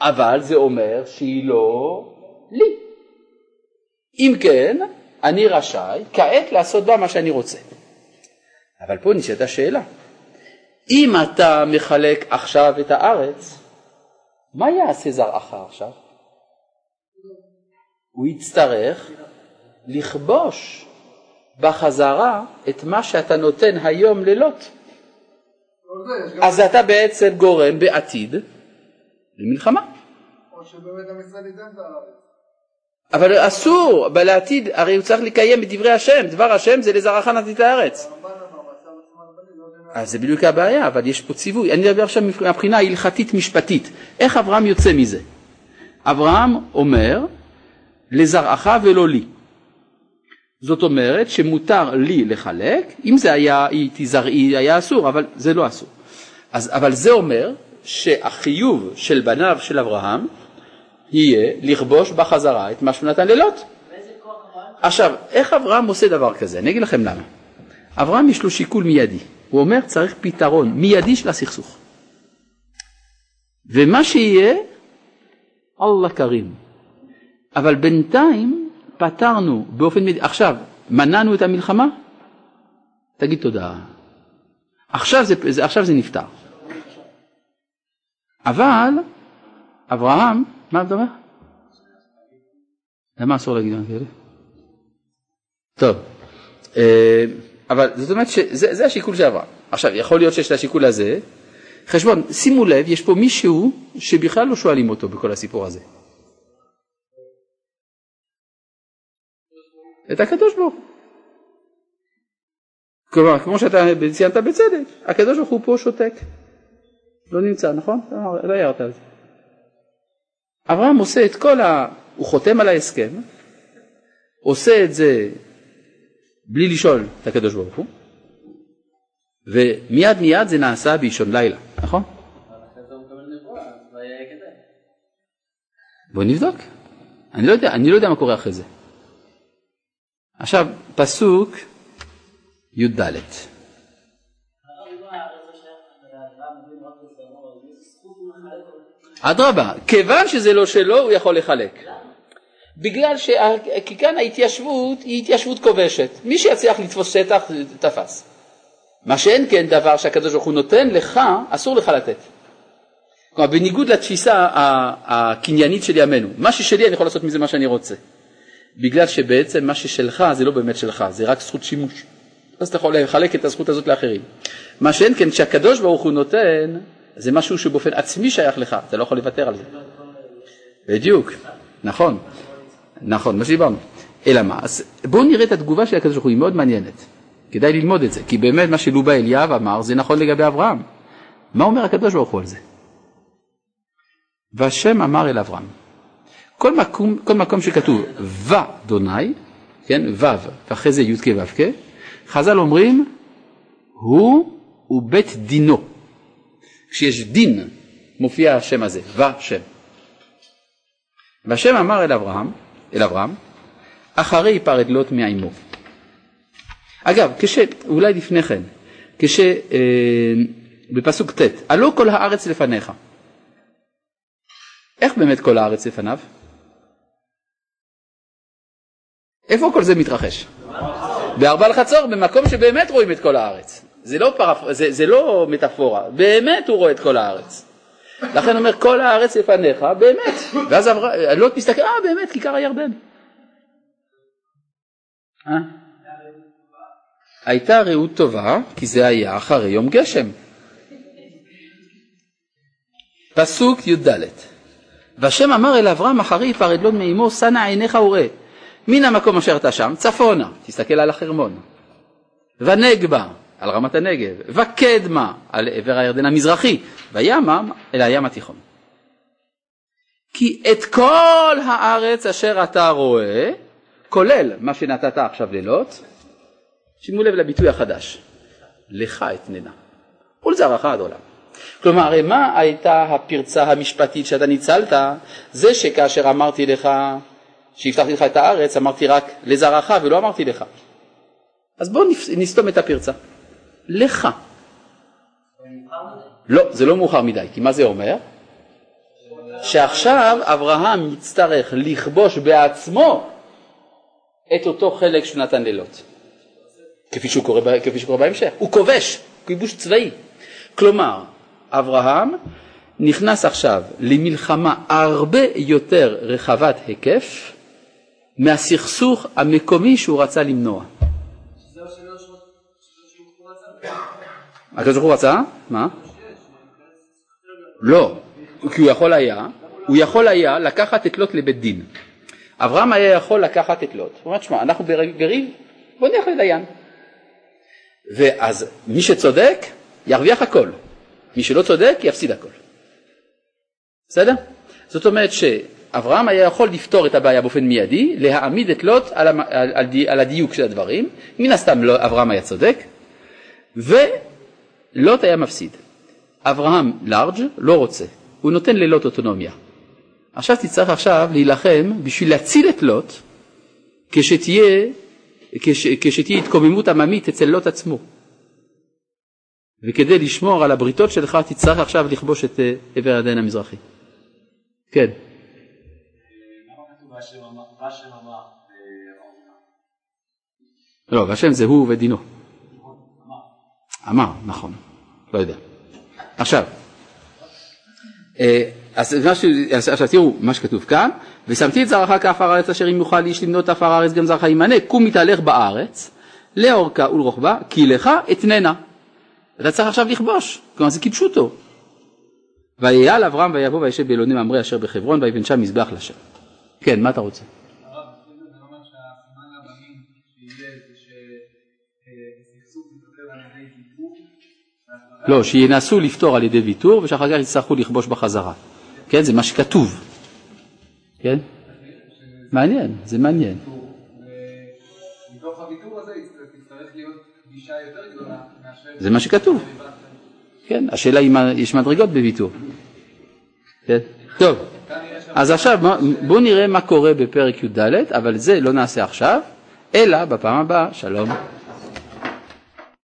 אבל 0.00 0.40
זה 0.40 0.54
אומר 0.54 1.02
שהיא 1.06 1.48
לא 1.48 2.04
לי. 2.50 2.76
אם 4.18 4.32
כן, 4.40 4.78
אני 5.24 5.46
רשאי 5.46 6.04
כעת 6.12 6.52
לעשות 6.52 6.84
בה 6.84 6.96
מה 6.96 7.08
שאני 7.08 7.30
רוצה. 7.30 7.58
אבל 8.80 8.98
פה 8.98 9.14
נשאלת 9.14 9.40
השאלה, 9.40 9.82
אם 10.90 11.12
אתה 11.22 11.64
מחלק 11.64 12.26
עכשיו 12.30 12.74
את 12.80 12.90
הארץ, 12.90 13.58
מה 14.54 14.70
יעשה 14.70 15.10
זרעך 15.10 15.54
עכשיו? 15.54 15.90
הוא 18.10 18.26
יצטרך 18.26 19.10
לכבוש 19.88 20.86
בחזרה 21.60 22.44
את 22.68 22.84
מה 22.84 23.02
שאתה 23.02 23.36
נותן 23.36 23.76
היום 23.82 24.24
ללוט. 24.24 24.64
אז 26.40 26.60
אתה 26.60 26.82
בעצם 26.82 27.28
גורם 27.36 27.78
בעתיד 27.78 28.34
למלחמה. 29.38 29.80
או 30.52 30.64
שבאמת 30.64 31.06
ישראל 31.20 31.46
ייתן 31.46 31.60
את 31.74 31.78
הארץ. 31.78 32.18
אבל 33.12 33.46
אסור, 33.46 34.08
לעתיד, 34.14 34.68
הרי 34.72 34.96
הוא 34.96 35.02
צריך 35.02 35.20
לקיים 35.20 35.62
את 35.62 35.68
דברי 35.72 35.90
השם, 35.90 36.26
דבר 36.30 36.52
השם 36.52 36.82
זה 36.82 36.92
לזרעך 36.92 37.28
נתתי 37.28 37.52
את 37.52 37.60
הארץ. 37.60 38.06
הרמב"ן 38.06 38.28
אמר, 38.28 38.58
"ועשה 38.58 38.88
עצמן 38.88 39.24
בנים", 39.36 39.60
לא 39.60 40.00
אז 40.00 40.10
זה 40.10 40.18
בדיוק 40.18 40.44
הבעיה, 40.44 40.86
אבל 40.86 41.06
יש 41.06 41.20
פה 41.20 41.34
ציווי. 41.34 41.72
אני 41.72 41.80
מדבר 41.80 42.02
עכשיו 42.02 42.22
מבחינה 42.22 42.76
ההלכתית 42.76 43.34
משפטית. 43.34 43.90
איך 44.20 44.36
אברהם 44.36 44.66
יוצא 44.66 44.92
מזה? 44.92 45.18
אברהם 46.04 46.56
אומר, 46.74 47.26
לזרעך 48.10 48.68
ולא 48.82 49.08
לי. 49.08 49.24
זאת 50.60 50.82
אומרת 50.82 51.30
שמותר 51.30 51.94
לי 51.94 52.24
לחלק, 52.24 52.94
אם 53.04 53.16
זה 53.16 53.32
היה 53.32 53.66
הייתי 53.66 54.06
זרעי 54.06 54.56
היה 54.56 54.78
אסור, 54.78 55.08
אבל 55.08 55.26
זה 55.36 55.54
לא 55.54 55.66
אסור. 55.66 55.88
אז, 56.52 56.70
אבל 56.72 56.92
זה 56.92 57.10
אומר 57.10 57.52
שהחיוב 57.84 58.92
של 58.96 59.20
בניו 59.20 59.56
של 59.60 59.78
אברהם 59.78 60.26
יהיה 61.12 61.52
לכבוש 61.62 62.10
בחזרה 62.10 62.70
את 62.70 62.82
מה 62.82 62.92
שהוא 62.92 63.08
נתן 63.10 63.28
ללוט. 63.28 63.54
עכשיו, 64.82 65.14
איך 65.30 65.52
אברהם 65.52 65.86
עושה 65.86 66.08
דבר 66.08 66.34
כזה? 66.34 66.58
אני 66.58 66.70
אגיד 66.70 66.82
לכם 66.82 67.00
למה. 67.00 67.22
אברהם 67.96 68.28
יש 68.28 68.42
לו 68.42 68.50
שיקול 68.50 68.84
מיידי. 68.84 69.18
הוא 69.50 69.60
אומר 69.60 69.78
צריך 69.86 70.14
פתרון 70.20 70.72
מיידי 70.72 71.16
של 71.16 71.28
הסכסוך. 71.28 71.76
ומה 73.70 74.04
שיהיה, 74.04 74.54
אללה 75.82 76.08
כרים. 76.08 76.54
אבל 77.56 77.74
בינתיים 77.74 78.67
פתרנו 78.98 79.66
באופן 79.70 80.04
מיידי. 80.04 80.20
עכשיו, 80.20 80.56
מנענו 80.90 81.34
את 81.34 81.42
המלחמה? 81.42 81.86
תגיד 83.16 83.40
תודה. 83.40 83.74
עכשיו 84.88 85.24
זה, 85.24 85.34
זה, 85.50 85.64
עכשיו 85.64 85.84
זה 85.84 85.94
נפתר. 85.94 86.24
אבל 88.46 88.90
אברהם, 89.90 90.44
מה 90.72 90.82
אתה 90.82 90.94
אומר? 90.94 91.06
למה 93.20 93.36
אסור 93.36 93.54
להגיד 93.54 93.72
דברים 93.72 93.86
כאלה? 93.86 94.04
טוב, 95.78 95.96
אה, 96.76 97.24
אבל 97.70 97.90
זאת 97.96 98.10
אומרת 98.10 98.28
שזה 98.28 98.86
השיקול 98.86 99.16
של 99.16 99.24
אברהם. 99.24 99.46
עכשיו, 99.70 99.94
יכול 99.94 100.18
להיות 100.18 100.34
שיש 100.34 100.52
לשיקול 100.52 100.84
הזה 100.84 101.18
חשבון. 101.88 102.22
שימו 102.32 102.64
לב, 102.64 102.88
יש 102.88 103.02
פה 103.02 103.14
מישהו 103.14 103.72
שבכלל 103.98 104.46
לא 104.46 104.56
שואלים 104.56 104.90
אותו 104.90 105.08
בכל 105.08 105.32
הסיפור 105.32 105.66
הזה. 105.66 105.80
את 110.12 110.20
הקדוש 110.20 110.54
ברוך 110.54 110.74
הוא. 110.74 110.82
כלומר, 113.10 113.38
כמו 113.38 113.58
שאתה 113.58 113.84
ציינת 114.12 114.36
בצדק, 114.36 114.86
הקדוש 115.04 115.36
ברוך 115.36 115.48
הוא 115.48 115.60
פה 115.64 115.74
שותק. 115.78 116.12
לא 117.32 117.40
נמצא, 117.40 117.72
נכון? 117.72 118.00
לא 118.42 118.52
הערת 118.52 118.80
על 118.80 118.92
זה. 118.92 119.00
אברהם 120.68 120.96
עושה 120.96 121.24
את 121.24 121.36
כל 121.36 121.60
ה... 121.60 121.88
הוא 122.16 122.26
חותם 122.26 122.60
על 122.60 122.68
ההסכם, 122.68 123.08
עושה 124.42 124.84
את 124.84 124.94
זה 124.94 125.30
בלי 126.46 126.68
לשאול 126.68 127.06
את 127.22 127.26
הקדוש 127.26 127.54
ברוך 127.54 127.76
הוא, 127.76 127.86
ומיד 129.46 130.18
מיד 130.20 130.48
זה 130.48 130.58
נעשה 130.58 130.96
באישון 130.96 131.32
לילה, 131.32 131.56
נכון? 131.82 132.02
לא. 132.50 132.56
בוא 136.14 136.24
נבדוק. 136.24 136.56
אני 137.34 137.46
לא 137.46 137.52
יודע, 137.52 137.72
אני 137.72 137.90
לא 137.90 137.94
יודע 137.94 138.08
מה 138.08 138.16
קורה 138.16 138.34
אחרי 138.34 138.52
זה. 138.52 138.62
עכשיו, 140.38 140.66
פסוק 140.94 141.56
י"ד. 142.72 143.10
אדרבה, 149.20 149.72
כיוון 149.86 150.28
שזה 150.28 150.52
לא 150.52 150.66
שלו, 150.66 150.98
הוא 150.98 151.12
יכול 151.12 151.38
לחלק. 151.38 151.84
בגלל 152.76 153.16
שכאן 153.16 154.16
ההתיישבות 154.16 155.02
היא 155.02 155.22
התיישבות 155.22 155.58
כובשת. 155.58 156.10
מי 156.24 156.38
שיצליח 156.38 156.80
לתפוס 156.80 157.12
שטח, 157.12 157.42
תפס. 157.80 158.24
מה 159.06 159.18
שאין 159.18 159.46
כן 159.50 159.66
דבר 159.66 159.96
שהקדוש 159.96 160.32
ברוך 160.32 160.44
הוא 160.44 160.52
נותן 160.52 160.88
לך, 160.88 161.20
אסור 161.50 161.76
לך 161.76 161.88
לתת. 161.88 162.16
כלומר, 163.34 163.50
בניגוד 163.50 163.88
לתפיסה 163.88 164.48
הקניינית 165.04 165.84
של 165.84 165.96
ימינו, 165.96 166.28
מה 166.38 166.52
ששלי 166.52 166.86
אני 166.86 166.94
יכול 166.94 167.06
לעשות 167.06 167.24
מזה 167.24 167.38
מה 167.38 167.48
שאני 167.48 167.66
רוצה. 167.66 167.94
בגלל 168.76 169.06
שבעצם 169.06 169.64
מה 169.64 169.74
ששלך 169.74 170.24
זה 170.32 170.44
לא 170.44 170.50
באמת 170.50 170.76
שלך, 170.76 171.04
זה 171.10 171.24
רק 171.24 171.40
זכות 171.40 171.64
שימוש. 171.64 172.04
אז 172.60 172.68
אתה 172.68 172.76
יכול 172.76 172.96
לחלק 172.96 173.34
את 173.34 173.44
הזכות 173.44 173.68
הזאת 173.68 173.86
לאחרים. 173.86 174.20
מה 174.80 174.92
שאין 174.92 175.14
כן, 175.14 175.30
כשהקדוש 175.30 175.80
ברוך 175.80 176.02
הוא 176.02 176.12
נותן, 176.12 176.78
זה 177.16 177.32
משהו 177.32 177.58
שבאופן 177.58 177.92
עצמי 177.92 178.30
שייך 178.30 178.58
לך, 178.58 178.76
אתה 178.88 178.96
לא 178.96 179.02
יכול 179.02 179.18
לוותר 179.18 179.48
על 179.48 179.56
זה. 179.56 179.62
בדיוק, 180.88 181.32
נכון, 181.84 182.18
נכון, 183.02 183.38
מה 183.38 183.44
שדיברנו. 183.44 183.76
אלא 184.26 184.42
מה, 184.42 184.58
אז 184.62 184.84
בואו 185.04 185.24
נראה 185.24 185.44
את 185.44 185.52
התגובה 185.52 185.86
של 185.86 185.96
הקדוש 185.96 186.14
ברוך 186.14 186.24
הוא, 186.24 186.30
היא 186.30 186.38
מאוד 186.38 186.56
מעניינת. 186.56 187.04
כדאי 187.50 187.72
ללמוד 187.72 188.02
את 188.02 188.12
זה, 188.12 188.20
כי 188.28 188.38
באמת 188.38 188.68
מה 188.68 188.78
שלובה 188.78 189.16
אליאב 189.16 189.52
אמר 189.52 189.82
זה 189.82 189.94
נכון 189.94 190.18
לגבי 190.18 190.46
אברהם. 190.46 190.82
מה 191.54 191.64
אומר 191.64 191.84
הקדוש 191.84 192.14
ברוך 192.14 192.30
הוא 192.30 192.40
על 192.40 192.46
זה? 192.46 192.56
והשם 194.52 195.02
אמר 195.02 195.30
אל 195.30 195.38
אברהם, 195.38 195.66
כל 196.58 196.76
מקום, 196.76 197.18
כל 197.24 197.34
מקום 197.34 197.60
שכתוב 197.60 198.04
ודוני, 198.20 199.32
כן, 199.86 200.02
ו' 200.14 200.26
ואחרי 200.70 200.92
זה 200.92 201.02
י"ק 201.02 201.26
ו"ק, 201.36 201.60
חז"ל 202.28 202.58
אומרים 202.58 203.14
הוא 203.92 204.60
ובית 204.90 205.36
דינו. 205.36 205.84
כשיש 206.90 207.24
דין 207.24 207.68
מופיע 208.20 208.56
השם 208.56 208.82
הזה, 208.82 209.00
ושם. 209.16 209.60
והשם 211.44 211.76
אמר 211.76 212.04
אל 212.04 212.12
אברהם, 212.12 212.50
אל 212.94 213.02
אברהם, 213.02 213.34
אחרי 214.14 214.50
יפרד 214.50 214.88
לוט 214.88 215.12
מעמו. 215.12 215.50
אגב, 217.04 217.32
כש, 217.38 217.58
אולי 217.88 218.12
לפני 218.12 218.42
כן, 218.42 218.62
כש... 219.18 219.40
אה, 219.40 220.34
בפסוק 220.90 221.30
ט', 221.30 221.40
עלו 221.68 221.96
כל 221.96 222.08
הארץ 222.08 222.46
לפניך. 222.46 222.92
איך 225.00 225.12
באמת 225.16 225.40
כל 225.40 225.58
הארץ 225.58 225.86
לפניו? 225.86 226.18
איפה 229.48 229.70
כל 229.72 229.82
זה 229.82 229.94
מתרחש? 229.94 230.46
בארבע 231.38 231.68
לחצור, 231.68 232.06
במקום 232.06 232.48
שבאמת 232.48 232.90
רואים 232.90 233.12
את 233.12 233.20
כל 233.20 233.36
הארץ. 233.36 233.84
זה 234.02 234.18
לא, 234.18 234.34
פרפ... 234.36 234.58
זה, 234.70 234.92
זה 234.92 235.06
לא 235.06 235.46
מטאפורה, 235.50 236.10
באמת 236.10 236.68
הוא 236.68 236.76
רואה 236.76 236.90
את 236.90 237.00
כל 237.00 237.16
הארץ. 237.16 237.64
לכן 238.34 238.56
אומר 238.56 238.72
כל 238.72 239.00
הארץ 239.00 239.36
לפניך, 239.36 239.82
באמת. 239.98 240.34
ואז 240.70 240.90
לוט 241.36 241.56
מסתכל, 241.56 241.82
אה 241.82 241.92
באמת, 242.02 242.30
כיכר 242.32 242.54
הירדן. 242.54 242.90
אה? 245.46 245.52
הייתה 247.46 247.82
רעות 247.82 248.10
טובה, 248.14 248.58
כי 248.76 248.86
זה 248.86 249.06
היה 249.06 249.36
אחרי 249.36 249.68
יום 249.68 249.88
גשם. 249.88 250.26
פסוק 253.34 253.86
י"ד 253.86 254.08
והשם 255.18 255.52
אמר 255.52 255.78
אל 255.78 255.88
אברהם 255.88 256.20
אחרי 256.20 256.46
יפרד 256.46 256.82
לוד 256.82 256.94
מאמו 256.94 257.30
שנא 257.30 257.58
עיניך 257.58 257.94
וראה 257.94 258.26
מן 258.88 259.04
המקום 259.04 259.36
אשר 259.36 259.56
אתה 259.56 259.72
שם 259.72 259.94
צפונה 259.96 260.48
תסתכל 260.66 261.00
על 261.00 261.10
החרמון. 261.10 261.60
ונגבה 262.60 263.26
על 263.60 263.70
רמת 263.70 263.94
הנגב. 263.94 264.34
וקדמה 264.48 265.32
על 265.52 265.68
עבר 265.68 265.92
הירדן 265.92 266.26
המזרחי. 266.26 266.80
וימה 267.12 267.62
אל 267.94 268.02
הים 268.02 268.24
התיכון. 268.24 268.56
כי 270.34 270.62
את 270.72 270.84
כל 270.84 271.56
הארץ 271.66 272.26
אשר 272.26 272.60
אתה 272.62 272.90
רואה 272.90 273.50
כולל 274.08 274.52
מה 274.60 274.74
שנתת 274.74 275.18
עכשיו 275.18 275.48
ללוט 275.52 275.94
שימו 277.00 277.22
לב 277.22 277.34
לביטוי 277.34 277.68
החדש 277.68 278.18
לך 278.90 279.26
אתננה 279.34 279.70
ולזרעך 280.46 280.84
עד 280.84 281.00
עולם. 281.00 281.18
כלומר, 281.82 282.02
הרי 282.02 282.22
מה 282.22 282.58
הייתה 282.58 283.02
הפרצה 283.02 283.62
המשפטית 283.62 284.26
שאתה 284.26 284.46
ניצלת? 284.46 284.92
זה 285.52 285.74
שכאשר 285.74 286.30
אמרתי 286.30 286.66
לך, 286.66 286.88
שהבטחתי 287.78 288.12
לך 288.12 288.22
את 288.22 288.36
הארץ, 288.36 288.76
אמרתי 288.76 289.06
רק 289.06 289.24
לזרעך 289.44 289.92
ולא 290.02 290.18
אמרתי 290.18 290.44
לך. 290.44 290.64
אז 291.78 291.88
בואו 291.88 292.04
נסתום 292.36 292.68
את 292.68 292.78
הפרצה. 292.78 293.12
לך. 293.88 294.28
לא, 296.48 296.62
זה 296.70 296.86
לא 296.86 296.96
מאוחר 296.96 297.22
מדי, 297.22 297.46
כי 297.54 297.60
מה 297.60 297.72
זה 297.72 297.84
אומר? 297.84 298.16
שעכשיו 299.62 300.38
אברהם 300.42 301.12
יצטרך 301.12 301.68
לכבוש 301.72 302.38
בעצמו 302.38 303.30
את 304.56 304.66
אותו 304.66 304.90
חלק 304.90 305.24
שהוא 305.24 305.42
נתן 305.42 305.64
ללוט. 305.64 305.96
כפי 307.12 307.28
שהוא 307.28 307.44
קורא, 307.44 307.60
כפי 307.84 307.98
שקורה 307.98 308.18
בהמשך. 308.18 308.52
הוא 308.58 308.72
כובש, 308.72 309.20
כיבוש 309.46 309.74
צבאי. 309.74 310.10
כלומר, 310.74 311.22
אברהם 311.70 312.32
נכנס 313.00 313.44
עכשיו 313.44 313.82
למלחמה 314.00 314.74
הרבה 314.88 315.40
יותר 315.54 316.18
רחבת 316.22 316.76
היקף 316.86 317.52
מהסכסוך 318.38 319.26
המקומי 319.36 319.96
שהוא 319.96 320.22
רצה 320.22 320.42
למנוע. 320.42 320.84
הקדוש 324.76 324.94
ברוך 324.94 325.04
הוא 325.04 325.12
רצה? 325.12 325.40
מה? 325.70 325.88
לא, 327.80 328.18
כי 328.74 328.80
הוא 328.80 328.90
יכול 328.90 329.12
היה, 329.12 329.46
הוא 329.86 329.96
יכול 329.96 330.28
היה 330.28 330.58
לקחת 330.58 331.06
את 331.06 331.18
לוט 331.18 331.34
לבית 331.34 331.60
דין. 331.60 331.84
אברהם 332.58 332.92
היה 332.92 333.12
יכול 333.12 333.44
לקחת 333.44 333.82
את 333.82 333.94
לוט. 333.94 334.12
הוא 334.12 334.32
אומר, 334.32 334.40
שמע, 334.40 334.62
אנחנו 334.62 334.84
בריב, 334.84 335.50
בוא 335.98 336.08
נלך 336.08 336.26
לדיין. 336.26 336.64
ואז 338.16 338.70
מי 338.86 339.02
שצודק 339.02 339.66
ירוויח 340.06 340.42
הכל. 340.42 340.70
מי 341.36 341.42
שלא 341.42 341.62
צודק 341.62 341.98
יפסיד 342.02 342.30
הכל. 342.30 342.48
בסדר? 344.08 344.34
זאת 344.88 345.06
אומרת 345.06 345.30
שאברהם 345.92 346.28
היה 346.28 346.44
יכול 346.44 346.68
לפתור 346.68 347.06
את 347.06 347.14
הבעיה 347.14 347.40
באופן 347.40 347.64
מיידי, 347.64 348.16
להעמיד 348.18 348.70
את 348.70 348.84
לוט 348.84 349.04
על, 349.12 349.28
המ... 349.28 349.40
על, 349.40 349.72
על, 349.74 349.86
על 350.06 350.20
הדיוק 350.20 350.54
של 350.54 350.64
הדברים, 350.64 351.08
מן 351.38 351.52
הסתם 351.52 351.84
לא, 351.84 351.96
אברהם 352.04 352.30
היה 352.30 352.42
צודק, 352.42 352.76
ולוט 353.76 355.24
היה 355.24 355.36
מפסיד. 355.36 355.70
אברהם 356.44 356.92
לארג' 357.04 357.40
לא 357.58 357.74
רוצה, 357.74 358.04
הוא 358.40 358.52
נותן 358.52 358.76
ללוט 358.76 359.04
אוטונומיה. 359.04 359.52
עכשיו 360.34 360.56
תצטרך 360.56 360.90
עכשיו 360.90 361.28
להילחם 361.32 361.92
בשביל 362.02 362.30
להציל 362.30 362.68
את 362.68 362.82
לוט 362.82 363.12
כשתהיה, 364.12 364.86
כש, 365.60 365.86
כשתהיה 366.00 366.38
התקוממות 366.38 366.88
עממית 366.88 367.28
אצל 367.28 367.44
לוט 367.44 367.66
עצמו. 367.66 367.98
וכדי 369.82 370.18
לשמור 370.18 370.64
על 370.64 370.70
הבריתות 370.70 371.10
שלך 371.10 371.38
תצטרך 371.48 371.78
עכשיו 371.78 372.06
לכבוש 372.10 372.44
את 372.44 372.60
אה, 372.60 372.72
עבר 372.96 373.10
הירדן 373.10 373.38
המזרחי. 373.38 373.76
כן. 374.92 375.10
לא, 381.12 381.20
והשם 381.28 381.52
זה 381.52 381.64
הוא 381.64 381.86
ודינו. 381.88 382.16
אמר, 384.08 384.30
נכון, 384.46 384.72
לא 385.34 385.38
יודע. 385.38 385.54
עכשיו, 386.36 386.64
אה, 388.40 388.70
אז 388.96 389.88
עכשיו 389.92 390.08
תראו 390.08 390.36
מה 390.40 390.54
שכתוב 390.54 390.84
כאן, 390.84 391.10
ושמתי 391.48 391.82
את 391.82 391.88
זרעך 391.88 392.22
כעפר 392.22 392.50
הארץ 392.50 392.70
אשר 392.70 392.90
אם 392.90 392.96
יוכל 392.96 393.26
איש 393.26 393.42
למנות 393.42 393.68
עפר 393.68 393.86
הארץ 393.86 394.12
גם 394.12 394.26
זרעך 394.26 394.42
ימנה, 394.42 394.74
קום 394.86 395.04
מתהלך 395.04 395.40
בארץ, 395.40 396.10
לאורכה 396.56 397.10
ולרוחבה, 397.10 397.58
כי 397.70 397.86
לך 397.86 398.10
אתננה. 398.32 398.74
אתה 399.60 399.72
צריך 399.72 399.88
עכשיו 399.88 400.06
לכבוש, 400.08 400.60
כלומר 400.76 400.90
זה 400.90 401.00
כיבשו 401.00 401.24
אותו. 401.24 401.50
ויעל 402.78 403.24
אברהם 403.24 403.54
ויבוא 403.54 403.80
וישב 403.80 404.08
באלוני 404.08 404.34
ממרא 404.34 404.60
אשר 404.60 404.78
בחברון 404.78 405.22
ויבן 405.22 405.44
שם 405.44 405.60
מזבח 405.60 405.88
לשם. 405.92 406.14
כן, 406.80 407.00
מה 407.00 407.10
אתה 407.10 407.20
רוצה? 407.20 407.42
לא, 415.28 415.42
שינסו 415.42 416.00
לפתור 416.00 416.36
על 416.36 416.42
ידי 416.42 416.60
ויתור 416.60 417.02
ושאחר 417.02 417.28
כך 417.32 417.40
יצטרכו 417.40 417.74
לכבוש 417.74 418.06
בחזרה. 418.06 418.52
כן, 419.08 419.22
זה 419.22 419.32
מה 419.32 419.42
שכתוב. 419.42 420.00
כן? 421.18 421.38
מעניין, 422.52 422.94
זה 423.04 423.18
מעניין. 423.18 423.58
זה 428.98 429.10
מה 429.10 429.20
שכתוב. 429.20 429.64
כן, 430.66 430.84
השאלה 430.92 431.20
אם 431.20 431.36
יש 431.56 431.74
מדרגות 431.74 432.08
בוויתור. 432.08 432.50
כן? 433.86 433.98
טוב, 434.38 434.56
אז 435.34 435.50
עכשיו 435.50 435.78
בואו 436.26 436.40
נראה 436.40 436.66
מה 436.66 436.80
קורה 436.80 437.14
בפרק 437.14 437.64
י"ד, 437.64 437.78
אבל 438.10 438.38
זה 438.38 438.60
לא 438.60 438.72
נעשה 438.72 439.04
עכשיו, 439.04 439.40
אלא 439.94 440.24
בפעם 440.24 440.56
הבאה. 440.56 440.88
שלום. 440.92 441.30